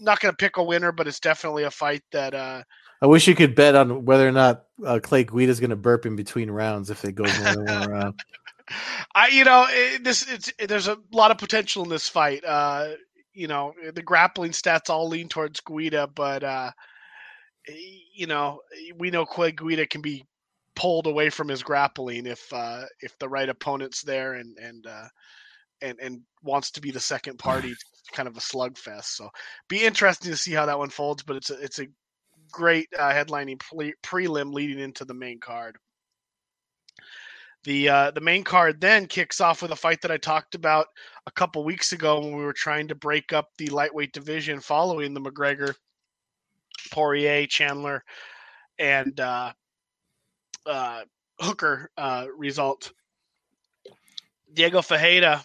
not 0.00 0.20
going 0.20 0.32
to 0.32 0.36
pick 0.36 0.56
a 0.56 0.62
winner, 0.62 0.92
but 0.92 1.06
it's 1.08 1.20
definitely 1.20 1.64
a 1.64 1.70
fight 1.70 2.02
that 2.12 2.34
uh, 2.34 2.62
I 3.00 3.06
wish 3.06 3.28
you 3.28 3.34
could 3.34 3.54
bet 3.54 3.74
on 3.74 4.04
whether 4.04 4.26
or 4.26 4.32
not 4.32 4.64
uh, 4.84 4.98
Clay 5.02 5.22
is 5.22 5.60
going 5.60 5.70
to 5.70 5.76
burp 5.76 6.06
in 6.06 6.16
between 6.16 6.50
rounds 6.50 6.90
if 6.90 7.04
it 7.04 7.14
goes 7.14 7.36
more 7.38 7.54
than 7.54 7.64
one 7.64 7.90
round. 7.90 8.20
I, 9.14 9.28
you 9.28 9.44
know, 9.44 9.66
it, 9.68 10.04
this 10.04 10.28
it's 10.28 10.52
there's 10.58 10.88
a 10.88 10.98
lot 11.12 11.30
of 11.30 11.38
potential 11.38 11.84
in 11.84 11.88
this 11.88 12.08
fight. 12.08 12.44
Uh, 12.44 12.90
you 13.32 13.46
know, 13.46 13.72
the 13.94 14.02
grappling 14.02 14.50
stats 14.50 14.90
all 14.90 15.08
lean 15.08 15.28
towards 15.28 15.60
Guida, 15.60 16.08
but 16.08 16.42
uh, 16.42 16.70
you 18.14 18.26
know, 18.26 18.60
we 18.96 19.10
know 19.10 19.24
Clay 19.24 19.52
Guida 19.52 19.86
can 19.86 20.00
be 20.00 20.24
pulled 20.74 21.06
away 21.06 21.30
from 21.30 21.48
his 21.48 21.62
grappling 21.62 22.26
if 22.26 22.52
uh, 22.52 22.82
if 23.00 23.18
the 23.18 23.28
right 23.28 23.48
opponent's 23.48 24.02
there 24.02 24.34
and 24.34 24.56
and 24.58 24.86
uh, 24.86 25.08
and 25.82 25.98
and 26.00 26.20
wants 26.42 26.72
to 26.72 26.80
be 26.80 26.90
the 26.90 27.00
second 27.00 27.38
party. 27.38 27.74
Kind 28.10 28.26
of 28.26 28.38
a 28.38 28.40
slugfest. 28.40 29.04
So, 29.04 29.28
be 29.68 29.84
interesting 29.84 30.30
to 30.30 30.36
see 30.38 30.54
how 30.54 30.64
that 30.64 30.78
one 30.78 30.88
folds. 30.88 31.22
But 31.22 31.36
it's 31.36 31.50
a 31.50 31.62
it's 31.62 31.78
a 31.78 31.88
great 32.50 32.88
uh, 32.98 33.10
headlining 33.10 33.58
pre- 33.58 33.94
prelim 34.02 34.52
leading 34.52 34.78
into 34.78 35.04
the 35.04 35.14
main 35.14 35.40
card. 35.40 35.76
The 37.64 37.88
uh, 37.88 38.10
the 38.12 38.20
main 38.20 38.44
card 38.44 38.80
then 38.80 39.06
kicks 39.06 39.40
off 39.40 39.62
with 39.62 39.72
a 39.72 39.76
fight 39.76 40.00
that 40.02 40.10
I 40.10 40.16
talked 40.16 40.54
about 40.54 40.86
a 41.26 41.30
couple 41.32 41.64
weeks 41.64 41.92
ago 41.92 42.20
when 42.20 42.36
we 42.36 42.44
were 42.44 42.52
trying 42.52 42.88
to 42.88 42.94
break 42.94 43.32
up 43.32 43.48
the 43.58 43.66
lightweight 43.66 44.12
division 44.12 44.60
following 44.60 45.12
the 45.12 45.20
McGregor, 45.20 45.74
Poirier, 46.90 47.46
Chandler, 47.46 48.04
and 48.78 49.18
uh, 49.18 49.52
uh, 50.66 51.02
Hooker 51.40 51.90
uh, 51.96 52.26
result. 52.36 52.92
Diego 54.54 54.80
Ferreira, 54.80 55.42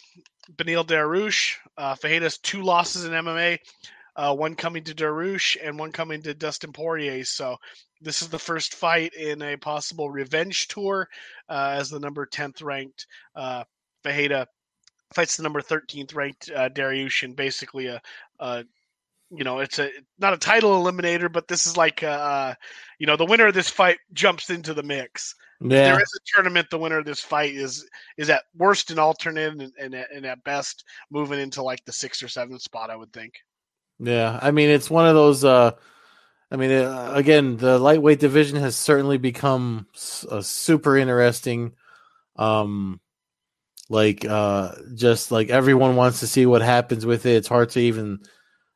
Beneil 0.56 0.86
Dariush. 0.86 1.58
Uh, 1.78 1.96
Ferreira's 1.96 2.38
two 2.38 2.62
losses 2.62 3.06
in 3.06 3.12
MMA, 3.12 3.58
uh, 4.16 4.36
one 4.36 4.56
coming 4.56 4.84
to 4.84 4.94
Dariush 4.94 5.58
and 5.62 5.78
one 5.78 5.92
coming 5.92 6.22
to 6.24 6.34
Dustin 6.34 6.72
Poirier. 6.72 7.24
So 7.26 7.58
this 8.02 8.22
is 8.22 8.30
the 8.30 8.40
first 8.40 8.76
fight 8.76 9.14
in 9.14 9.42
a 9.42 9.58
possible 9.58 10.10
revenge 10.10 10.68
tour 10.68 11.08
uh, 11.50 11.76
as 11.78 11.90
the 11.90 12.00
number 12.00 12.26
10th 12.26 12.64
ranked 12.64 13.08
uh, 13.36 13.64
Ferreira 14.04 14.48
fights 15.14 15.38
the 15.38 15.44
number 15.44 15.62
13th 15.62 16.16
ranked 16.16 16.50
uh, 16.54 16.70
Dariush 16.70 17.24
in 17.24 17.34
basically 17.34 17.88
a, 17.88 18.02
a 18.40 18.66
you 19.30 19.44
know, 19.44 19.60
it's 19.60 19.80
a 19.80 19.90
not 20.20 20.34
a 20.34 20.38
title 20.38 20.84
eliminator, 20.84 21.32
but 21.32 21.48
this 21.48 21.66
is 21.66 21.76
like, 21.76 22.04
uh, 22.04 22.54
you 23.00 23.08
know, 23.08 23.16
the 23.16 23.26
winner 23.26 23.48
of 23.48 23.54
this 23.54 23.70
fight 23.70 23.98
jumps 24.14 24.50
into 24.50 24.74
the 24.74 24.84
mix. 24.84 25.34
Yeah. 25.60 25.84
there 25.84 26.02
is 26.02 26.12
a 26.14 26.36
tournament, 26.36 26.68
the 26.70 26.78
winner 26.78 27.00
of 27.00 27.06
this 27.06 27.22
fight 27.22 27.56
is 27.56 27.88
is 28.18 28.30
at 28.30 28.44
worst 28.56 28.92
an 28.92 29.00
alternate, 29.00 29.54
and, 29.54 29.72
and, 29.80 29.96
and 29.96 30.26
at 30.26 30.44
best 30.44 30.84
moving 31.10 31.40
into 31.40 31.64
like 31.64 31.84
the 31.86 31.94
sixth 31.94 32.22
or 32.22 32.28
seventh 32.28 32.62
spot, 32.62 32.90
I 32.90 32.96
would 32.96 33.14
think. 33.14 33.34
Yeah, 34.00 34.40
I 34.42 34.52
mean, 34.52 34.70
it's 34.70 34.90
one 34.90 35.08
of 35.08 35.16
those. 35.16 35.44
uh 35.44 35.72
I 36.52 36.58
mean, 36.58 36.72
uh, 36.72 37.12
again, 37.16 37.58
the 37.58 37.80
lightweight 37.80 38.20
division 38.20 38.58
has 38.58 38.76
certainly 38.76 39.18
become 39.18 39.88
a 40.32 40.44
super 40.44 40.98
interesting. 40.98 41.74
Um, 42.38 43.02
like, 43.90 44.26
uh, 44.26 44.74
just 44.96 45.32
like 45.32 45.50
everyone 45.50 45.96
wants 45.96 46.22
to 46.22 46.28
see 46.28 46.46
what 46.46 46.62
happens 46.62 47.06
with 47.06 47.26
it. 47.26 47.36
It's 47.38 47.48
hard 47.50 47.72
to 47.72 47.82
even 47.82 48.20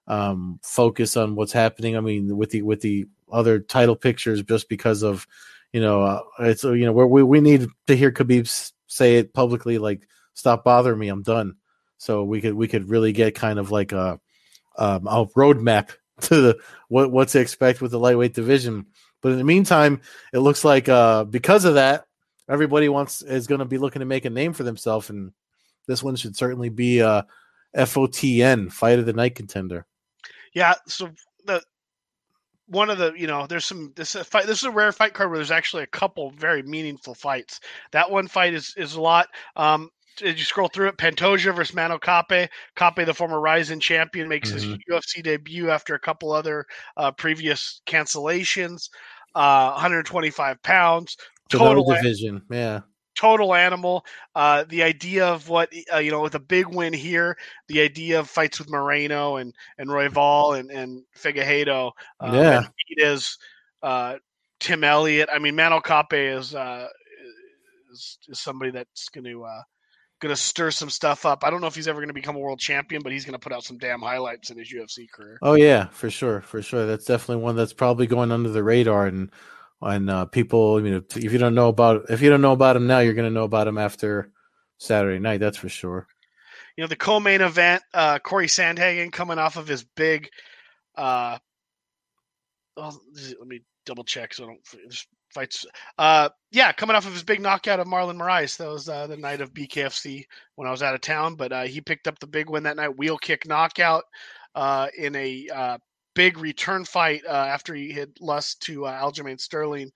um, 0.07 0.59
focus 0.63 1.17
on 1.17 1.35
what's 1.35 1.53
happening. 1.53 1.97
I 1.97 2.01
mean, 2.01 2.37
with 2.37 2.51
the 2.51 2.63
with 2.63 2.81
the 2.81 3.07
other 3.31 3.59
title 3.59 3.95
pictures, 3.95 4.43
just 4.43 4.69
because 4.69 5.03
of 5.03 5.27
you 5.73 5.81
know, 5.81 6.03
uh, 6.03 6.21
it's 6.39 6.63
you 6.63 6.85
know, 6.85 6.93
we 6.93 7.23
we 7.23 7.41
need 7.41 7.67
to 7.87 7.95
hear 7.95 8.11
Khabib 8.11 8.47
say 8.87 9.17
it 9.17 9.33
publicly, 9.33 9.77
like 9.79 10.07
"Stop 10.35 10.63
bothering 10.63 10.99
me, 10.99 11.09
I'm 11.09 11.23
done." 11.23 11.55
So 11.97 12.23
we 12.23 12.41
could 12.41 12.53
we 12.55 12.67
could 12.67 12.89
really 12.89 13.13
get 13.13 13.35
kind 13.35 13.59
of 13.59 13.71
like 13.71 13.91
a 13.93 14.19
um, 14.77 15.07
a 15.07 15.25
roadmap 15.27 15.91
to 16.21 16.41
the 16.41 16.59
what 16.87 17.11
what 17.11 17.29
to 17.29 17.39
expect 17.39 17.81
with 17.81 17.91
the 17.91 17.99
lightweight 17.99 18.33
division. 18.33 18.87
But 19.21 19.31
in 19.31 19.37
the 19.39 19.43
meantime, 19.43 20.01
it 20.31 20.39
looks 20.39 20.63
like 20.63 20.87
uh, 20.87 21.23
because 21.23 21.65
of 21.65 21.75
that, 21.75 22.05
everybody 22.49 22.87
wants 22.87 23.21
is 23.21 23.47
going 23.47 23.59
to 23.59 23.65
be 23.65 23.77
looking 23.77 23.99
to 24.01 24.05
make 24.05 24.25
a 24.25 24.29
name 24.29 24.53
for 24.53 24.63
themselves, 24.63 25.09
and 25.09 25.31
this 25.87 26.03
one 26.03 26.15
should 26.15 26.35
certainly 26.35 26.69
be 26.69 26.99
a 26.99 27.25
FOTN 27.75 28.71
fight 28.71 28.99
of 28.99 29.05
the 29.05 29.13
night 29.13 29.35
contender. 29.35 29.85
Yeah, 30.53 30.75
so 30.87 31.11
the 31.45 31.61
one 32.67 32.89
of 32.89 32.97
the 32.97 33.13
you 33.15 33.27
know 33.27 33.47
there's 33.47 33.65
some 33.65 33.93
this 33.95 34.15
a 34.15 34.23
fight 34.23 34.45
this 34.45 34.59
is 34.59 34.65
a 34.65 34.71
rare 34.71 34.91
fight 34.91 35.13
card 35.13 35.29
where 35.29 35.37
there's 35.37 35.51
actually 35.51 35.83
a 35.83 35.87
couple 35.87 36.31
very 36.31 36.63
meaningful 36.63 37.15
fights. 37.15 37.59
That 37.91 38.11
one 38.11 38.27
fight 38.27 38.53
is 38.53 38.73
is 38.77 38.95
a 38.95 39.01
lot. 39.01 39.27
Um, 39.55 39.89
did 40.17 40.37
you 40.37 40.45
scroll 40.45 40.67
through 40.67 40.89
it? 40.89 40.97
Pantoja 40.97 41.55
versus 41.55 41.75
Manel 41.75 42.01
Kape. 42.01 42.49
Kape, 42.75 43.05
the 43.05 43.13
former 43.13 43.39
Rizin 43.39 43.79
champion, 43.79 44.27
makes 44.27 44.51
mm-hmm. 44.51 44.73
his 44.73 44.77
UFC 44.89 45.23
debut 45.23 45.69
after 45.69 45.95
a 45.95 45.99
couple 45.99 46.31
other 46.31 46.65
uh, 46.97 47.11
previous 47.11 47.81
cancellations. 47.85 48.89
Uh, 49.35 49.71
125 49.71 50.61
pounds. 50.63 51.17
Total 51.49 51.83
division, 51.83 52.41
yeah 52.49 52.81
total 53.17 53.53
animal. 53.53 54.05
Uh, 54.35 54.63
the 54.69 54.83
idea 54.83 55.25
of 55.25 55.49
what 55.49 55.73
uh, 55.93 55.97
you 55.97 56.11
know 56.11 56.21
with 56.21 56.35
a 56.35 56.39
big 56.39 56.67
win 56.67 56.93
here, 56.93 57.37
the 57.67 57.81
idea 57.81 58.19
of 58.19 58.29
fights 58.29 58.59
with 58.59 58.69
Moreno 58.69 59.37
and 59.37 59.53
and 59.77 59.89
Royval 59.89 60.57
and 60.57 60.71
and 60.71 61.03
Figueiredo, 61.17 61.91
uh, 62.19 62.31
yeah, 62.33 62.67
is 62.97 63.37
uh, 63.83 64.15
Tim 64.59 64.83
Elliott. 64.83 65.29
I 65.33 65.39
mean, 65.39 65.55
Manel 65.55 65.83
Kape 65.83 66.37
is, 66.37 66.55
uh, 66.55 66.87
is 67.91 68.19
is 68.29 68.39
somebody 68.39 68.71
that's 68.71 69.09
going 69.09 69.25
to 69.25 69.43
uh, 69.43 69.61
going 70.19 70.33
to 70.33 70.41
stir 70.41 70.71
some 70.71 70.89
stuff 70.89 71.25
up. 71.25 71.43
I 71.43 71.49
don't 71.49 71.61
know 71.61 71.67
if 71.67 71.75
he's 71.75 71.87
ever 71.87 71.99
going 71.99 72.09
to 72.09 72.13
become 72.13 72.35
a 72.35 72.39
world 72.39 72.59
champion, 72.59 73.01
but 73.03 73.11
he's 73.11 73.25
going 73.25 73.33
to 73.33 73.39
put 73.39 73.53
out 73.53 73.63
some 73.63 73.77
damn 73.77 74.01
highlights 74.01 74.49
in 74.49 74.57
his 74.57 74.71
UFC 74.71 75.09
career. 75.09 75.37
Oh 75.41 75.53
yeah, 75.53 75.87
for 75.87 76.09
sure, 76.09 76.41
for 76.41 76.61
sure. 76.61 76.85
That's 76.85 77.05
definitely 77.05 77.43
one 77.43 77.55
that's 77.55 77.73
probably 77.73 78.07
going 78.07 78.31
under 78.31 78.49
the 78.49 78.63
radar 78.63 79.07
and 79.07 79.31
and 79.81 80.09
uh, 80.09 80.25
people, 80.25 80.83
you 80.83 80.91
know, 80.91 81.03
if 81.15 81.31
you 81.31 81.37
don't 81.37 81.53
know 81.53 81.67
about 81.67 82.09
if 82.09 82.21
you 82.21 82.29
don't 82.29 82.41
know 82.41 82.53
about 82.53 82.75
him 82.75 82.87
now, 82.87 82.99
you're 82.99 83.13
going 83.13 83.29
to 83.29 83.33
know 83.33 83.43
about 83.43 83.67
him 83.67 83.77
after 83.77 84.31
Saturday 84.79 85.19
night. 85.19 85.39
That's 85.39 85.57
for 85.57 85.69
sure. 85.69 86.07
You 86.75 86.83
know, 86.83 86.87
the 86.87 86.95
co-main 86.95 87.41
event, 87.41 87.83
uh, 87.93 88.19
Corey 88.19 88.47
Sandhagen 88.47 89.11
coming 89.11 89.39
off 89.39 89.57
of 89.57 89.67
his 89.67 89.83
big. 89.83 90.29
Uh, 90.95 91.37
well, 92.75 92.99
let 93.39 93.47
me 93.47 93.61
double 93.85 94.03
check 94.03 94.33
so 94.33 94.43
I 94.43 94.47
don't 94.47 95.05
fights. 95.37 95.65
Uh, 95.97 96.29
yeah, 96.51 96.71
coming 96.71 96.95
off 96.95 97.05
of 97.05 97.13
his 97.13 97.23
big 97.23 97.41
knockout 97.41 97.79
of 97.79 97.87
Marlon 97.87 98.17
Moraes. 98.17 98.57
That 98.57 98.69
was 98.69 98.89
uh, 98.89 99.05
the 99.07 99.17
night 99.17 99.41
of 99.41 99.53
BKFC 99.53 100.25
when 100.55 100.67
I 100.67 100.71
was 100.71 100.81
out 100.81 100.95
of 100.95 101.01
town, 101.01 101.35
but 101.35 101.51
uh, 101.51 101.63
he 101.63 101.79
picked 101.79 102.07
up 102.07 102.17
the 102.19 102.27
big 102.27 102.49
win 102.49 102.63
that 102.63 102.77
night. 102.77 102.97
Wheel 102.97 103.17
kick 103.17 103.47
knockout 103.47 104.03
uh, 104.55 104.87
in 104.97 105.15
a 105.15 105.47
uh, 105.53 105.77
big 106.15 106.39
return 106.39 106.83
fight 106.83 107.21
uh, 107.27 107.31
after 107.31 107.75
he 107.75 107.91
had 107.91 108.09
lost 108.19 108.61
to 108.63 108.87
uh, 108.87 108.99
Aljamain 108.99 109.39
Sterling 109.39 109.91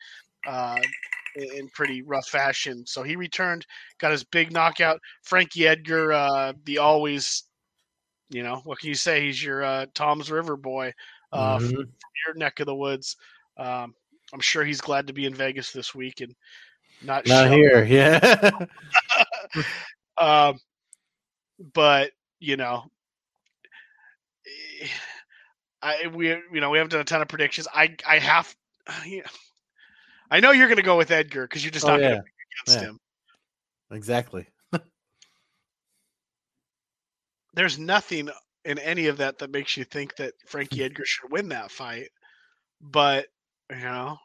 uh, 0.46 0.80
in 1.36 1.68
pretty 1.70 2.04
rough 2.04 2.28
fashion. 2.28 2.86
So 2.86 3.02
he 3.02 3.16
returned, 3.16 3.66
got 4.00 4.12
his 4.12 4.24
big 4.24 4.52
knockout. 4.52 5.00
Frankie 5.24 5.68
Edgar, 5.68 6.14
uh, 6.14 6.54
the 6.66 6.78
always, 6.78 7.46
you 8.30 8.44
know, 8.44 8.62
what 8.66 8.78
can 8.78 8.90
you 8.90 8.96
say? 8.96 9.26
He's 9.26 9.44
your 9.44 9.64
uh, 9.64 9.88
Toms 9.96 10.30
River 10.30 10.58
boy 10.58 10.94
uh, 11.32 11.58
mm-hmm. 11.58 11.66
from, 11.66 11.76
from, 11.76 11.88
your 12.28 12.36
neck 12.36 12.60
of 12.60 12.68
the 12.68 12.76
woods. 12.76 13.18
Um, 13.58 13.96
I'm 14.34 14.40
sure 14.40 14.64
he's 14.64 14.82
glad 14.82 15.08
to 15.08 15.14
be 15.14 15.26
in 15.26 15.34
Vegas 15.34 15.72
this 15.72 15.94
week 15.94 16.22
and 16.22 16.36
not 17.02 17.28
not 17.28 17.52
here. 17.52 17.84
Yeah. 17.84 18.52
um, 20.18 20.60
but 21.74 22.12
you 22.40 22.58
know 22.58 22.86
I 25.82 26.08
we 26.08 26.30
you 26.30 26.62
know 26.62 26.70
we 26.70 26.78
haven't 26.78 26.92
done 26.92 27.02
a 27.02 27.06
ton 27.06 27.22
of 27.22 27.28
predictions. 27.28 27.68
I 27.74 27.96
I 28.08 28.20
have, 28.20 28.56
yeah, 29.06 29.22
I 30.32 30.40
know 30.40 30.52
you're 30.52 30.68
going 30.68 30.78
to 30.78 30.84
go 30.84 30.98
with 30.98 31.12
Edgar 31.12 31.48
because 31.48 31.64
you're 31.64 31.72
just 31.72 31.86
oh, 31.86 31.90
not 31.90 32.02
yeah. 32.02 32.10
going 32.10 32.22
to 32.22 32.28
against 32.66 32.84
yeah. 32.84 32.90
him. 32.90 33.00
Exactly. 33.92 34.48
There's 37.54 37.78
nothing 37.78 38.30
in 38.64 38.80
any 38.80 39.08
of 39.08 39.18
that 39.18 39.40
that 39.40 39.52
makes 39.52 39.76
you 39.76 39.84
think 39.84 40.16
that 40.18 40.34
Frankie 40.46 40.84
Edgar 40.84 41.04
should 41.06 41.32
win 41.32 41.50
that 41.50 41.72
fight, 41.72 42.10
but 42.80 43.26
you 43.72 43.84
know, 43.84 44.18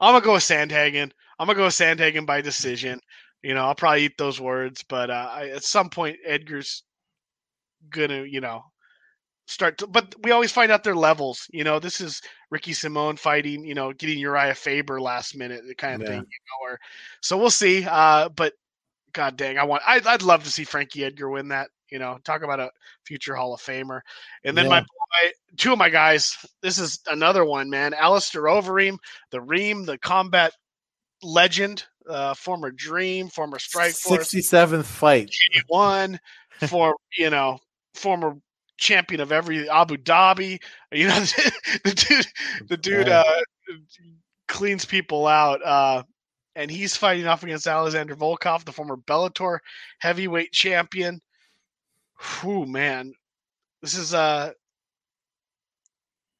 I'm 0.00 0.14
gonna 0.14 0.24
go 0.24 0.34
with 0.34 0.42
Sandhagen. 0.42 1.10
I'm 1.38 1.46
gonna 1.46 1.56
go 1.56 1.64
with 1.64 1.74
Sandhagen 1.74 2.26
by 2.26 2.40
decision. 2.40 3.00
You 3.42 3.54
know, 3.54 3.64
I'll 3.64 3.74
probably 3.74 4.04
eat 4.04 4.18
those 4.18 4.40
words, 4.40 4.84
but 4.88 5.10
uh, 5.10 5.28
I, 5.32 5.48
at 5.50 5.64
some 5.64 5.90
point, 5.90 6.16
Edgar's 6.24 6.82
gonna, 7.90 8.24
you 8.24 8.40
know, 8.40 8.62
start 9.46 9.78
to, 9.78 9.86
but 9.86 10.14
we 10.22 10.30
always 10.30 10.52
find 10.52 10.72
out 10.72 10.84
their 10.84 10.96
levels. 10.96 11.46
You 11.52 11.64
know, 11.64 11.78
this 11.78 12.00
is 12.00 12.20
Ricky 12.50 12.72
Simon 12.72 13.16
fighting, 13.16 13.64
you 13.64 13.74
know, 13.74 13.92
getting 13.92 14.18
Urijah 14.18 14.56
Faber 14.56 15.00
last 15.00 15.36
minute, 15.36 15.62
the 15.66 15.74
kind 15.74 16.02
of 16.02 16.02
yeah. 16.02 16.06
thing. 16.14 16.20
You 16.20 16.22
know, 16.22 16.72
or 16.72 16.78
so 17.20 17.36
we'll 17.36 17.50
see. 17.50 17.84
Uh, 17.88 18.28
but 18.30 18.54
god 19.16 19.36
dang, 19.36 19.58
I 19.58 19.64
want 19.64 19.82
I'd, 19.86 20.06
I'd 20.06 20.22
love 20.22 20.44
to 20.44 20.50
see 20.50 20.64
Frankie 20.64 21.04
Edgar 21.04 21.30
win 21.30 21.48
that. 21.48 21.70
You 21.90 21.98
know, 21.98 22.18
talk 22.24 22.42
about 22.42 22.60
a 22.60 22.70
future 23.04 23.34
Hall 23.34 23.54
of 23.54 23.60
Famer. 23.60 24.00
And 24.44 24.56
then 24.56 24.64
yeah. 24.64 24.70
my 24.70 24.80
boy, 24.80 25.30
two 25.56 25.72
of 25.72 25.78
my 25.78 25.88
guys. 25.88 26.36
This 26.60 26.78
is 26.78 27.00
another 27.06 27.44
one, 27.44 27.70
man. 27.70 27.94
Alistair 27.94 28.42
Overeem, 28.42 28.98
the 29.30 29.40
Reem, 29.40 29.84
the 29.84 29.96
combat 29.96 30.52
legend, 31.22 31.84
uh, 32.08 32.34
former 32.34 32.70
Dream, 32.72 33.28
former 33.28 33.58
Strike 33.58 33.92
Sixty 33.92 34.42
seventh 34.42 34.86
fight, 34.86 35.30
one 35.68 36.20
for 36.66 36.96
you 37.16 37.30
know 37.30 37.58
former 37.94 38.36
champion 38.76 39.20
of 39.20 39.32
every 39.32 39.68
Abu 39.70 39.96
Dhabi. 39.96 40.60
You 40.92 41.08
know, 41.08 41.20
the 41.84 42.04
dude, 42.08 42.26
the 42.68 42.76
dude 42.76 43.08
uh, 43.08 43.24
cleans 44.48 44.84
people 44.84 45.26
out. 45.26 45.64
Uh, 45.64 46.02
and 46.56 46.70
he's 46.70 46.96
fighting 46.96 47.26
off 47.26 47.42
against 47.42 47.66
Alexander 47.66 48.16
Volkov, 48.16 48.64
the 48.64 48.72
former 48.72 48.96
Bellator 48.96 49.58
heavyweight 49.98 50.52
champion. 50.52 51.20
Whew, 52.40 52.64
man, 52.64 53.12
this 53.82 53.96
is 53.96 54.14
a 54.14 54.54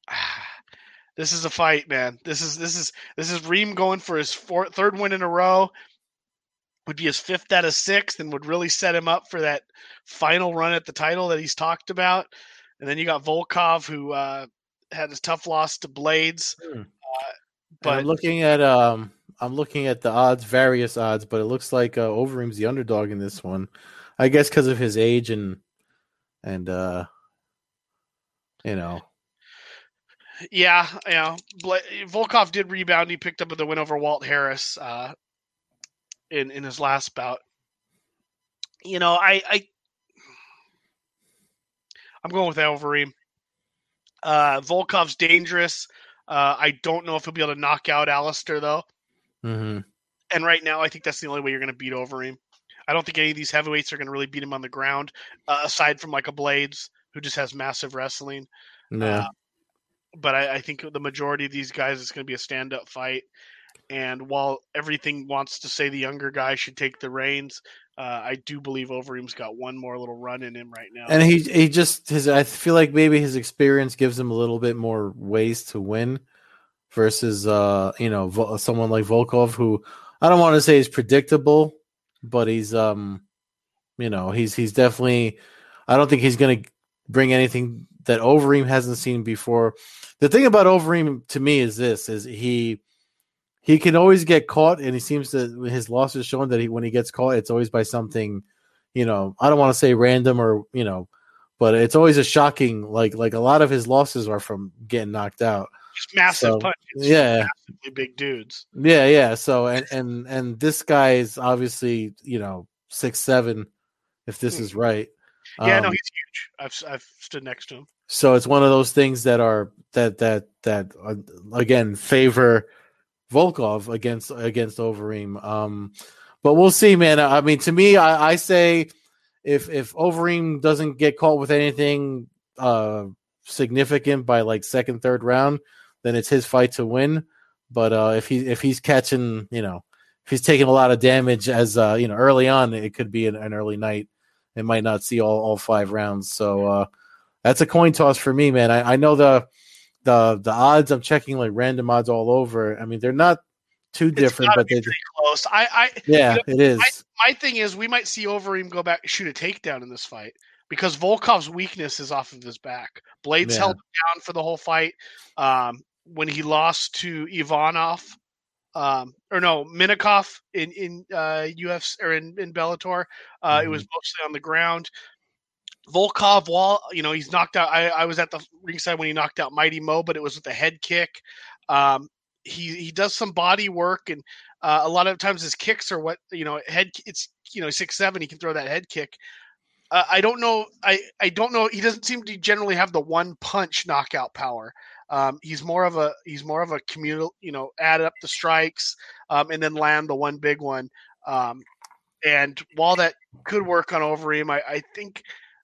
this 1.16 1.32
is 1.32 1.44
a 1.44 1.50
fight, 1.50 1.88
man. 1.88 2.18
This 2.24 2.40
is 2.40 2.56
this 2.56 2.76
is 2.76 2.92
this 3.16 3.30
is 3.30 3.46
Reem 3.46 3.74
going 3.74 4.00
for 4.00 4.16
his 4.16 4.32
fourth, 4.32 4.74
third 4.74 4.98
win 4.98 5.12
in 5.12 5.22
a 5.22 5.28
row 5.28 5.70
would 6.86 6.96
be 6.96 7.04
his 7.04 7.18
fifth 7.18 7.52
out 7.52 7.64
of 7.64 7.74
sixth 7.74 8.20
and 8.20 8.32
would 8.32 8.46
really 8.46 8.68
set 8.68 8.94
him 8.94 9.08
up 9.08 9.28
for 9.28 9.40
that 9.40 9.62
final 10.04 10.54
run 10.54 10.72
at 10.72 10.86
the 10.86 10.92
title 10.92 11.28
that 11.28 11.40
he's 11.40 11.54
talked 11.54 11.90
about. 11.90 12.26
And 12.78 12.88
then 12.88 12.96
you 12.96 13.04
got 13.04 13.24
Volkov, 13.24 13.86
who 13.86 14.12
uh, 14.12 14.46
had 14.92 15.10
a 15.10 15.16
tough 15.16 15.46
loss 15.46 15.78
to 15.78 15.88
Blaydes. 15.88 16.54
Hmm. 16.62 16.82
Uh, 16.82 17.32
but 17.82 17.98
I'm 17.98 18.04
looking 18.04 18.42
at 18.42 18.60
um, 18.60 19.10
I'm 19.40 19.54
looking 19.54 19.86
at 19.86 20.00
the 20.00 20.10
odds, 20.10 20.44
various 20.44 20.96
odds, 20.96 21.24
but 21.24 21.40
it 21.40 21.44
looks 21.44 21.72
like 21.72 21.98
uh, 21.98 22.08
Overeem's 22.08 22.56
the 22.56 22.66
underdog 22.66 23.10
in 23.10 23.18
this 23.18 23.44
one. 23.44 23.68
I 24.18 24.28
guess 24.28 24.48
because 24.48 24.66
of 24.66 24.78
his 24.78 24.96
age 24.96 25.30
and 25.30 25.58
and 26.42 26.68
uh, 26.68 27.04
you 28.64 28.76
know. 28.76 29.02
Yeah, 30.50 30.86
know, 31.08 31.36
Volkov 31.62 32.52
did 32.52 32.70
rebound. 32.70 33.10
He 33.10 33.16
picked 33.16 33.40
up 33.40 33.56
the 33.56 33.66
win 33.66 33.78
over 33.78 33.96
Walt 33.96 34.24
Harris. 34.24 34.76
Uh, 34.78 35.14
in 36.30 36.50
in 36.50 36.62
his 36.64 36.80
last 36.80 37.14
bout. 37.14 37.40
you 38.84 38.98
know, 38.98 39.14
I, 39.14 39.42
I 39.48 39.66
I'm 42.22 42.30
going 42.30 42.48
with 42.48 42.56
Overeem. 42.56 43.12
Uh, 44.22 44.60
Volkov's 44.60 45.16
dangerous. 45.16 45.86
Uh, 46.26 46.56
I 46.58 46.72
don't 46.82 47.06
know 47.06 47.16
if 47.16 47.24
he'll 47.24 47.32
be 47.32 47.42
able 47.42 47.54
to 47.54 47.60
knock 47.60 47.88
out 47.88 48.08
Alistair 48.08 48.60
though. 48.60 48.82
Mm-hmm. 49.46 49.78
And 50.34 50.44
right 50.44 50.62
now, 50.62 50.80
I 50.80 50.88
think 50.88 51.04
that's 51.04 51.20
the 51.20 51.28
only 51.28 51.40
way 51.40 51.50
you're 51.50 51.60
going 51.60 51.68
to 51.70 51.76
beat 51.76 51.92
Overeem. 51.92 52.36
I 52.88 52.92
don't 52.92 53.04
think 53.04 53.18
any 53.18 53.30
of 53.30 53.36
these 53.36 53.50
heavyweights 53.50 53.92
are 53.92 53.96
going 53.96 54.06
to 54.06 54.12
really 54.12 54.26
beat 54.26 54.42
him 54.42 54.52
on 54.52 54.60
the 54.60 54.68
ground, 54.68 55.12
uh, 55.48 55.62
aside 55.64 56.00
from 56.00 56.10
like 56.10 56.28
a 56.28 56.32
Blaydes 56.32 56.90
who 57.14 57.20
just 57.20 57.36
has 57.36 57.54
massive 57.54 57.94
wrestling. 57.94 58.46
Yeah. 58.90 59.20
Uh, 59.20 59.28
but 60.18 60.34
I, 60.34 60.54
I, 60.54 60.60
think 60.60 60.84
the 60.92 61.00
majority 61.00 61.44
of 61.44 61.52
these 61.52 61.72
guys 61.72 62.00
is 62.00 62.12
going 62.12 62.24
to 62.24 62.30
be 62.30 62.34
a 62.34 62.38
stand-up 62.38 62.88
fight. 62.88 63.24
And 63.90 64.28
while 64.28 64.58
everything 64.74 65.26
wants 65.28 65.60
to 65.60 65.68
say 65.68 65.88
the 65.88 65.98
younger 65.98 66.30
guy 66.30 66.54
should 66.54 66.76
take 66.76 66.98
the 66.98 67.10
reins, 67.10 67.60
uh, 67.98 68.20
I 68.24 68.36
do 68.46 68.60
believe 68.60 68.88
Overeem's 68.88 69.34
got 69.34 69.56
one 69.56 69.76
more 69.76 69.98
little 69.98 70.16
run 70.16 70.42
in 70.42 70.54
him 70.54 70.70
right 70.70 70.88
now. 70.92 71.06
And 71.08 71.22
he 71.22 71.40
he 71.40 71.68
just 71.68 72.08
his 72.08 72.28
I 72.28 72.42
feel 72.42 72.74
like 72.74 72.92
maybe 72.92 73.20
his 73.20 73.36
experience 73.36 73.94
gives 73.94 74.18
him 74.18 74.30
a 74.30 74.34
little 74.34 74.58
bit 74.58 74.76
more 74.76 75.12
ways 75.16 75.64
to 75.66 75.80
win 75.80 76.20
versus 76.92 77.46
uh 77.46 77.92
you 77.98 78.10
know 78.10 78.56
someone 78.56 78.90
like 78.90 79.04
Volkov 79.04 79.52
who 79.52 79.82
I 80.20 80.28
don't 80.28 80.40
want 80.40 80.54
to 80.54 80.60
say 80.60 80.78
is 80.78 80.88
predictable, 80.88 81.74
but 82.22 82.48
he's 82.48 82.74
um 82.74 83.22
you 83.98 84.10
know 84.10 84.30
he's 84.30 84.54
he's 84.54 84.72
definitely 84.72 85.38
I 85.88 85.96
don't 85.96 86.08
think 86.08 86.22
he's 86.22 86.36
going 86.36 86.62
to 86.62 86.70
bring 87.08 87.32
anything 87.32 87.86
that 88.04 88.20
Overeem 88.20 88.66
hasn't 88.66 88.98
seen 88.98 89.22
before. 89.22 89.74
The 90.20 90.28
thing 90.28 90.46
about 90.46 90.66
Overeem 90.66 91.26
to 91.28 91.40
me 91.40 91.60
is 91.60 91.76
this: 91.76 92.08
is 92.08 92.24
he 92.24 92.80
he 93.60 93.78
can 93.78 93.96
always 93.96 94.24
get 94.24 94.46
caught, 94.46 94.80
and 94.80 94.94
he 94.94 95.00
seems 95.00 95.30
to 95.32 95.62
his 95.62 95.90
loss 95.90 96.14
losses 96.14 96.26
showing 96.26 96.48
that 96.50 96.60
he 96.60 96.68
when 96.68 96.84
he 96.84 96.90
gets 96.90 97.10
caught, 97.10 97.36
it's 97.36 97.50
always 97.50 97.68
by 97.68 97.82
something, 97.82 98.42
you 98.94 99.04
know. 99.04 99.34
I 99.40 99.48
don't 99.48 99.58
want 99.58 99.72
to 99.72 99.78
say 99.78 99.92
random 99.94 100.40
or 100.40 100.62
you 100.72 100.84
know, 100.84 101.08
but 101.58 101.74
it's 101.74 101.96
always 101.96 102.16
a 102.16 102.24
shocking 102.24 102.90
like 102.90 103.14
like 103.14 103.34
a 103.34 103.40
lot 103.40 103.62
of 103.62 103.70
his 103.70 103.86
losses 103.86 104.28
are 104.28 104.40
from 104.40 104.72
getting 104.86 105.12
knocked 105.12 105.42
out. 105.42 105.68
Massive 106.14 106.48
so, 106.48 106.58
punches. 106.58 106.76
Yeah, 106.94 107.46
big 107.94 108.16
dudes. 108.16 108.66
Yeah, 108.74 109.06
yeah. 109.06 109.34
So 109.34 109.66
and 109.66 109.86
and 109.90 110.26
and 110.26 110.60
this 110.60 110.82
guy 110.82 111.14
is 111.14 111.38
obviously 111.38 112.14
you 112.22 112.38
know 112.38 112.66
six 112.88 113.20
seven, 113.20 113.66
if 114.26 114.38
this 114.38 114.58
hmm. 114.58 114.64
is 114.64 114.74
right. 114.74 115.08
Yeah, 115.60 115.78
um, 115.78 115.82
no, 115.84 115.90
he's 115.90 116.00
huge. 116.12 116.50
I've 116.58 116.92
I've 116.92 117.06
stood 117.20 117.44
next 117.44 117.66
to 117.66 117.76
him. 117.76 117.86
So 118.08 118.34
it's 118.34 118.46
one 118.46 118.62
of 118.62 118.70
those 118.70 118.92
things 118.92 119.24
that 119.24 119.40
are 119.40 119.72
that 119.92 120.18
that 120.18 120.48
that 120.62 120.92
uh, 121.02 121.14
again 121.52 121.96
favor 121.96 122.68
Volkov 123.32 123.92
against 123.92 124.30
against 124.30 124.78
Overeem. 124.78 125.42
Um, 125.42 125.92
but 126.42 126.54
we'll 126.54 126.70
see, 126.70 126.96
man. 126.96 127.18
I 127.18 127.40
mean, 127.40 127.58
to 127.60 127.72
me, 127.72 127.96
I, 127.96 128.30
I 128.30 128.36
say 128.36 128.88
if 129.44 129.68
if 129.68 129.94
Overeem 129.94 130.60
doesn't 130.60 130.98
get 130.98 131.18
caught 131.18 131.38
with 131.38 131.50
anything 131.50 132.28
uh, 132.58 133.06
significant 133.44 134.26
by 134.26 134.42
like 134.42 134.64
second, 134.64 135.02
third 135.02 135.24
round, 135.24 135.60
then 136.02 136.16
it's 136.16 136.28
his 136.28 136.46
fight 136.46 136.72
to 136.72 136.86
win. 136.86 137.24
But 137.70 137.92
uh, 137.92 138.14
if 138.16 138.28
he 138.28 138.46
if 138.46 138.62
he's 138.62 138.80
catching, 138.80 139.48
you 139.50 139.62
know, 139.62 139.84
if 140.24 140.30
he's 140.30 140.42
taking 140.42 140.68
a 140.68 140.72
lot 140.72 140.90
of 140.90 141.00
damage 141.00 141.48
as 141.48 141.76
uh, 141.76 141.94
you 141.94 142.08
know 142.08 142.14
early 142.14 142.48
on, 142.48 142.74
it 142.74 142.94
could 142.94 143.10
be 143.10 143.26
an, 143.26 143.36
an 143.36 143.54
early 143.54 143.76
night. 143.76 144.08
It 144.54 144.64
might 144.64 144.84
not 144.84 145.02
see 145.02 145.20
all 145.20 145.40
all 145.40 145.56
five 145.56 145.92
rounds. 145.92 146.32
So 146.32 146.66
uh, 146.66 146.86
that's 147.42 147.60
a 147.60 147.66
coin 147.66 147.92
toss 147.92 148.18
for 148.18 148.32
me, 148.32 148.50
man. 148.50 148.70
I, 148.70 148.92
I 148.92 148.96
know 148.96 149.16
the 149.16 149.46
the 150.04 150.40
the 150.42 150.52
odds 150.52 150.90
I'm 150.90 151.00
checking 151.00 151.38
like 151.38 151.50
random 151.54 151.90
odds 151.90 152.08
all 152.08 152.30
over. 152.30 152.80
I 152.80 152.86
mean, 152.86 153.00
they're 153.00 153.12
not 153.12 153.38
too 153.92 154.10
different, 154.10 154.52
but 154.54 154.68
they're 154.68 154.82
close. 155.16 155.46
I, 155.46 155.66
I 155.72 155.90
yeah, 156.06 156.36
you 156.46 156.54
know, 156.54 156.54
it 156.54 156.60
is. 156.60 156.78
My, 156.78 156.88
my, 157.28 157.34
thing 157.34 157.56
is, 157.56 157.74
we 157.74 157.88
might 157.88 158.06
see 158.06 158.26
Overeem 158.26 158.68
go 158.68 158.82
back 158.82 159.06
shoot 159.08 159.28
a 159.28 159.32
takedown 159.32 159.82
in 159.82 159.88
this 159.88 160.04
fight 160.04 160.34
because 160.68 160.96
Volkov's 160.96 161.48
weakness 161.48 162.00
is 162.00 162.12
off 162.12 162.32
of 162.32 162.42
his 162.42 162.58
back. 162.58 163.00
Blaydes 163.24 163.52
yeah. 163.52 163.58
held 163.58 163.76
him 163.76 163.82
down 164.14 164.20
for 164.22 164.32
the 164.32 164.42
whole 164.42 164.56
fight. 164.56 164.94
Um, 165.36 165.80
when 166.04 166.28
he 166.28 166.42
lost 166.42 166.94
to 166.96 167.26
Ivanov, 167.30 168.04
um, 168.74 169.14
or 169.30 169.40
no, 169.40 169.64
Minakov 169.64 170.38
in 170.54 170.70
in 170.72 171.04
uh, 171.12 171.48
UFC 171.58 171.96
or 172.02 172.12
in, 172.12 172.34
in 172.38 172.52
Bellator, 172.52 173.04
uh, 173.42 173.58
mm-hmm. 173.58 173.66
it 173.66 173.70
was 173.70 173.82
mostly 173.82 174.24
on 174.24 174.32
the 174.32 174.40
ground. 174.40 174.90
Volkov, 175.92 176.48
while 176.48 176.82
you 176.92 177.02
know 177.02 177.12
he's 177.12 177.32
knocked 177.32 177.56
out, 177.56 177.68
I, 177.70 177.88
I 177.88 178.04
was 178.04 178.18
at 178.18 178.30
the 178.30 178.44
ringside 178.62 178.98
when 178.98 179.06
he 179.06 179.12
knocked 179.12 179.40
out 179.40 179.52
Mighty 179.52 179.80
Mo, 179.80 180.02
but 180.02 180.16
it 180.16 180.22
was 180.22 180.34
with 180.34 180.46
a 180.46 180.52
head 180.52 180.82
kick. 180.82 181.22
Um, 181.68 182.08
he 182.44 182.74
he 182.74 182.90
does 182.90 183.14
some 183.14 183.32
body 183.32 183.68
work, 183.68 184.10
and 184.10 184.22
uh, 184.62 184.80
a 184.82 184.88
lot 184.88 185.06
of 185.06 185.18
times 185.18 185.42
his 185.42 185.54
kicks 185.54 185.90
are 185.90 186.00
what 186.00 186.18
you 186.30 186.44
know 186.44 186.60
head. 186.66 186.90
It's 187.06 187.28
you 187.52 187.60
know 187.60 187.70
six 187.70 187.96
seven, 187.96 188.20
he 188.20 188.28
can 188.28 188.38
throw 188.38 188.52
that 188.52 188.68
head 188.68 188.88
kick. 188.88 189.16
Uh, 189.90 190.04
I 190.10 190.20
don't 190.20 190.40
know. 190.40 190.66
I 190.82 190.98
I 191.20 191.28
don't 191.28 191.52
know. 191.52 191.68
He 191.68 191.80
doesn't 191.80 192.04
seem 192.04 192.22
to 192.24 192.36
generally 192.36 192.74
have 192.74 192.92
the 192.92 193.00
one 193.00 193.36
punch 193.40 193.86
knockout 193.86 194.34
power. 194.34 194.72
Um, 195.10 195.38
he's 195.42 195.62
more 195.62 195.84
of 195.84 195.96
a 195.96 196.12
he's 196.24 196.44
more 196.44 196.62
of 196.62 196.72
a 196.72 196.80
communal. 196.88 197.34
You 197.40 197.52
know, 197.52 197.70
add 197.78 198.00
up 198.00 198.14
the 198.20 198.28
strikes 198.28 198.96
um, 199.30 199.50
and 199.50 199.62
then 199.62 199.74
land 199.74 200.08
the 200.08 200.14
one 200.16 200.38
big 200.38 200.60
one. 200.60 200.88
Um, 201.26 201.62
and 202.24 202.60
while 202.76 202.96
that 202.96 203.14
could 203.44 203.66
work 203.66 203.92
on 203.92 204.02
Overeem, 204.02 204.50
I, 204.50 204.62
I 204.68 204.82
think 204.94 205.22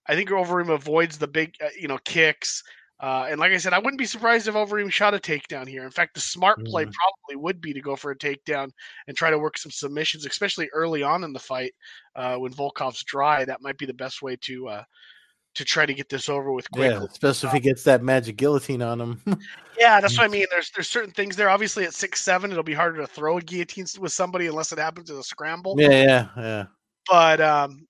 I 0.09 0.15
think 0.15 0.31
Overeem 0.31 0.73
avoids 0.73 1.19
the 1.19 1.29
big, 1.29 1.55
uh, 1.65 1.69
you 1.79 1.89
know, 1.89 1.99
kicks. 2.05 2.63
Uh, 3.03 3.27
and 3.29 3.41
like 3.41 3.51
I 3.51 3.57
said, 3.57 3.73
I 3.73 3.81
wouldn't 3.81 3.99
be 3.99 4.07
surprised 4.07 4.47
if 4.47 4.55
Overeem 4.55 4.91
shot 4.91 5.13
a 5.13 5.19
takedown 5.19 5.67
here. 5.67 5.83
In 5.83 5.91
fact, 5.91 6.15
the 6.15 6.21
smart 6.21 6.65
play 6.65 6.85
mm. 6.85 6.93
probably 6.93 7.43
would 7.43 7.61
be 7.61 7.73
to 7.73 7.81
go 7.81 7.97
for 7.97 8.13
a 8.13 8.17
takedown 8.17 8.71
and 9.09 9.17
try 9.17 9.29
to 9.29 9.41
work 9.41 9.59
some 9.59 9.73
submissions, 9.73 10.25
especially 10.25 10.71
early 10.73 11.03
on 11.03 11.25
in 11.25 11.33
the 11.33 11.41
fight 11.41 11.75
uh, 12.15 12.37
when 12.37 12.53
Volkov's 12.53 13.03
dry. 13.03 13.45
That 13.45 13.61
might 13.61 13.77
be 13.77 13.87
the 13.87 13.93
best 13.93 14.23
way 14.23 14.37
to 14.43 14.69
uh, 14.69 14.85
to 15.55 15.65
try 15.65 15.85
to 15.85 15.93
get 15.93 16.09
this 16.09 16.29
over 16.29 16.53
with 16.53 16.71
quickly. 16.71 16.95
Yeah, 16.95 17.05
especially 17.11 17.49
if 17.49 17.55
he 17.55 17.61
gets 17.61 17.83
that 17.83 18.05
magic 18.05 18.37
guillotine 18.37 18.83
on 18.83 19.01
him. 19.01 19.21
yeah, 19.79 20.01
that's 20.01 20.17
what 20.17 20.25
I 20.25 20.29
mean. 20.29 20.47
There's 20.49 20.71
there's 20.71 20.89
certain 20.89 21.11
things 21.11 21.35
there. 21.35 21.51
Obviously, 21.51 21.85
at 21.85 21.95
six 21.95 22.21
seven, 22.21 22.53
it'll 22.53 22.63
be 22.63 22.73
harder 22.73 23.01
to 23.01 23.07
throw 23.09 23.37
a 23.37 23.43
guillotine 23.43 23.87
with 23.99 24.13
somebody 24.13 24.47
unless 24.47 24.71
it 24.71 24.79
happens 24.79 25.11
in 25.11 25.17
a 25.17 25.25
scramble. 25.25 25.75
Yeah, 25.77 25.91
yeah, 25.91 26.29
yeah. 26.37 26.65
But 27.11 27.41
um, 27.41 27.89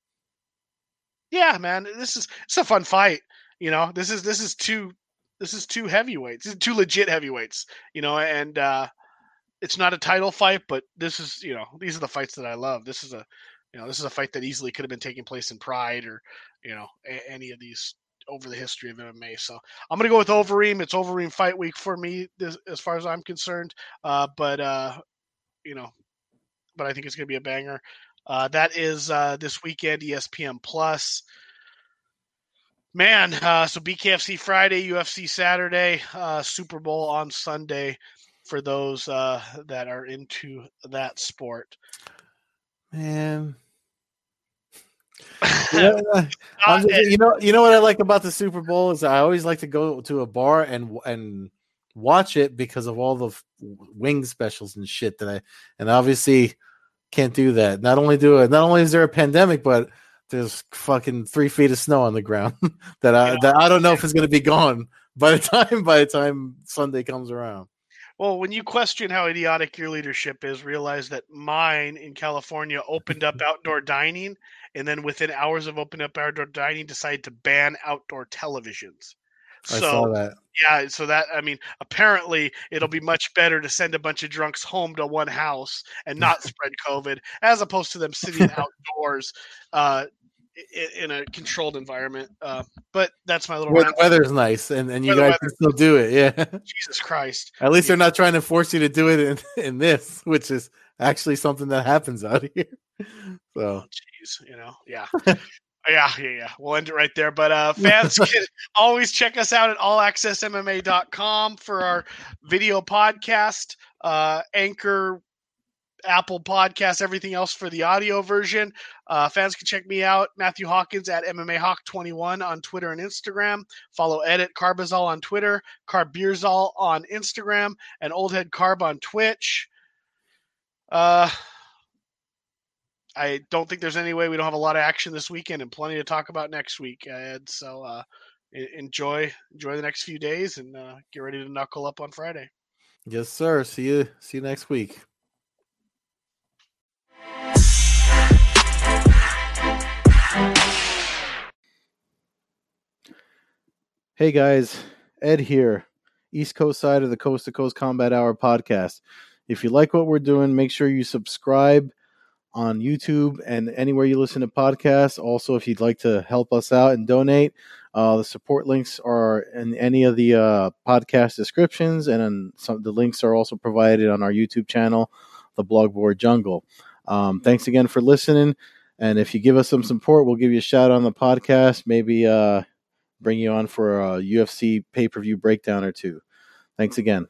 yeah, 1.31 1.59
man, 1.61 1.87
this 1.99 2.17
is 2.17 2.29
it's 2.45 2.57
a 2.57 2.65
fun 2.65 2.85
fight. 2.85 3.21
You 3.61 3.71
know, 3.71 3.93
this 3.95 4.11
is 4.11 4.23
this 4.23 4.41
is 4.41 4.55
two 4.55 4.91
this 5.43 5.55
is 5.55 5.67
two 5.67 5.89
heavyweights, 5.89 6.45
this 6.45 6.53
is 6.53 6.59
two 6.61 6.73
legit 6.73 7.09
heavyweights. 7.09 7.67
You 7.95 8.01
know, 8.01 8.17
and 8.17 8.57
uh, 8.57 8.87
it's 9.61 9.77
not 9.77 9.93
a 9.93 9.99
title 9.99 10.31
fight, 10.31 10.63
but 10.69 10.85
this 10.97 11.19
is 11.19 11.43
you 11.43 11.55
know 11.55 11.65
these 11.81 11.97
are 11.97 12.01
the 12.01 12.07
fights 12.07 12.37
that 12.37 12.47
I 12.47 12.55
love. 12.55 12.85
This 12.85 13.03
is 13.03 13.13
a 13.13 13.27
you 13.75 13.81
know 13.81 13.89
this 13.89 13.99
is 13.99 14.05
a 14.05 14.11
fight 14.11 14.33
that 14.33 14.45
easily 14.45 14.71
could 14.71 14.85
have 14.85 14.91
been 14.91 15.01
taking 15.01 15.25
place 15.25 15.51
in 15.51 15.59
Pride 15.59 16.05
or 16.05 16.23
you 16.65 16.77
know 16.77 16.87
a- 17.05 17.29
any 17.29 17.51
of 17.51 17.59
these 17.59 17.97
over 18.29 18.49
the 18.49 18.55
history 18.55 18.89
of 18.89 18.99
MMA. 18.99 19.37
So 19.37 19.59
I'm 19.91 19.99
gonna 19.99 20.09
go 20.09 20.19
with 20.19 20.29
Overeem. 20.29 20.81
It's 20.81 20.95
Overeem 20.95 21.33
fight 21.33 21.59
week 21.59 21.77
for 21.77 21.97
me 21.97 22.29
this, 22.39 22.57
as 22.69 22.79
far 22.79 22.97
as 22.97 23.05
I'm 23.05 23.23
concerned. 23.25 23.75
Uh, 24.05 24.29
but 24.37 24.61
uh, 24.61 24.97
you 25.65 25.75
know, 25.75 25.89
but 26.77 26.87
I 26.87 26.93
think 26.93 27.05
it's 27.05 27.17
gonna 27.17 27.27
be 27.27 27.35
a 27.35 27.41
banger. 27.41 27.81
Uh, 28.29 28.47
that 28.47 28.77
is 28.77 29.11
uh, 29.11 29.37
this 29.39 29.65
weekend, 29.65 30.03
ESPN 30.03 30.63
Plus. 30.63 31.25
Man, 32.95 33.33
uh, 33.35 33.67
so 33.67 33.81
BKFC 33.81 34.39
Friday, 34.39 34.89
UFC 34.89 35.27
Saturday, 35.27 36.03
uh, 36.13 36.43
Super 36.43 36.79
Bowl 36.79 37.09
on 37.09 37.31
Sunday 37.31 37.97
for 38.45 38.61
those 38.61 39.09
uh, 39.09 39.41
that 39.67 39.89
are 39.89 40.05
into 40.05 40.65
that 40.91 41.19
sport. 41.19 41.77
Man, 42.93 43.57
you, 45.73 45.81
know, 45.81 46.29
just, 46.67 47.11
you 47.11 47.17
know, 47.17 47.39
you 47.41 47.53
know 47.53 47.63
what 47.63 47.73
I 47.73 47.79
like 47.79 48.01
about 48.01 48.23
the 48.23 48.31
Super 48.31 48.61
Bowl 48.61 48.91
is 48.91 49.03
I 49.03 49.21
always 49.21 49.45
like 49.45 49.61
to 49.61 49.67
go 49.67 50.03
to 50.03 50.21
a 50.21 50.27
bar 50.27 50.63
and 50.63 50.99
and 51.07 51.51
watch 51.95 52.37
it 52.37 52.57
because 52.57 52.87
of 52.87 52.99
all 52.99 53.17
the 53.17 53.43
wing 53.61 54.25
specials 54.25 54.77
and 54.77 54.89
shit 54.89 55.19
that 55.19 55.29
I 55.29 55.41
and 55.79 55.89
obviously 55.89 56.55
can't 57.11 57.33
do 57.33 57.53
that. 57.53 57.81
Not 57.81 57.97
only 57.97 58.19
do 58.19 58.39
it, 58.39 58.51
not 58.51 58.65
only 58.65 58.83
is 58.83 58.93
there 58.93 59.03
a 59.03 59.09
pandemic, 59.09 59.63
but 59.63 59.89
there's 60.33 60.65
fucking 60.73 61.27
three 61.27 61.49
feet 61.49 61.71
of 61.71 61.79
snow 61.79 62.03
on 62.03 62.15
the 62.15 62.23
ground 62.23 62.55
that 63.03 63.15
I 63.15 63.37
that 63.43 63.57
I 63.57 63.69
don't 63.69 63.83
know 63.83 63.93
if 63.93 64.03
it's 64.03 64.13
gonna 64.13 64.27
be 64.27 64.41
gone 64.55 64.89
by 65.17 65.33
the 65.33 65.39
time 65.39 65.85
by 65.85 66.01
the 66.01 66.07
time 66.07 66.57
Sunday 66.65 67.05
comes 67.05 67.31
around. 67.31 67.69
Well, 68.19 68.39
when 68.39 68.53
you 68.53 68.63
question 68.63 69.11
how 69.11 69.27
idiotic 69.27 69.79
your 69.79 69.91
leadership 69.91 70.45
is, 70.45 70.65
realize 70.65 71.09
that 71.09 71.25
mine 71.31 71.97
in 71.97 72.15
California 72.15 72.81
opened 72.87 73.25
up 73.25 73.41
outdoor 73.41 73.81
dining, 73.81 74.37
and 74.75 74.87
then 74.87 75.03
within 75.03 75.31
hours 75.31 75.67
of 75.67 75.79
opening 75.79 76.05
up 76.05 76.17
outdoor 76.19 76.47
dining, 76.47 76.87
decided 76.87 77.25
to 77.25 77.31
ban 77.31 77.77
outdoor 77.85 78.27
televisions. 78.27 79.15
I 79.71 79.75
so, 79.75 79.81
saw 79.81 80.09
that. 80.13 80.35
Yeah, 80.61 80.89
so 80.89 81.07
that 81.07 81.27
I 81.35 81.41
mean, 81.41 81.59
apparently 81.81 82.53
it'll 82.71 82.89
be 82.89 83.01
much 83.01 83.33
better 83.35 83.61
to 83.61 83.69
send 83.69 83.95
a 83.95 83.99
bunch 83.99 84.23
of 84.23 84.31
drunks 84.31 84.63
home 84.63 84.95
to 84.97 85.07
one 85.07 85.29
house 85.29 85.83
and 86.07 86.19
not 86.19 86.43
spread 86.43 86.73
COVID, 86.87 87.19
as 87.43 87.63
opposed 87.63 87.93
to 87.93 87.99
them 87.99 88.13
sitting 88.13 88.51
outdoors 88.57 89.33
uh, 89.73 90.07
in, 90.75 91.05
in, 91.05 91.11
a 91.11 91.25
controlled 91.27 91.77
environment. 91.77 92.31
Uh, 92.41 92.63
but 92.93 93.13
that's 93.27 93.49
my 93.49 93.59
little. 93.59 93.75
The 93.75 93.95
weather's 93.99 94.33
nice, 94.33 94.71
and, 94.71 94.91
and 94.91 95.05
you 95.05 95.15
guys 95.17 95.39
can 95.39 95.51
still 95.51 95.73
do 95.73 95.97
it. 95.97 96.13
Yeah. 96.13 96.45
Jesus 96.65 97.01
Christ. 97.01 97.53
At 97.61 97.73
least 97.73 97.89
they're 97.89 97.97
not 97.97 98.15
trying 98.15 98.35
to 98.35 98.43
force 98.43 98.73
you 98.73 98.81
to 98.81 98.89
do 98.89 99.09
it 99.09 99.21
in, 99.21 99.39
in 99.65 99.79
this, 99.79 100.23
which 100.25 100.51
is 100.51 100.71
actually 101.01 101.37
something 101.37 101.69
that 101.69 101.87
happens 101.87 102.25
out 102.25 102.45
here. 102.55 102.67
So, 103.57 103.61
oh, 103.61 103.85
jeez, 103.91 104.49
you 104.49 104.57
know, 104.57 104.75
yeah. 104.87 105.07
Yeah, 105.89 106.11
yeah, 106.17 106.29
yeah. 106.29 106.51
We'll 106.61 106.77
end 106.77 106.89
it 106.89 106.95
right 106.95 107.11
there. 107.17 107.33
But 107.33 107.51
uh, 107.51 107.73
fans 107.73 108.15
can 108.15 108.45
always 108.77 109.11
check 109.11 109.37
us 109.37 109.53
out 109.53 109.71
at 109.71 109.79
allaccessmma.com 109.79 111.57
for 111.57 111.83
our 111.83 112.05
video 112.45 112.81
podcast, 112.81 113.77
uh, 114.03 114.43
Anchor, 114.55 115.21
Apple 116.05 116.41
Podcasts, 116.41 117.03
everything 117.03 117.35
else 117.35 117.53
for 117.53 117.71
the 117.71 117.83
audio 117.83 118.23
version. 118.23 118.73
Uh, 119.07 119.29
fans 119.29 119.55
can 119.55 119.67
check 119.67 119.87
me 119.87 120.03
out, 120.03 120.29
Matthew 120.37 120.67
Hawkins 120.67 121.09
at 121.09 121.25
MMA 121.25 121.57
Hawk 121.57 121.85
21 121.85 122.43
on 122.43 122.61
Twitter 122.61 122.93
and 122.93 123.01
Instagram. 123.01 123.63
Follow 123.93 124.21
Edit 124.21 124.51
Carbazol 124.57 125.05
on 125.05 125.21
Twitter, 125.21 125.63
Carbeerzol 125.89 126.73
on 126.77 127.05
Instagram, 127.13 127.75
and 128.01 128.13
Oldhead 128.13 128.51
Carb 128.51 128.83
on 128.83 128.99
Twitch. 129.01 129.69
Uh, 130.91 131.31
I 133.17 133.41
don't 133.51 133.69
think 133.69 133.81
there's 133.81 133.97
any 133.97 134.15
way 134.15 134.29
we 134.29 134.37
don't 134.37 134.45
have 134.45 134.55
a 134.55 134.59
lot 134.59 134.77
of 134.77 134.81
action 134.81 135.13
this 135.13 135.31
weekend 135.31 135.63
and 135.63 135.71
plenty 135.71 135.97
to 135.97 136.05
talk 136.05 136.29
about 136.29 136.51
next 136.51 136.81
week, 136.81 137.07
Ed. 137.07 137.49
So 137.49 137.83
uh, 137.83 138.03
enjoy 138.53 139.33
enjoy 139.53 139.77
the 139.77 139.83
next 139.83 140.05
few 140.05 140.19
days 140.19 140.59
and 140.59 140.77
uh, 140.77 140.97
get 141.13 141.21
ready 141.21 141.43
to 141.43 141.51
knuckle 141.51 141.87
up 141.87 142.01
on 142.01 142.11
Friday. 142.11 142.49
Yes, 143.05 143.29
sir. 143.29 143.65
See 143.65 143.89
you. 143.89 144.09
See 144.21 144.39
you 144.39 144.43
next 144.43 144.71
week. 144.71 145.01
Hey 154.23 154.31
guys, 154.31 154.81
Ed 155.21 155.41
here, 155.41 155.85
East 156.31 156.55
Coast 156.55 156.79
side 156.79 157.03
of 157.03 157.11
the 157.11 157.17
Coast 157.17 157.47
to 157.47 157.51
Coast 157.51 157.75
Combat 157.75 158.13
Hour 158.13 158.37
podcast. 158.37 159.01
If 159.49 159.65
you 159.65 159.71
like 159.71 159.93
what 159.93 160.07
we're 160.07 160.21
doing, 160.21 160.55
make 160.55 160.71
sure 160.71 160.87
you 160.87 161.03
subscribe 161.03 161.91
on 162.55 162.79
YouTube 162.79 163.41
and 163.45 163.69
anywhere 163.71 164.07
you 164.07 164.21
listen 164.21 164.43
to 164.43 164.47
podcasts. 164.47 165.19
Also, 165.19 165.57
if 165.57 165.67
you'd 165.67 165.81
like 165.81 165.99
to 165.99 166.23
help 166.23 166.53
us 166.53 166.71
out 166.71 166.93
and 166.93 167.05
donate, 167.05 167.53
uh, 167.95 168.19
the 168.19 168.23
support 168.23 168.69
links 168.69 169.01
are 169.05 169.41
in 169.57 169.75
any 169.75 170.05
of 170.05 170.15
the 170.15 170.37
uh, 170.37 170.71
podcast 170.87 171.35
descriptions, 171.35 172.07
and 172.07 172.53
some 172.57 172.81
the 172.81 172.93
links 172.93 173.25
are 173.25 173.35
also 173.35 173.57
provided 173.57 174.09
on 174.09 174.23
our 174.23 174.33
YouTube 174.33 174.69
channel, 174.69 175.11
the 175.57 175.65
Blogboard 175.65 176.19
Jungle. 176.19 176.65
Um, 177.09 177.41
thanks 177.41 177.67
again 177.67 177.89
for 177.89 178.01
listening, 178.01 178.55
and 179.01 179.19
if 179.19 179.35
you 179.35 179.41
give 179.41 179.57
us 179.57 179.69
some 179.69 179.83
support, 179.83 180.27
we'll 180.27 180.37
give 180.37 180.53
you 180.53 180.59
a 180.59 180.61
shout 180.61 180.93
on 180.93 181.03
the 181.03 181.11
podcast. 181.11 181.89
Maybe 181.89 182.25
uh, 182.25 182.63
bring 183.23 183.39
you 183.39 183.53
on 183.53 183.67
for 183.67 184.01
a 184.01 184.21
UFC 184.21 184.85
pay 184.93 185.09
per 185.09 185.21
view 185.21 185.37
breakdown 185.37 185.85
or 185.85 185.93
two. 185.93 186.21
Thanks 186.77 186.97
hmm. 186.97 187.03
again. 187.03 187.27